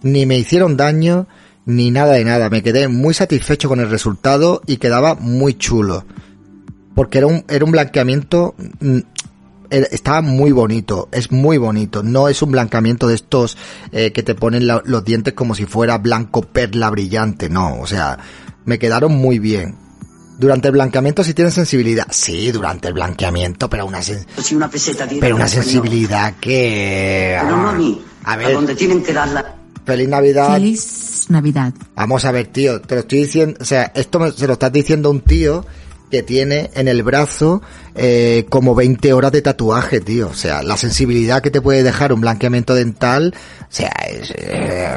ni 0.02 0.26
me 0.26 0.38
hicieron 0.38 0.76
daño, 0.76 1.28
ni 1.66 1.92
nada 1.92 2.14
de 2.14 2.26
nada. 2.26 2.50
Me 2.50 2.64
quedé 2.64 2.88
muy 2.88 3.14
satisfecho 3.14 3.70
con 3.70 3.80
el 3.80 3.90
resultado 3.90 4.64
y 4.66 4.78
quedaba 4.78 5.14
muy 5.14 5.54
chulo. 5.54 6.06
Porque 6.96 7.20
era 7.20 7.28
un, 7.28 7.46
era 7.48 7.64
un 7.64 7.72
blanqueamiento, 7.72 8.56
estaba 9.72 10.22
muy 10.22 10.52
bonito, 10.52 11.10
es 11.12 11.32
muy 11.32 11.58
bonito. 11.58 12.04
No 12.04 12.28
es 12.28 12.42
un 12.42 12.52
blanqueamiento 12.52 13.08
de 13.08 13.16
estos 13.16 13.58
eh, 13.92 14.12
que 14.12 14.24
te 14.24 14.36
ponen 14.36 14.68
la- 14.68 14.82
los 14.86 15.04
dientes 15.04 15.34
como 15.34 15.56
si 15.56 15.66
fuera 15.66 15.98
blanco 15.98 16.42
perla 16.42 16.90
brillante. 16.90 17.50
No, 17.50 17.80
o 17.80 17.88
sea, 17.88 18.20
me 18.66 18.78
quedaron 18.80 19.14
muy 19.14 19.40
bien. 19.40 19.76
Durante 20.38 20.68
el 20.70 20.72
blanqueamiento 20.74 21.24
sí 21.24 21.34
tienen 21.34 21.52
sensibilidad. 21.52 22.08
Sí, 22.10 22.52
durante 22.52 22.88
el 22.88 22.94
blanqueamiento, 22.96 23.70
pero 23.70 23.86
una, 23.86 24.00
sen- 24.00 24.26
una 24.56 24.70
peseta 24.70 25.08
pero 25.20 25.36
una 25.36 25.48
sensibilidad 25.48 26.34
que... 26.40 27.38
Pero 27.42 27.58
no 27.58 27.70
a 27.70 27.74
mí. 27.74 28.02
A 28.24 28.34
A 28.34 28.38
ver, 28.38 28.54
donde 28.54 28.74
tienen 28.76 29.04
que 29.04 29.14
darla. 29.14 29.56
feliz 29.86 30.08
Navidad. 30.10 30.54
Feliz 30.54 31.26
Navidad. 31.30 31.74
Vamos 31.96 32.26
a 32.26 32.32
ver, 32.32 32.48
tío, 32.48 32.82
te 32.82 32.96
lo 32.96 33.02
estoy 33.02 33.20
diciendo, 33.20 33.58
o 33.62 33.66
sea, 33.66 33.92
esto 33.96 34.20
me- 34.20 34.32
se 34.32 34.48
lo 34.48 34.54
estás 34.54 34.72
diciendo 34.72 35.12
un 35.12 35.22
tío 35.22 35.64
que 36.12 36.22
tiene 36.22 36.70
en 36.76 36.88
el 36.88 37.02
brazo 37.02 37.64
eh, 37.96 38.46
como 38.50 38.76
20 38.76 39.14
horas 39.14 39.32
de 39.32 39.42
tatuaje, 39.42 40.02
tío. 40.02 40.28
O 40.30 40.36
sea, 40.36 40.62
la 40.62 40.78
sensibilidad 40.78 41.42
que 41.42 41.50
te 41.50 41.62
puede 41.62 41.82
dejar 41.82 42.14
un 42.14 42.22
blanqueamiento 42.22 42.76
dental, 42.76 43.34
o 43.62 43.66
sea, 43.70 43.90
es, 44.08 44.32
eh, 44.38 44.92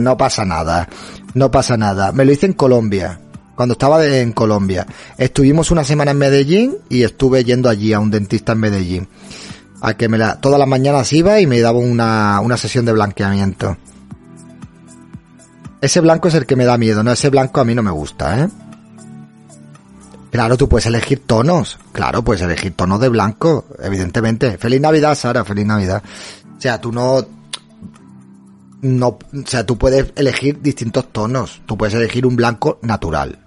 no 0.00 0.16
pasa 0.16 0.46
nada, 0.46 0.88
no 1.34 1.50
pasa 1.50 1.76
nada. 1.76 2.12
Me 2.12 2.24
lo 2.24 2.32
hice 2.32 2.46
en 2.46 2.54
Colombia, 2.54 3.20
cuando 3.54 3.72
estaba 3.72 4.06
en 4.06 4.32
Colombia. 4.32 4.86
Estuvimos 5.18 5.70
una 5.70 5.84
semana 5.84 6.12
en 6.12 6.18
Medellín 6.18 6.78
y 6.88 7.02
estuve 7.02 7.44
yendo 7.44 7.68
allí 7.68 7.92
a 7.92 8.00
un 8.00 8.10
dentista 8.10 8.52
en 8.52 8.60
Medellín. 8.60 9.08
A 9.80 9.94
que 9.94 10.08
me 10.08 10.16
la, 10.18 10.40
todas 10.40 10.58
las 10.58 10.66
mañanas 10.68 11.12
iba 11.12 11.38
y 11.40 11.46
me 11.46 11.60
daba 11.60 11.78
una, 11.78 12.40
una 12.40 12.56
sesión 12.56 12.86
de 12.86 12.92
blanqueamiento. 12.92 13.76
Ese 15.80 16.00
blanco 16.00 16.26
es 16.26 16.34
el 16.34 16.46
que 16.46 16.56
me 16.56 16.64
da 16.64 16.76
miedo, 16.76 17.04
no, 17.04 17.12
ese 17.12 17.28
blanco 17.28 17.60
a 17.60 17.64
mí 17.64 17.72
no 17.74 17.84
me 17.84 17.92
gusta, 17.92 18.40
¿eh? 18.44 18.48
Claro, 20.30 20.56
tú 20.56 20.68
puedes 20.68 20.86
elegir 20.86 21.22
tonos. 21.26 21.78
Claro, 21.92 22.22
puedes 22.22 22.42
elegir 22.42 22.74
tonos 22.74 23.00
de 23.00 23.08
blanco, 23.08 23.66
evidentemente. 23.78 24.58
Feliz 24.58 24.80
Navidad, 24.80 25.14
Sara, 25.14 25.44
feliz 25.44 25.66
Navidad. 25.66 26.02
O 26.56 26.60
sea, 26.60 26.80
tú 26.80 26.92
no... 26.92 27.24
No, 28.80 29.08
o 29.08 29.18
sea, 29.46 29.66
tú 29.66 29.76
puedes 29.76 30.12
elegir 30.14 30.60
distintos 30.60 31.12
tonos. 31.12 31.62
Tú 31.66 31.76
puedes 31.76 31.94
elegir 31.94 32.26
un 32.26 32.36
blanco 32.36 32.78
natural. 32.82 33.38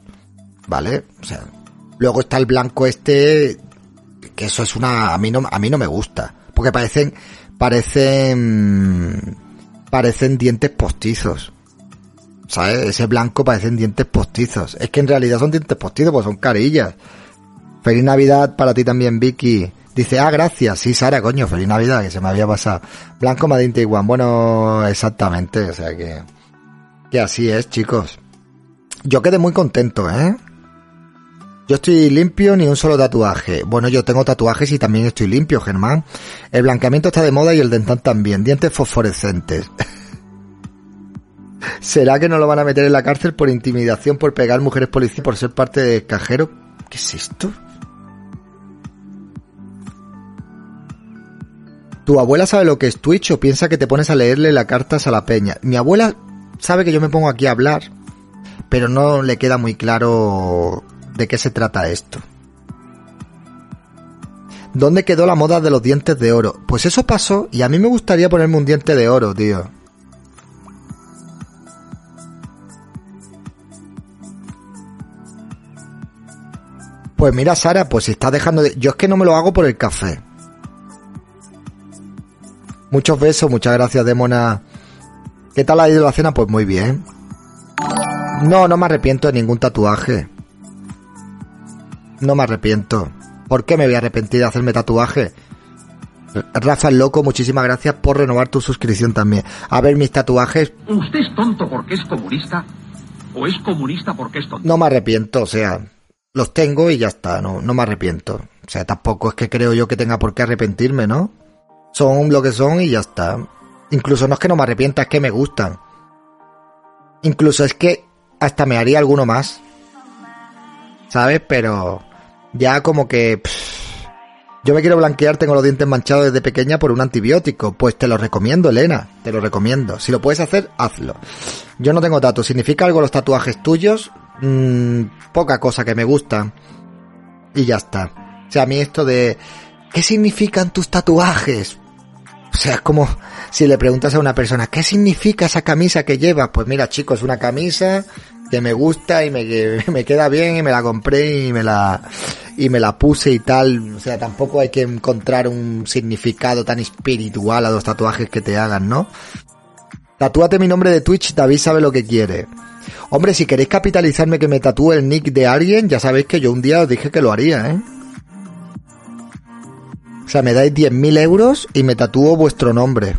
¿Vale? 0.67 1.05
O 1.21 1.25
sea, 1.25 1.45
luego 2.01 2.21
está 2.21 2.37
el 2.37 2.45
blanco 2.45 2.85
este 2.85 3.57
que 4.35 4.45
eso 4.45 4.63
es 4.63 4.75
una 4.75 5.13
a 5.13 5.17
mí 5.17 5.29
no 5.31 5.43
a 5.49 5.59
mí 5.59 5.69
no 5.69 5.77
me 5.77 5.85
gusta, 5.85 6.33
porque 6.53 6.71
parecen 6.71 7.13
parecen 7.57 9.37
parecen 9.89 10.37
dientes 10.37 10.71
postizos. 10.71 11.53
¿Sabes? 12.51 12.79
Ese 12.79 13.05
blanco 13.05 13.45
parecen 13.45 13.77
dientes 13.77 14.05
postizos. 14.05 14.75
Es 14.77 14.89
que 14.89 14.99
en 14.99 15.07
realidad 15.07 15.39
son 15.39 15.51
dientes 15.51 15.77
postizos, 15.77 16.11
pues 16.11 16.25
son 16.25 16.35
carillas. 16.35 16.93
Feliz 17.81 18.03
Navidad 18.03 18.57
para 18.57 18.73
ti 18.73 18.83
también, 18.83 19.21
Vicky. 19.21 19.71
Dice, 19.95 20.19
ah, 20.19 20.29
gracias. 20.29 20.79
Sí, 20.79 20.93
Sara, 20.93 21.21
coño, 21.21 21.47
feliz 21.47 21.65
Navidad, 21.65 22.03
que 22.03 22.11
se 22.11 22.19
me 22.19 22.27
había 22.27 22.45
pasado. 22.45 22.81
Blanco 23.21 23.47
Madin 23.47 23.71
Taiwan. 23.71 24.05
Bueno, 24.05 24.85
exactamente, 24.85 25.61
o 25.61 25.73
sea 25.73 25.95
que... 25.95 26.23
Que 27.09 27.21
así 27.21 27.49
es, 27.49 27.69
chicos. 27.69 28.19
Yo 29.05 29.21
quedé 29.21 29.37
muy 29.37 29.53
contento, 29.53 30.09
¿eh? 30.09 30.35
Yo 31.69 31.75
estoy 31.75 32.09
limpio, 32.09 32.57
ni 32.57 32.67
un 32.67 32.75
solo 32.75 32.97
tatuaje. 32.97 33.63
Bueno, 33.63 33.87
yo 33.87 34.03
tengo 34.03 34.25
tatuajes 34.25 34.73
y 34.73 34.77
también 34.77 35.05
estoy 35.05 35.27
limpio, 35.27 35.61
Germán. 35.61 36.03
El 36.51 36.63
blanqueamiento 36.63 37.07
está 37.07 37.21
de 37.21 37.31
moda 37.31 37.53
y 37.53 37.61
el 37.61 37.69
dental 37.69 38.01
también. 38.01 38.43
Dientes 38.43 38.73
fosforescentes. 38.73 39.71
¿Será 41.79 42.19
que 42.19 42.29
no 42.29 42.37
lo 42.37 42.47
van 42.47 42.59
a 42.59 42.63
meter 42.63 42.85
en 42.85 42.93
la 42.93 43.03
cárcel 43.03 43.33
por 43.33 43.49
intimidación, 43.49 44.17
por 44.17 44.33
pegar 44.33 44.61
mujeres 44.61 44.89
policías, 44.89 45.23
por 45.23 45.37
ser 45.37 45.51
parte 45.51 45.81
de 45.81 46.05
cajero? 46.05 46.51
¿Qué 46.89 46.97
es 46.97 47.13
esto? 47.13 47.51
¿Tu 52.05 52.19
abuela 52.19 52.45
sabe 52.45 52.65
lo 52.65 52.79
que 52.79 52.87
es 52.87 52.99
Twitch 52.99 53.31
o 53.31 53.39
piensa 53.39 53.69
que 53.69 53.77
te 53.77 53.87
pones 53.87 54.09
a 54.09 54.15
leerle 54.15 54.51
las 54.51 54.65
cartas 54.65 55.07
a 55.07 55.11
la 55.11 55.25
peña? 55.25 55.57
Mi 55.61 55.75
abuela 55.75 56.15
sabe 56.59 56.83
que 56.83 56.91
yo 56.91 56.99
me 56.99 57.09
pongo 57.09 57.29
aquí 57.29 57.45
a 57.45 57.51
hablar, 57.51 57.83
pero 58.69 58.87
no 58.87 59.21
le 59.21 59.37
queda 59.37 59.57
muy 59.57 59.75
claro 59.75 60.83
de 61.15 61.27
qué 61.27 61.37
se 61.37 61.51
trata 61.51 61.89
esto. 61.89 62.19
¿Dónde 64.73 65.03
quedó 65.03 65.25
la 65.25 65.35
moda 65.35 65.59
de 65.59 65.69
los 65.69 65.81
dientes 65.81 66.17
de 66.17 66.31
oro? 66.31 66.61
Pues 66.65 66.85
eso 66.85 67.05
pasó 67.05 67.49
y 67.51 67.61
a 67.61 67.69
mí 67.69 67.77
me 67.77 67.87
gustaría 67.87 68.29
ponerme 68.29 68.57
un 68.57 68.65
diente 68.65 68.95
de 68.95 69.09
oro, 69.09 69.33
tío. 69.33 69.69
Pues 77.21 77.35
mira, 77.35 77.55
Sara, 77.55 77.87
pues 77.87 78.05
si 78.05 78.13
estás 78.13 78.31
dejando 78.31 78.63
de... 78.63 78.73
Yo 78.79 78.89
es 78.89 78.95
que 78.95 79.07
no 79.07 79.15
me 79.15 79.25
lo 79.25 79.35
hago 79.35 79.53
por 79.53 79.67
el 79.67 79.77
café. 79.77 80.19
Muchos 82.89 83.19
besos, 83.19 83.47
muchas 83.47 83.73
gracias, 83.73 84.03
Demona. 84.03 84.63
¿Qué 85.53 85.63
tal 85.63 85.81
ha 85.81 85.87
ido 85.87 86.03
la 86.03 86.13
cena? 86.13 86.33
Pues 86.33 86.49
muy 86.49 86.65
bien. 86.65 87.05
No, 88.41 88.67
no 88.67 88.75
me 88.75 88.85
arrepiento 88.87 89.27
de 89.27 89.33
ningún 89.39 89.59
tatuaje. 89.59 90.29
No 92.21 92.33
me 92.33 92.41
arrepiento. 92.41 93.11
¿Por 93.47 93.65
qué 93.65 93.77
me 93.77 93.85
voy 93.85 93.93
a 93.93 93.99
arrepentir 93.99 94.39
de 94.39 94.47
hacerme 94.47 94.73
tatuaje? 94.73 95.31
Rafa 96.55 96.87
el 96.87 96.97
Loco, 96.97 97.21
muchísimas 97.21 97.65
gracias 97.65 97.93
por 98.01 98.17
renovar 98.17 98.47
tu 98.47 98.61
suscripción 98.61 99.13
también. 99.13 99.43
A 99.69 99.79
ver, 99.79 99.95
mis 99.95 100.09
tatuajes, 100.09 100.73
¿Usted 100.87 101.19
es 101.19 101.35
tonto 101.35 101.69
porque 101.69 101.93
es 101.93 102.03
comunista? 102.03 102.65
¿O 103.35 103.45
es 103.45 103.59
comunista 103.59 104.15
porque 104.15 104.39
es 104.39 104.49
tonto? 104.49 104.67
no 104.67 104.75
me 104.75 104.87
arrepiento, 104.87 105.43
o 105.43 105.45
sea, 105.45 105.81
los 106.33 106.53
tengo 106.53 106.89
y 106.89 106.97
ya 106.97 107.07
está, 107.07 107.41
no, 107.41 107.61
no 107.61 107.73
me 107.73 107.83
arrepiento. 107.83 108.35
O 108.35 108.69
sea, 108.69 108.85
tampoco 108.85 109.29
es 109.29 109.35
que 109.35 109.49
creo 109.49 109.73
yo 109.73 109.87
que 109.87 109.97
tenga 109.97 110.19
por 110.19 110.33
qué 110.33 110.43
arrepentirme, 110.43 111.07
¿no? 111.07 111.31
Son 111.93 112.29
lo 112.31 112.41
que 112.41 112.51
son 112.51 112.81
y 112.81 112.89
ya 112.89 113.01
está. 113.01 113.37
Incluso 113.91 114.27
no 114.27 114.35
es 114.35 114.39
que 114.39 114.47
no 114.47 114.55
me 114.55 114.63
arrepienta, 114.63 115.01
es 115.01 115.07
que 115.09 115.19
me 115.19 115.29
gustan. 115.29 115.77
Incluso 117.23 117.65
es 117.65 117.73
que 117.73 118.05
hasta 118.39 118.65
me 118.65 118.77
haría 118.77 118.99
alguno 118.99 119.25
más. 119.25 119.59
¿Sabes? 121.09 121.41
Pero 121.47 122.01
ya 122.53 122.81
como 122.81 123.07
que... 123.07 123.41
yo 124.63 124.75
me 124.75 124.81
quiero 124.81 124.97
blanquear, 124.97 125.37
tengo 125.37 125.55
los 125.55 125.63
dientes 125.63 125.87
manchados 125.87 126.25
desde 126.25 126.41
pequeña 126.41 126.77
por 126.77 126.91
un 126.91 127.01
antibiótico. 127.01 127.73
Pues 127.73 127.97
te 127.97 128.07
lo 128.07 128.17
recomiendo, 128.17 128.69
Elena. 128.69 129.09
Te 129.23 129.31
lo 129.31 129.39
recomiendo. 129.39 129.99
Si 129.99 130.11
lo 130.11 130.21
puedes 130.21 130.39
hacer, 130.39 130.69
hazlo. 130.77 131.15
Yo 131.79 131.93
no 131.93 132.01
tengo 132.01 132.21
tatu. 132.21 132.43
¿Significa 132.43 132.85
algo 132.85 133.01
los 133.01 133.09
tatuajes 133.09 133.63
tuyos? 133.63 134.11
Mm, 134.41 135.03
poca 135.33 135.59
cosa 135.59 135.83
que 135.83 135.95
me 135.95 136.03
gustan. 136.03 136.53
Y 137.55 137.65
ya 137.65 137.77
está. 137.77 138.11
O 138.47 138.51
sea, 138.51 138.63
a 138.63 138.65
mí 138.67 138.79
esto 138.79 139.03
de... 139.03 139.37
¿Qué 139.91 140.03
significan 140.03 140.69
tus 140.71 140.89
tatuajes? 140.89 141.77
O 142.53 142.57
sea, 142.57 142.75
es 142.75 142.81
como 142.81 143.07
si 143.49 143.65
le 143.65 143.77
preguntas 143.77 144.13
a 144.13 144.19
una 144.19 144.35
persona, 144.35 144.67
¿qué 144.67 144.83
significa 144.83 145.47
esa 145.47 145.63
camisa 145.63 146.03
que 146.03 146.17
llevas? 146.17 146.49
Pues 146.53 146.67
mira, 146.67 146.87
chicos, 146.87 147.23
una 147.23 147.37
camisa 147.37 148.05
que 148.51 148.61
me 148.61 148.73
gusta 148.73 149.25
y 149.25 149.31
me, 149.31 149.43
me 149.87 150.05
queda 150.05 150.29
bien 150.29 150.57
y 150.57 150.61
me 150.61 150.69
la 150.69 150.83
compré 150.83 151.47
y 151.47 151.53
me 151.53 151.63
la, 151.63 152.01
y 152.57 152.69
me 152.69 152.79
la 152.79 152.99
puse 152.99 153.31
y 153.31 153.39
tal. 153.39 153.95
O 153.95 153.99
sea, 153.99 154.19
tampoco 154.19 154.59
hay 154.59 154.69
que 154.69 154.81
encontrar 154.81 155.47
un 155.47 155.87
significado 155.87 156.63
tan 156.63 156.77
espiritual 156.77 157.65
a 157.65 157.71
los 157.71 157.83
tatuajes 157.83 158.29
que 158.29 158.41
te 158.41 158.57
hagan, 158.57 158.87
¿no? 158.87 159.07
Tatúate 160.19 160.59
mi 160.59 160.67
nombre 160.67 160.91
de 160.91 161.01
Twitch, 161.01 161.33
David 161.33 161.57
sabe 161.57 161.81
lo 161.81 161.91
que 161.91 162.05
quiere. 162.05 162.45
Hombre, 163.09 163.33
si 163.33 163.45
queréis 163.45 163.69
capitalizarme 163.69 164.37
que 164.37 164.47
me 164.47 164.59
tatúe 164.59 164.93
el 164.93 165.07
nick 165.07 165.31
de 165.31 165.47
alguien, 165.47 165.89
ya 165.89 165.99
sabéis 165.99 166.27
que 166.27 166.39
yo 166.39 166.51
un 166.51 166.61
día 166.61 166.81
os 166.81 166.89
dije 166.89 167.09
que 167.09 167.21
lo 167.21 167.31
haría, 167.31 167.71
¿eh? 167.71 167.81
O 170.25 170.29
sea, 170.29 170.41
me 170.41 170.53
dais 170.53 170.73
10.000 170.73 171.17
euros 171.19 171.67
y 171.73 171.83
me 171.83 171.95
tatúo 171.95 172.37
vuestro 172.37 172.73
nombre. 172.73 173.15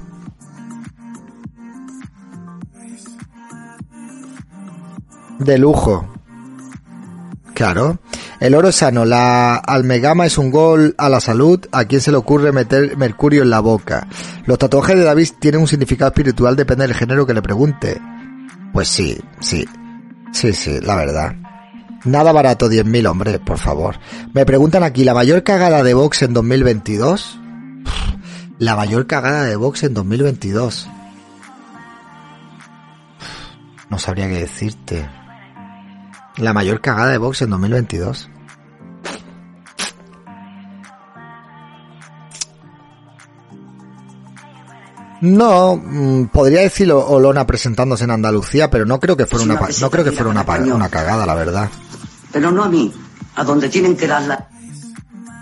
De 5.45 5.59
lujo. 5.59 6.07
Claro. 7.55 7.99
El 8.40 8.55
oro 8.55 8.72
sano. 8.72 9.05
La 9.05 9.57
almegama 9.57 10.26
es 10.26 10.38
un 10.38 10.51
gol 10.51 10.95
a 10.99 11.09
la 11.09 11.20
salud. 11.20 11.61
¿A 11.72 11.84
quién 11.84 12.01
se 12.01 12.11
le 12.11 12.16
ocurre 12.16 12.53
meter 12.53 12.97
mercurio 12.97 13.43
en 13.43 13.51
la 13.51 13.61
boca? 13.61 14.07
Los 14.47 14.59
tatuajes 14.59 14.97
de 14.97 15.05
David 15.05 15.28
tienen 15.40 15.61
un 15.61 15.68
significado 15.68 16.11
espiritual, 16.11 16.57
depende 16.57 16.86
del 16.86 16.97
género 16.97 17.26
que 17.26 17.34
le 17.34 17.43
pregunte. 17.43 18.01
Pues 18.72 18.88
sí, 18.88 19.18
sí. 19.40 19.66
Sí, 20.32 20.53
sí, 20.53 20.80
la 20.80 20.97
verdad. 20.97 21.36
Nada 22.05 22.32
barato, 22.32 22.68
10.000, 22.68 23.09
hombre, 23.09 23.38
por 23.38 23.59
favor. 23.59 23.97
Me 24.32 24.45
preguntan 24.45 24.82
aquí, 24.82 25.05
¿la 25.05 25.14
mayor 25.14 25.45
cagada 25.45 25.82
de 25.82 25.95
Vox 25.95 26.22
en 26.22 26.32
2022? 26.34 27.38
La 28.59 28.74
mayor 28.74 29.07
cagada 29.07 29.45
de 29.45 29.57
Vox 29.57 29.84
en 29.84 29.95
2022. 29.95 30.88
No 33.88 33.99
sabría 33.99 34.26
qué 34.28 34.38
decirte. 34.40 35.09
La 36.37 36.53
mayor 36.53 36.80
cagada 36.80 37.12
de 37.12 37.18
Vox 37.18 37.43
en 37.43 37.51
2022. 37.51 38.30
No, 45.22 45.76
mm, 45.76 46.26
podría 46.33 46.62
decirlo 46.62 47.07
Olona 47.07 47.47
presentándose 47.47 48.03
en 48.03 48.11
Andalucía, 48.11 48.70
pero 48.70 48.85
no 48.85 48.99
creo 48.99 49.16
que 49.16 49.24
fuera 49.24 49.45
una, 49.45 49.55
no 49.80 49.91
creo 49.91 50.05
que 50.05 50.11
fuera 50.11 50.30
una, 50.30 50.89
cagada, 50.89 51.24
la 51.24 51.35
verdad. 51.37 51.70
Pero 52.33 52.51
no 52.51 52.64
a 52.64 52.68
mí, 52.68 52.93
a 53.37 53.45
donde 53.45 53.68
tienen 53.68 53.97
que 53.97 54.09
darla. 54.09 54.49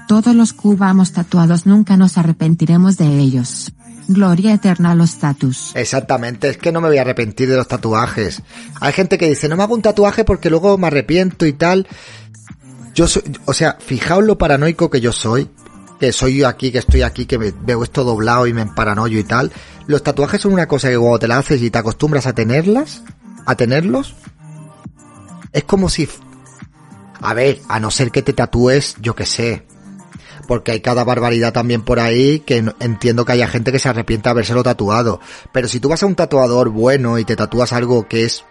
Todos 0.07 0.35
los 0.35 0.53
cubanos 0.53 1.13
tatuados 1.13 1.65
nunca 1.65 1.97
nos 1.97 2.19
arrepentiremos 2.19 2.99
de 2.99 3.07
ellos. 3.21 3.73
Gloria 4.13 4.55
eterna 4.55 4.97
los 4.97 5.21
tatus. 5.21 5.71
Exactamente, 5.77 6.49
es 6.49 6.57
que 6.57 6.73
no 6.73 6.81
me 6.81 6.89
voy 6.89 6.99
a 6.99 7.03
arrepentir 7.03 7.49
de 7.49 7.57
los 7.57 7.69
tatuajes. 7.69 8.43
Hay 8.81 8.93
gente 8.93 9.19
que 9.19 9.29
dice, 9.29 9.49
no 9.49 9.57
me 9.57 9.63
hago 9.63 9.75
un 9.75 9.83
tatuaje 9.83 10.25
porque 10.25 10.51
luego 10.51 10.77
me 10.79 10.89
arrepiento 10.89 11.47
y 11.47 11.53
tal. 11.53 11.87
Yo 12.93 13.07
soy, 13.07 13.23
o 13.45 13.53
sea, 13.53 13.79
fijaos 13.79 14.25
lo 14.25 14.37
paranoico 14.37 14.91
que 14.91 15.01
yo 15.01 15.13
soy, 15.13 15.49
que 16.01 16.11
soy 16.11 16.39
yo 16.39 16.49
aquí, 16.49 16.73
que 16.73 16.79
estoy 16.79 17.03
aquí, 17.03 17.25
que 17.25 17.39
me 17.39 17.53
veo 17.53 17.85
esto 17.85 18.03
doblado 18.03 18.49
y 18.49 18.53
me 18.53 18.67
paranoio 18.67 19.21
y 19.21 19.23
tal. 19.23 19.53
Los 19.87 20.03
tatuajes 20.03 20.41
son 20.41 20.55
una 20.55 20.67
cosa 20.67 20.89
que 20.89 20.99
cuando 20.99 21.21
te 21.21 21.29
la 21.29 21.39
haces 21.39 21.63
y 21.63 21.71
te 21.71 21.79
acostumbras 21.79 22.27
a 22.27 22.33
tenerlas, 22.33 23.05
a 23.47 23.55
tenerlos, 23.55 24.17
es 25.53 25.63
como 25.63 25.89
si, 25.89 26.09
a 27.21 27.33
ver, 27.33 27.61
a 27.69 27.79
no 27.79 27.93
ser 27.93 28.11
que 28.11 28.23
te 28.23 28.33
tatúes, 28.33 28.97
yo 29.01 29.15
que 29.15 29.27
sé, 29.27 29.69
porque 30.51 30.73
hay 30.73 30.81
cada 30.81 31.05
barbaridad 31.05 31.53
también 31.53 31.83
por 31.83 32.01
ahí 32.01 32.41
que 32.41 32.57
entiendo 32.81 33.25
que 33.25 33.31
haya 33.31 33.47
gente 33.47 33.71
que 33.71 33.79
se 33.79 33.89
arrepiente 33.89 34.25
de 34.25 34.31
habérselo 34.33 34.65
tatuado. 34.65 35.21
Pero 35.53 35.69
si 35.69 35.79
tú 35.79 35.89
vas 35.89 36.03
a 36.03 36.07
un 36.07 36.17
tatuador 36.17 36.71
bueno 36.71 37.21
y 37.21 37.25
te 37.25 37.37
tatúas 37.37 37.73
algo 37.73 38.09
que 38.09 38.25
es 38.25 38.45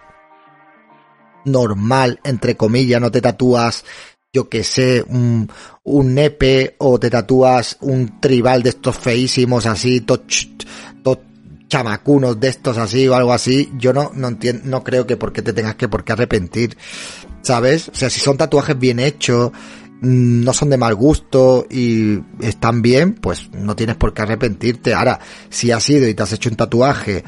normal, 1.43 2.21
entre 2.23 2.55
comillas, 2.55 3.01
no 3.01 3.11
te 3.11 3.19
tatúas, 3.19 3.83
yo 4.31 4.47
que 4.47 4.63
sé, 4.63 5.03
un, 5.09 5.51
un 5.83 6.15
nepe 6.15 6.77
o 6.77 6.97
te 7.01 7.09
tatúas 7.09 7.75
un 7.81 8.21
tribal 8.21 8.63
de 8.63 8.69
estos 8.69 8.97
feísimos 8.97 9.65
así, 9.65 9.99
to, 9.99 10.25
ch- 10.25 10.65
to- 11.03 11.21
chamacunos 11.67 12.39
de 12.39 12.47
estos 12.47 12.77
así 12.77 13.09
o 13.09 13.15
algo 13.15 13.33
así, 13.33 13.73
yo 13.77 13.91
no, 13.91 14.11
no 14.13 14.29
entiendo, 14.29 14.61
no 14.63 14.85
creo 14.85 15.05
que 15.05 15.17
por 15.17 15.33
qué 15.33 15.41
te 15.41 15.51
tengas 15.51 15.75
que 15.75 15.89
por 15.89 16.05
qué 16.05 16.13
arrepentir, 16.13 16.77
¿sabes? 17.41 17.89
O 17.89 17.95
sea, 17.95 18.09
si 18.09 18.21
son 18.21 18.37
tatuajes 18.37 18.79
bien 18.79 19.01
hechos, 19.01 19.51
no 20.01 20.53
son 20.53 20.69
de 20.69 20.77
mal 20.77 20.95
gusto 20.95 21.65
y 21.69 22.19
están 22.39 22.81
bien, 22.81 23.13
pues 23.13 23.49
no 23.51 23.75
tienes 23.75 23.97
por 23.97 24.13
qué 24.13 24.21
arrepentirte. 24.21 24.93
Ahora, 24.93 25.19
si 25.49 25.71
has 25.71 25.89
ido 25.89 26.07
y 26.07 26.13
te 26.13 26.23
has 26.23 26.31
hecho 26.31 26.49
un 26.49 26.55
tatuaje 26.55 27.23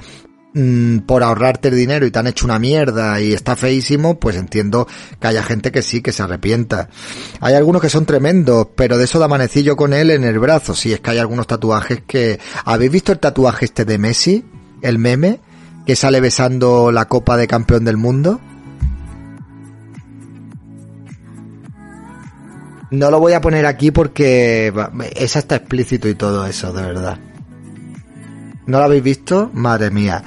mm, 0.54 1.00
por 1.00 1.24
ahorrarte 1.24 1.68
el 1.68 1.76
dinero 1.76 2.06
y 2.06 2.12
te 2.12 2.20
han 2.20 2.28
hecho 2.28 2.46
una 2.46 2.60
mierda 2.60 3.20
y 3.20 3.34
está 3.34 3.56
feísimo, 3.56 4.20
pues 4.20 4.38
entiendo 4.38 4.88
que 5.20 5.28
haya 5.28 5.44
gente 5.44 5.72
que 5.72 5.82
sí, 5.82 6.02
que 6.02 6.14
se 6.14 6.24
arrepienta. 6.24 6.90
Hay 7.42 7.56
algunos 7.56 7.82
que 7.82 7.90
son 7.90 8.06
tremendos, 8.06 8.68
pero 8.76 8.98
de 8.98 9.04
eso 9.04 9.20
de 9.20 9.26
amanecillo 9.26 9.76
con 9.76 9.94
él 9.94 10.10
en 10.10 10.24
el 10.24 10.40
brazo. 10.40 10.74
Sí, 10.74 10.94
es 10.94 11.02
que 11.02 11.12
hay 11.12 11.18
algunos 11.18 11.48
tatuajes 11.48 12.04
que... 12.08 12.40
¿Habéis 12.64 12.92
visto 12.92 13.12
el 13.12 13.20
tatuaje 13.20 13.66
este 13.66 13.84
de 13.86 13.98
Messi? 13.98 14.46
El 14.82 14.98
meme, 14.98 15.42
que 15.86 15.96
sale 15.96 16.22
besando 16.22 16.92
la 16.92 17.06
copa 17.06 17.38
de 17.38 17.48
campeón 17.48 17.84
del 17.84 17.98
mundo. 17.98 18.40
No 22.92 23.10
lo 23.10 23.20
voy 23.20 23.34
a 23.34 23.42
poner 23.42 23.66
aquí 23.66 23.92
porque 23.92 24.72
va, 24.78 24.92
es 25.16 25.38
hasta 25.38 25.56
explícito 25.56 26.10
y 26.10 26.16
todo 26.16 26.46
eso, 26.46 26.74
de 26.74 26.82
verdad. 26.82 27.18
¿No 28.68 28.80
lo 28.80 28.84
habéis 28.84 29.04
visto? 29.04 29.50
Madre 29.54 29.92
mía. 29.92 30.24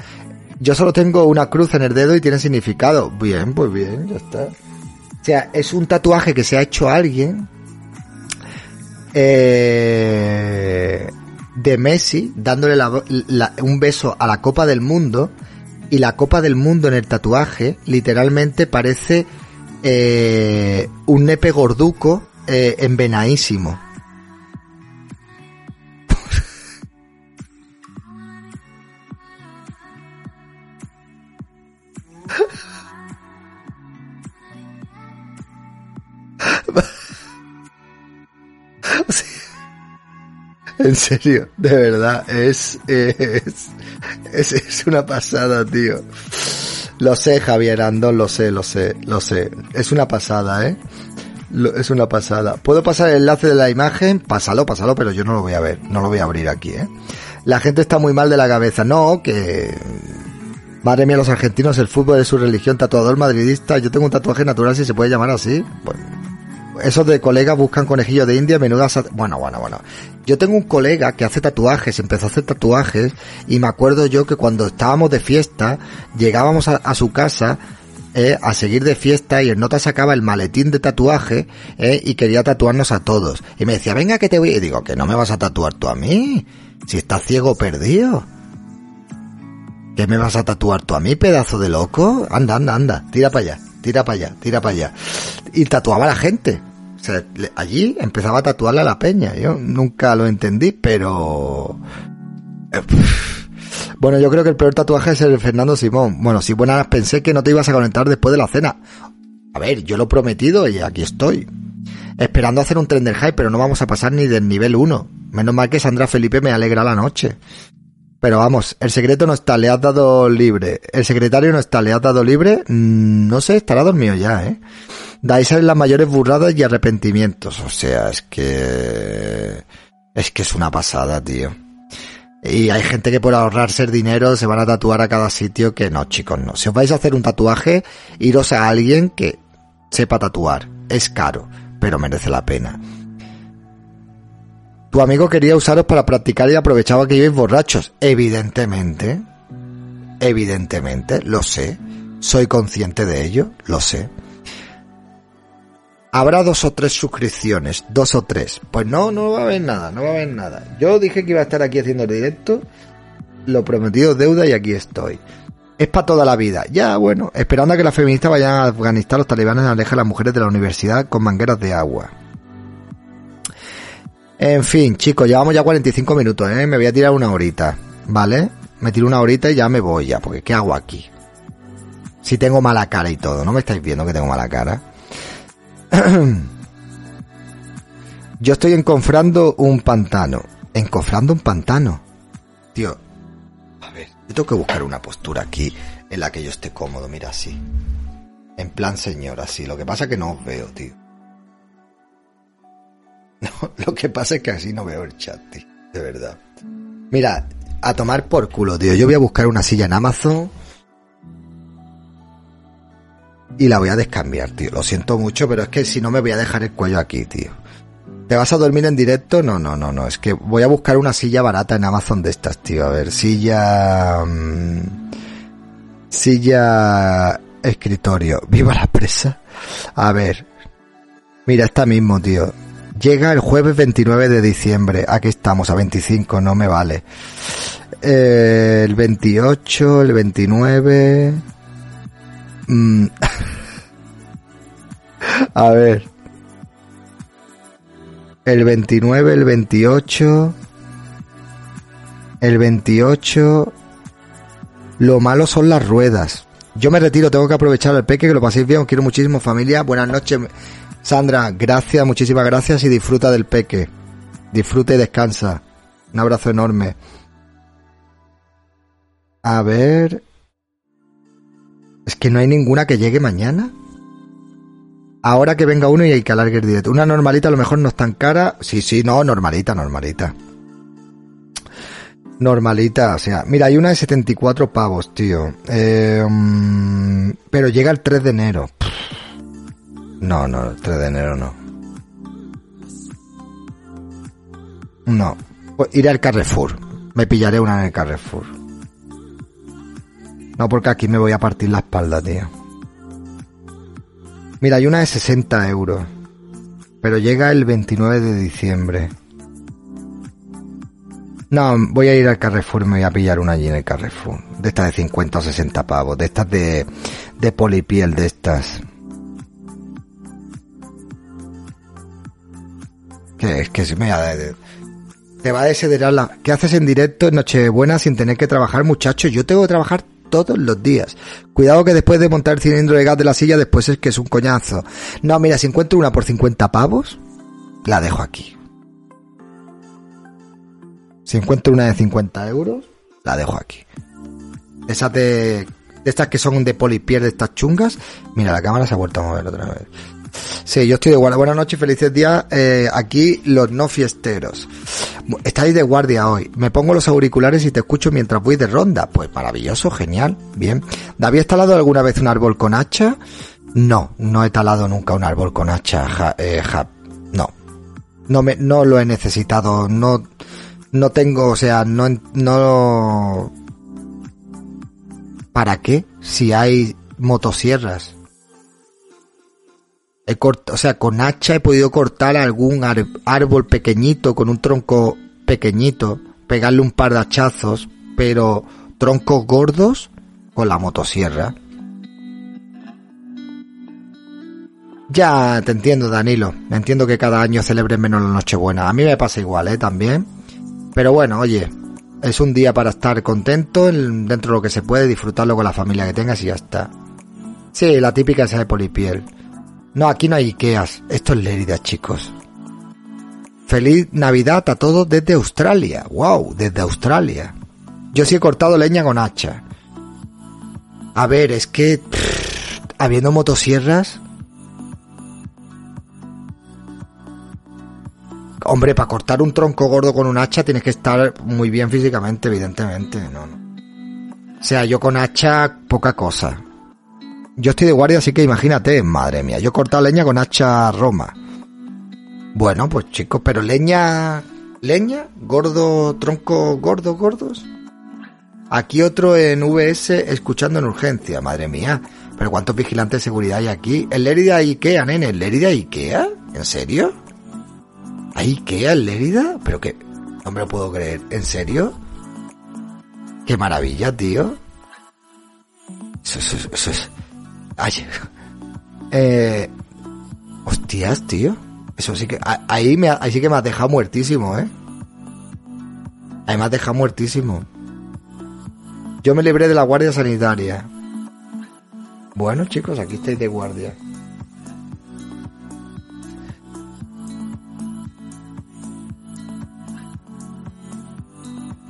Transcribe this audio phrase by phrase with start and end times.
[0.61, 3.11] Yo solo tengo una cruz en el dedo y tiene significado.
[3.11, 4.45] Bien, pues bien, ya está.
[4.45, 7.49] O sea, es un tatuaje que se ha hecho alguien
[9.13, 11.11] eh,
[11.57, 12.77] de Messi dándole
[13.63, 15.31] un beso a la Copa del Mundo
[15.91, 19.27] y la Copa del Mundo en el tatuaje literalmente parece
[19.83, 23.79] eh, un nepe gorduco eh, envenadísimo.
[40.79, 43.69] En serio, de verdad, es, es,
[44.33, 46.03] es, es una pasada, tío.
[46.99, 49.51] Lo sé, Javier Andón, lo sé, lo sé, lo sé.
[49.73, 50.77] Es una pasada, ¿eh?
[51.55, 52.57] Lo- es una pasada.
[52.57, 54.19] ¿Puedo pasar el enlace de la imagen?
[54.21, 56.71] Pásalo, pásalo, pero yo no lo voy a ver, no lo voy a abrir aquí,
[56.71, 56.89] ¿eh?
[57.45, 58.85] La gente está muy mal de la cabeza.
[58.85, 59.73] No, que...
[60.83, 63.79] Madre mía, los argentinos, el fútbol es su religión, tatuador madridista.
[63.79, 65.65] Yo tengo un tatuaje natural, si se puede llamar así.
[65.85, 65.97] Pues,
[66.83, 68.89] esos de colegas buscan conejillos de India, menuda...
[68.89, 69.81] sat- Bueno, bueno, bueno.
[70.27, 73.13] Yo tengo un colega que hace tatuajes, empezó a hacer tatuajes,
[73.47, 75.79] y me acuerdo yo que cuando estábamos de fiesta,
[76.19, 77.59] llegábamos a su casa,
[78.15, 81.47] eh, a seguir de fiesta, y el nota sacaba el maletín de tatuaje,
[81.79, 83.43] eh, y quería tatuarnos a todos.
[83.59, 84.51] Y me decía, venga que te voy...
[84.51, 86.47] Y digo, que no me vas a tatuar tú a mí,
[86.87, 88.25] si estás ciego perdido.
[89.97, 92.27] ¿Qué me vas a tatuar tú a mí, pedazo de loco?
[92.31, 94.93] Anda, anda, anda, tira para allá, tira para allá, tira para allá.
[95.53, 96.61] Y tatuaba a la gente.
[96.97, 97.23] O sea,
[97.55, 99.35] allí empezaba a tatuarle a la peña.
[99.35, 101.79] Yo nunca lo entendí, pero...
[102.73, 102.83] eh.
[104.05, 106.23] Bueno, yo creo que el peor tatuaje es el de Fernando Simón.
[106.23, 108.77] Bueno, si buenas pensé que no te ibas a conectar después de la cena.
[109.55, 111.49] A ver, yo lo he prometido y aquí estoy.
[112.19, 115.09] Esperando hacer un tren del hype, pero no vamos a pasar ni del nivel 1.
[115.31, 117.39] Menos mal que Sandra Felipe me alegra la noche.
[118.21, 120.83] Pero vamos, el secreto no está, le has dado libre.
[120.93, 122.63] El secretario no está, le has dado libre.
[122.69, 124.61] Mm, No sé, estará dormido ya, ¿eh?
[125.45, 127.59] Salen las mayores burradas y arrepentimientos.
[127.61, 129.65] O sea, es que...
[130.15, 131.64] Es que es una pasada, tío.
[132.45, 135.75] Y hay gente que por ahorrarse el dinero se van a tatuar a cada sitio
[135.75, 136.55] que no, chicos, no.
[136.57, 137.85] Si os vais a hacer un tatuaje,
[138.19, 139.39] iros a alguien que
[139.91, 140.69] sepa tatuar.
[140.91, 141.49] Es caro,
[141.81, 142.79] pero merece la pena.
[144.91, 147.95] Tu amigo quería usaros para practicar y aprovechaba que ibais borrachos.
[148.01, 149.23] Evidentemente.
[150.21, 151.79] Evidentemente, lo sé.
[152.21, 154.11] Soy consciente de ello, lo sé.
[156.17, 158.61] Habrá dos o tres suscripciones, dos o tres.
[158.71, 160.77] Pues no, no va a haber nada, no va a haber nada.
[160.79, 162.63] Yo dije que iba a estar aquí haciendo el directo,
[163.47, 165.19] lo prometido deuda y aquí estoy.
[165.77, 166.67] Es para toda la vida.
[166.71, 170.07] Ya, bueno, esperando a que las feministas vayan a Afganistán, los talibanes alejan a las
[170.07, 172.13] mujeres de la universidad con mangueras de agua.
[174.39, 176.65] En fin, chicos, llevamos ya 45 minutos, ¿eh?
[176.69, 178.51] Me voy a tirar una horita, ¿vale?
[178.79, 181.07] Me tiro una horita y ya me voy ya, porque ¿qué hago aquí?
[182.23, 184.94] Si tengo mala cara y todo, ¿no me estáis viendo que tengo mala cara?
[188.41, 190.43] Yo estoy encofrando un pantano.
[190.73, 192.01] Encofrando un pantano.
[192.73, 192.97] Tío,
[194.29, 195.73] Yo tengo que buscar una postura aquí
[196.11, 197.59] en la que yo esté cómodo, mira así.
[198.57, 199.67] En plan señor, así.
[199.67, 200.95] Lo que pasa es que no os veo, tío.
[203.41, 203.51] No,
[203.85, 205.63] lo que pasa es que así no veo el chat, tío.
[205.93, 206.39] De verdad.
[207.11, 207.47] Mira,
[207.83, 208.95] a tomar por culo, tío.
[208.95, 210.51] Yo voy a buscar una silla en Amazon.
[213.59, 214.71] Y la voy a descambiar, tío.
[214.71, 217.25] Lo siento mucho, pero es que si no me voy a dejar el cuello aquí,
[217.25, 217.51] tío.
[218.29, 219.43] ¿Te vas a dormir en directo?
[219.43, 220.07] No, no, no, no.
[220.07, 222.87] Es que voy a buscar una silla barata en Amazon de estas, tío.
[222.87, 224.25] A ver, silla...
[224.25, 225.11] mm,
[226.09, 227.41] silla...
[227.63, 228.41] Escritorio.
[228.49, 229.41] Viva la presa.
[229.95, 230.47] A ver.
[231.47, 232.53] Mira, esta mismo, tío.
[232.99, 235.05] Llega el jueves 29 de diciembre.
[235.07, 237.03] Aquí estamos, a 25, no me vale.
[238.01, 241.35] Eh, el 28, el 29...
[242.67, 243.07] Mm.
[245.55, 246.09] A ver.
[248.45, 250.55] El 29, el 28.
[252.41, 253.73] El 28.
[254.99, 256.47] Lo malo son las ruedas.
[256.75, 259.41] Yo me retiro, tengo que aprovechar el peque, que lo paséis bien, os quiero muchísimo
[259.41, 259.83] familia.
[259.83, 260.41] Buenas noches,
[261.03, 263.89] Sandra, gracias, muchísimas gracias y disfruta del peque.
[264.53, 265.63] Disfruta y descansa.
[266.13, 266.97] Un abrazo enorme.
[269.43, 270.23] A ver.
[272.07, 273.71] Es que no hay ninguna que llegue mañana.
[275.23, 276.91] Ahora que venga uno y hay que alargue el directo.
[276.91, 278.57] Una normalita a lo mejor no es tan cara.
[278.61, 280.35] Sí, sí, no, normalita, normalita.
[282.41, 285.55] Normalita, o sea, mira, hay una de 74 pavos, tío.
[285.69, 288.69] Eh, mm, pero llega el 3 de enero.
[290.21, 291.55] No, no, el 3 de enero no.
[295.07, 295.37] No.
[295.93, 296.77] Iré al Carrefour.
[297.15, 298.64] Me pillaré una en el Carrefour.
[300.59, 302.49] No, porque aquí me voy a partir la espalda, tío.
[304.61, 306.03] Mira, hay una de 60 euros.
[307.03, 309.09] Pero llega el 29 de diciembre.
[311.51, 313.85] No, voy a ir al Carrefour y me voy a pillar una allí en el
[313.85, 314.39] Carrefour.
[314.59, 316.17] De estas de 50 o 60 pavos.
[316.17, 316.87] De estas de,
[317.39, 318.81] de polipiel, de estas.
[323.39, 324.55] Que es que se me ha de-
[325.43, 326.39] te va a desederar la...
[326.43, 329.31] ¿Qué haces en directo en Nochebuena sin tener que trabajar, muchachos?
[329.31, 330.05] Yo tengo que trabajar
[330.35, 331.17] todos los días.
[331.53, 334.09] Cuidado que después de montar el cilindro de gas de la silla, después es que
[334.09, 334.85] es un coñazo.
[335.23, 337.21] No, mira, si encuentro una por 50 pavos,
[337.87, 338.57] la dejo aquí.
[341.23, 342.85] Si encuentro una de 50 euros,
[343.23, 343.79] la dejo aquí.
[344.89, 345.21] Esas de...
[345.23, 345.67] de
[346.05, 347.97] estas que son de polipier, de estas chungas.
[348.35, 349.87] Mira, la cámara se ha vuelto a mover otra vez.
[350.65, 351.37] Sí, yo estoy de guardia.
[351.37, 352.47] Buenas noches, felices días.
[352.51, 354.69] Eh, aquí los no fiesteros.
[355.45, 356.51] Estáis de guardia hoy.
[356.57, 359.09] Me pongo los auriculares y te escucho mientras voy de ronda.
[359.09, 360.37] Pues maravilloso, genial.
[360.57, 360.83] Bien.
[361.19, 363.17] ¿David ha talado alguna vez un árbol con hacha?
[363.75, 366.35] No, no he talado nunca un árbol con hacha.
[366.39, 366.63] eh,
[367.33, 367.51] no.
[368.29, 369.89] No me, no lo he necesitado.
[369.89, 370.23] No,
[370.93, 373.53] no tengo, o sea, no, no.
[375.53, 376.05] ¿Para qué?
[376.21, 378.14] Si hay motosierras.
[380.27, 382.83] He o sea, con hacha he podido cortar algún
[383.27, 388.65] árbol pequeñito, con un tronco pequeñito, pegarle un par de hachazos, pero
[388.97, 390.11] troncos gordos
[390.55, 391.55] con la motosierra.
[395.11, 396.55] Ya te entiendo, Danilo.
[396.71, 398.89] Entiendo que cada año celebres menos la Nochebuena.
[398.89, 399.79] A mí me pasa igual, ¿eh?
[399.79, 400.27] También.
[400.95, 401.69] Pero bueno, oye,
[402.23, 405.65] es un día para estar contento, en- dentro de lo que se puede, disfrutarlo con
[405.65, 406.91] la familia que tengas y ya está.
[407.73, 409.23] Sí, la típica esa de polipiel.
[409.95, 411.03] No, aquí no hay Ikeas.
[411.09, 412.33] Esto es Lérida, chicos.
[413.67, 416.05] Feliz Navidad a todos desde Australia.
[416.11, 417.55] Wow, desde Australia.
[418.13, 419.63] Yo sí he cortado leña con hacha.
[421.15, 422.01] A ver, es que
[422.99, 424.21] habiendo motosierras.
[428.65, 432.49] Hombre, para cortar un tronco gordo con un hacha tienes que estar muy bien físicamente,
[432.49, 433.21] evidentemente.
[433.33, 433.65] No, no.
[434.59, 436.59] O sea, yo con hacha, poca cosa.
[437.57, 440.91] Yo estoy de guardia, así que imagínate, madre mía, yo he cortado leña con hacha
[440.91, 441.33] Roma.
[442.55, 444.43] Bueno, pues chicos, pero leña,
[444.81, 447.65] leña, gordo, tronco, gordos, gordos.
[448.71, 452.01] Aquí otro en VS escuchando en urgencia, madre mía.
[452.37, 454.09] Pero cuántos vigilantes de seguridad hay aquí.
[454.11, 456.29] El Lérida Ikea, nene, ¿el Lérida Ikea?
[456.55, 457.13] ¿En serio?
[458.35, 459.59] ¿Hay Ikea en Lérida?
[459.65, 459.97] Pero que,
[460.45, 461.21] no me lo puedo creer.
[461.31, 461.93] ¿En serio?
[463.47, 464.57] Qué maravilla, tío.
[466.25, 466.91] Eso, eso, eso
[467.77, 467.99] es...
[468.01, 468.07] Ay.
[469.11, 469.71] Eh,
[470.65, 471.57] hostias, tío.
[471.97, 472.39] Eso sí que...
[472.69, 474.69] Ahí, me, ahí sí que me has dejado muertísimo, ¿eh?
[476.47, 477.65] Ahí me has dejado muertísimo.
[479.23, 480.85] Yo me libré de la guardia sanitaria.
[482.35, 483.95] Bueno, chicos, aquí estáis de guardia.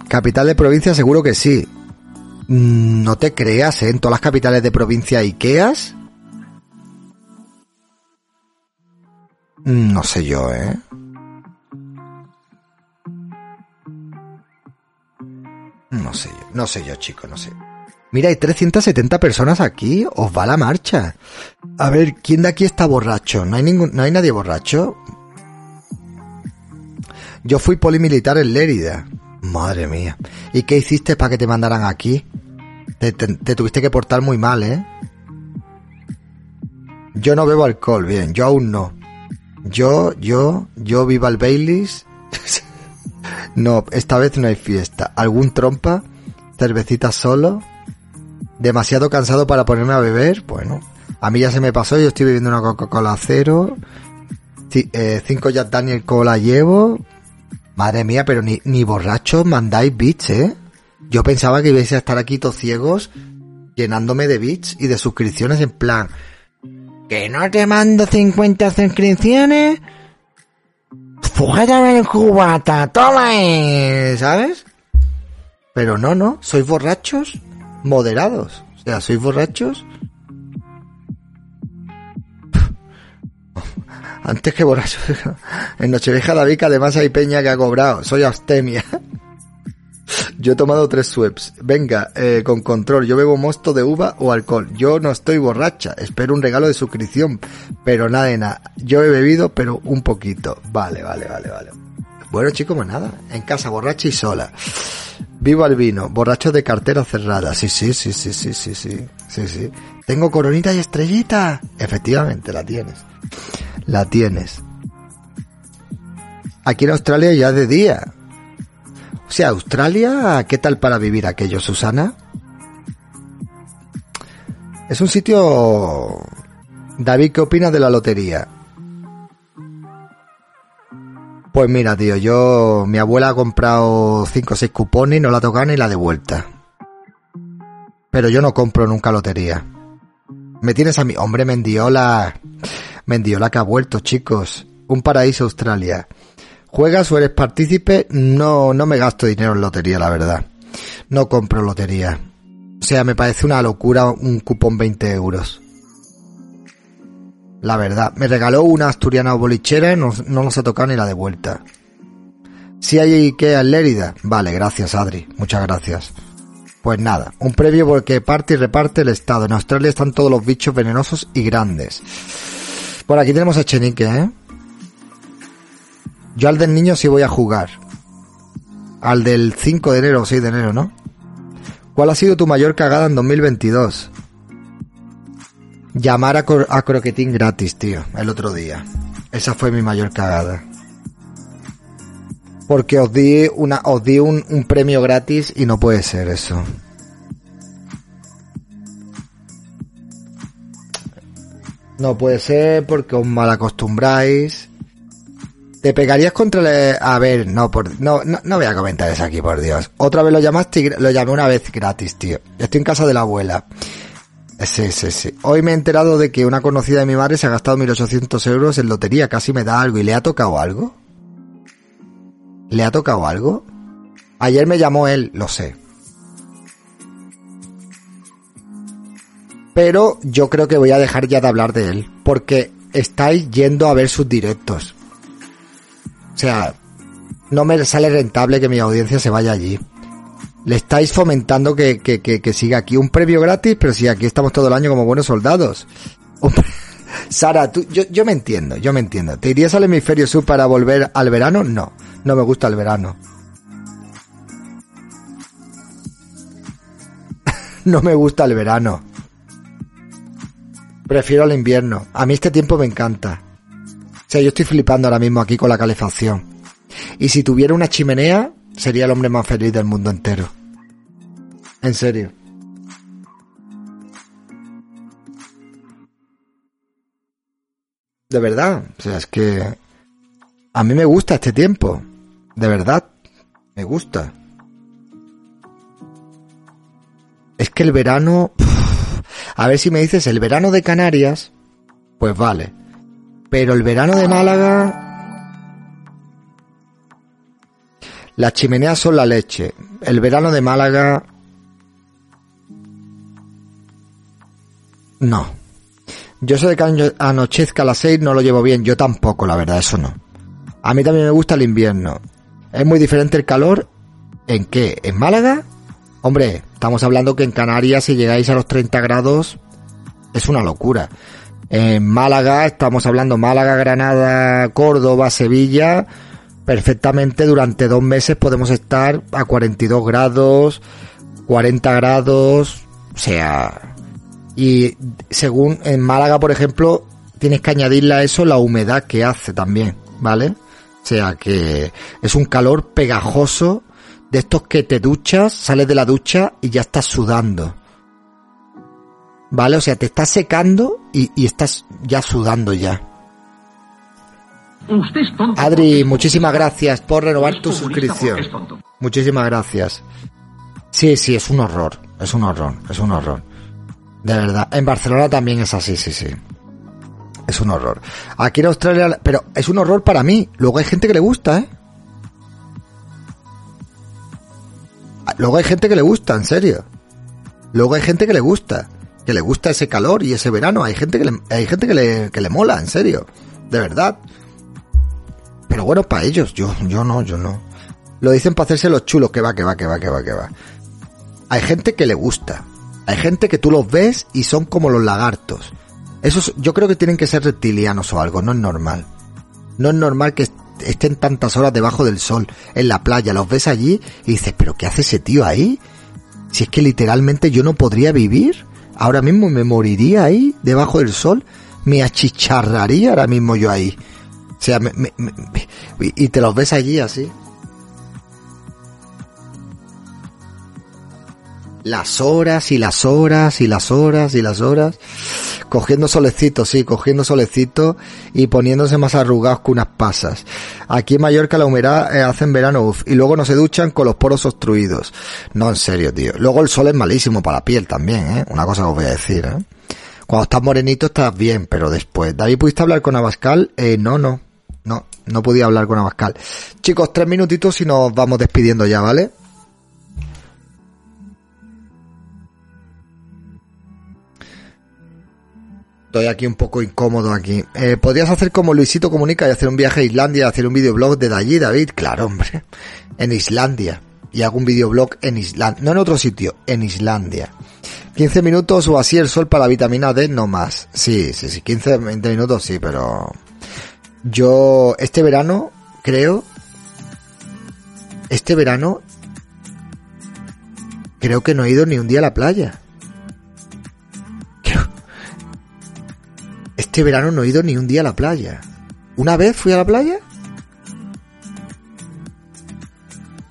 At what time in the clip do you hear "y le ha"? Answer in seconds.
219.98-220.22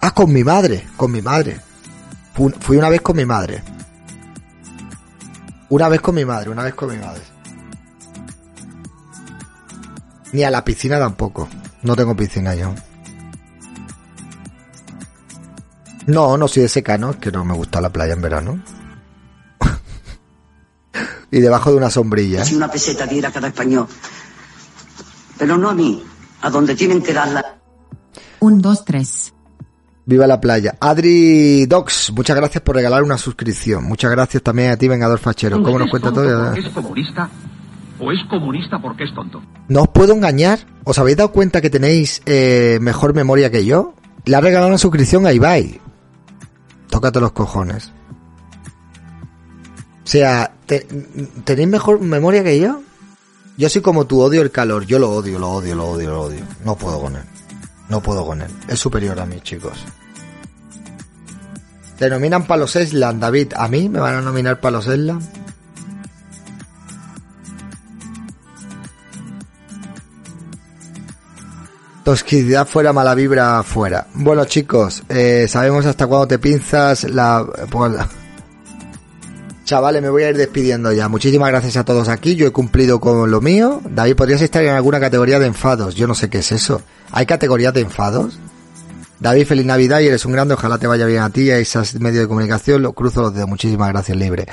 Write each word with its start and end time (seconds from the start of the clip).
Ah, 0.02 0.12
con 0.12 0.32
mi 0.34 0.44
madre, 0.44 0.86
con 0.98 1.12
mi 1.12 1.22
madre. 1.22 1.60
Fui 2.60 2.78
una 2.78 2.90
vez 2.90 3.02
con 3.02 3.16
mi 3.16 3.26
madre. 3.26 3.64
Una 5.70 5.88
vez 5.88 6.02
con 6.02 6.16
mi 6.16 6.26
madre, 6.26 6.50
una 6.50 6.64
vez 6.64 6.74
con 6.74 6.90
mi 6.90 6.98
madre. 6.98 7.22
Ni 10.34 10.44
a 10.44 10.52
la 10.52 10.66
piscina 10.66 11.00
tampoco. 11.00 11.48
No 11.84 11.96
tengo 11.96 12.16
piscina 12.16 12.56
yo. 12.56 12.74
No, 16.08 16.38
no 16.38 16.48
soy 16.50 16.64
de 16.64 16.70
secano, 16.70 17.12
es 17.12 17.18
que 17.18 17.32
no 17.32 17.46
me 17.46 17.54
gusta 17.54 17.80
la 17.80 17.90
playa 17.90 18.14
en 18.14 18.22
verano 18.22 18.83
y 21.34 21.42
debajo 21.42 21.72
de 21.72 21.78
una 21.78 21.90
sombrilla. 21.90 22.46
Si 22.46 22.56
una 22.56 22.70
peseta 22.70 23.08
diera 23.08 23.32
cada 23.32 23.48
español. 23.48 23.88
Pero 25.36 25.58
no 25.58 25.68
a 25.68 25.74
mí, 25.74 26.04
a 26.42 26.50
donde 26.52 26.76
tienen 26.76 27.02
que 27.02 27.12
darla. 27.12 27.58
Un, 28.40 28.62
dos, 28.62 28.86
tres. 28.86 29.34
Viva 30.06 30.28
la 30.28 30.40
playa. 30.40 30.76
Adri 30.80 31.66
Docs, 31.66 32.12
muchas 32.16 32.36
gracias 32.36 32.62
por 32.62 32.76
regalar 32.76 33.02
una 33.02 33.18
suscripción. 33.18 33.84
Muchas 33.86 34.12
gracias 34.12 34.44
también 34.44 34.70
a 34.70 34.78
ti, 34.78 34.88
Vengador 34.88 35.18
Fachero. 35.18 35.64
¿Cómo 35.64 35.80
nos 35.80 35.90
cuenta 35.90 36.12
todo? 36.12 36.54
¿Es 36.54 36.70
comunista? 36.70 37.28
¿O 38.00 38.12
es 38.12 38.20
comunista 38.30 38.80
porque 38.80 39.06
es 39.06 39.16
tonto? 39.16 39.42
No 39.70 39.82
os 39.84 39.88
puedo 39.88 40.14
engañar. 40.14 40.60
¿Os 40.84 41.00
habéis 41.00 41.18
dado 41.18 41.32
cuenta 41.32 41.62
que 41.62 41.72
tenéis 41.72 42.22
eh, 42.28 42.78
mejor 42.80 43.16
memoria 43.16 43.50
que 43.50 43.66
yo? 43.66 43.96
Le 44.26 44.36
ha 44.36 44.42
regalado 44.42 44.68
una 44.68 44.78
suscripción 44.78 45.26
a 45.26 45.34
Ibai. 45.34 45.82
Tócate 46.90 47.20
los 47.20 47.32
cojones. 47.32 47.92
O 50.04 50.08
sea, 50.08 50.52
¿tenéis 51.46 51.68
mejor 51.68 52.02
memoria 52.02 52.44
que 52.44 52.60
yo? 52.60 52.82
Yo 53.58 53.70
soy 53.70 53.82
como 53.82 54.06
tú, 54.06 54.22
odio 54.22 54.42
el 54.42 54.52
calor. 54.52 54.86
Yo 54.86 55.00
lo 55.00 55.12
odio, 55.12 55.40
lo 55.40 55.52
odio, 55.52 55.76
lo 55.76 55.90
odio, 55.90 56.10
lo 56.10 56.22
odio. 56.24 56.42
No 56.66 56.76
puedo 56.76 57.00
con 57.00 57.16
él. 57.16 57.24
No 57.88 58.02
puedo 58.02 58.26
con 58.26 58.42
él. 58.42 58.52
Es 58.68 58.80
superior 58.80 59.20
a 59.20 59.26
mí, 59.26 59.40
chicos. 59.42 59.78
Te 61.98 62.10
nominan 62.10 62.46
para 62.46 62.62
los 62.62 62.76
Eslan, 62.76 63.20
David. 63.20 63.54
¿A 63.56 63.68
mí 63.68 63.88
me 63.88 64.00
van 64.00 64.16
a 64.16 64.22
nominar 64.22 64.60
para 64.60 64.78
los 64.78 64.88
Eslan? 64.88 65.22
Tosquidad 72.04 72.68
fuera, 72.68 72.92
mala 72.92 73.16
vibra 73.16 73.64
fuera. 73.64 74.08
Bueno, 74.16 74.44
chicos, 74.44 75.04
eh, 75.08 75.46
sabemos 75.48 75.86
hasta 75.86 76.08
cuándo 76.08 76.28
te 76.28 76.40
pinzas 76.40 77.06
la... 77.06 77.46
Pues, 77.70 77.94
Chavales, 79.74 80.04
me 80.04 80.10
voy 80.12 80.22
a 80.22 80.30
ir 80.30 80.38
despidiendo 80.38 80.92
ya. 80.92 81.10
Muchísimas 81.10 81.50
gracias 81.50 81.78
a 81.78 81.84
todos 81.84 82.08
aquí. 82.08 82.36
Yo 82.36 82.46
he 82.46 82.52
cumplido 82.52 83.00
con 83.00 83.32
lo 83.32 83.42
mío. 83.42 83.82
David, 83.90 84.16
podrías 84.16 84.40
estar 84.44 84.64
en 84.64 84.70
alguna 84.70 85.00
categoría 85.00 85.40
de 85.40 85.48
enfados. 85.48 85.96
Yo 85.96 86.06
no 86.06 86.14
sé 86.14 86.30
qué 86.30 86.38
es 86.38 86.52
eso. 86.52 86.84
¿Hay 87.10 87.26
categorías 87.26 87.74
de 87.74 87.82
enfados? 87.82 88.38
David, 89.20 89.48
feliz 89.48 89.66
Navidad 89.66 90.02
y 90.02 90.10
eres 90.10 90.26
un 90.26 90.34
grande. 90.34 90.54
Ojalá 90.54 90.78
te 90.78 90.86
vaya 90.86 91.08
bien 91.08 91.24
a 91.24 91.32
ti 91.32 91.46
y 91.46 91.50
a 91.50 91.58
esos 91.58 91.96
medios 91.96 92.22
de 92.22 92.28
comunicación. 92.28 92.84
Lo 92.84 92.94
cruzo 92.94 93.24
los 93.24 93.34
dedos. 93.34 93.50
Muchísimas 93.50 93.90
gracias, 93.90 94.16
libre. 94.16 94.46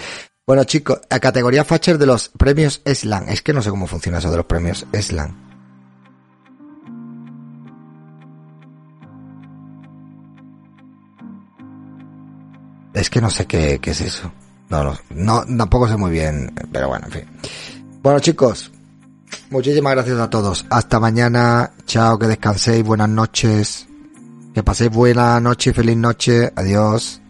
Bueno, 0.47 0.64
chicos, 0.64 1.03
a 1.11 1.21
categoría 1.21 1.64
Facher 1.64 1.99
de 1.99 2.07
los 2.07 2.31
premios 2.31 2.81
Eslan. 2.87 3.29
Es 3.29 3.43
que 3.43 3.53
no 3.53 3.61
sé 3.61 3.68
cómo 3.68 3.87
funciona 3.87 4.21
eso 4.21 4.31
de 4.31 4.39
los 4.39 4.47
premios 4.47 4.87
Eslan. 4.91 5.37
Es 12.95 13.11
que 13.11 13.21
no 13.21 13.29
sé 13.29 13.45
qué, 13.45 13.81
qué 13.83 13.91
es 13.91 14.01
eso. 14.01 14.33
No, 14.71 14.85
no, 14.85 14.95
no, 15.11 15.45
tampoco 15.59 15.89
sé 15.89 15.97
muy 15.97 16.12
bien, 16.12 16.53
pero 16.73 16.89
bueno, 16.89 17.07
en 17.07 17.12
fin. 17.12 17.25
Bueno, 18.03 18.21
chicos, 18.21 18.71
muchísimas 19.51 19.93
gracias 19.95 20.18
a 20.18 20.31
todos. 20.31 20.64
Hasta 20.71 21.01
mañana. 21.01 21.73
Chao, 21.87 22.18
que 22.18 22.29
descanséis. 22.29 22.85
Buenas 22.85 23.09
noches. 23.09 23.87
Que 24.55 24.62
paséis 24.62 24.91
buena 24.91 25.41
noche 25.41 25.73
feliz 25.73 25.97
noche. 25.97 26.53
Adiós. 26.57 27.21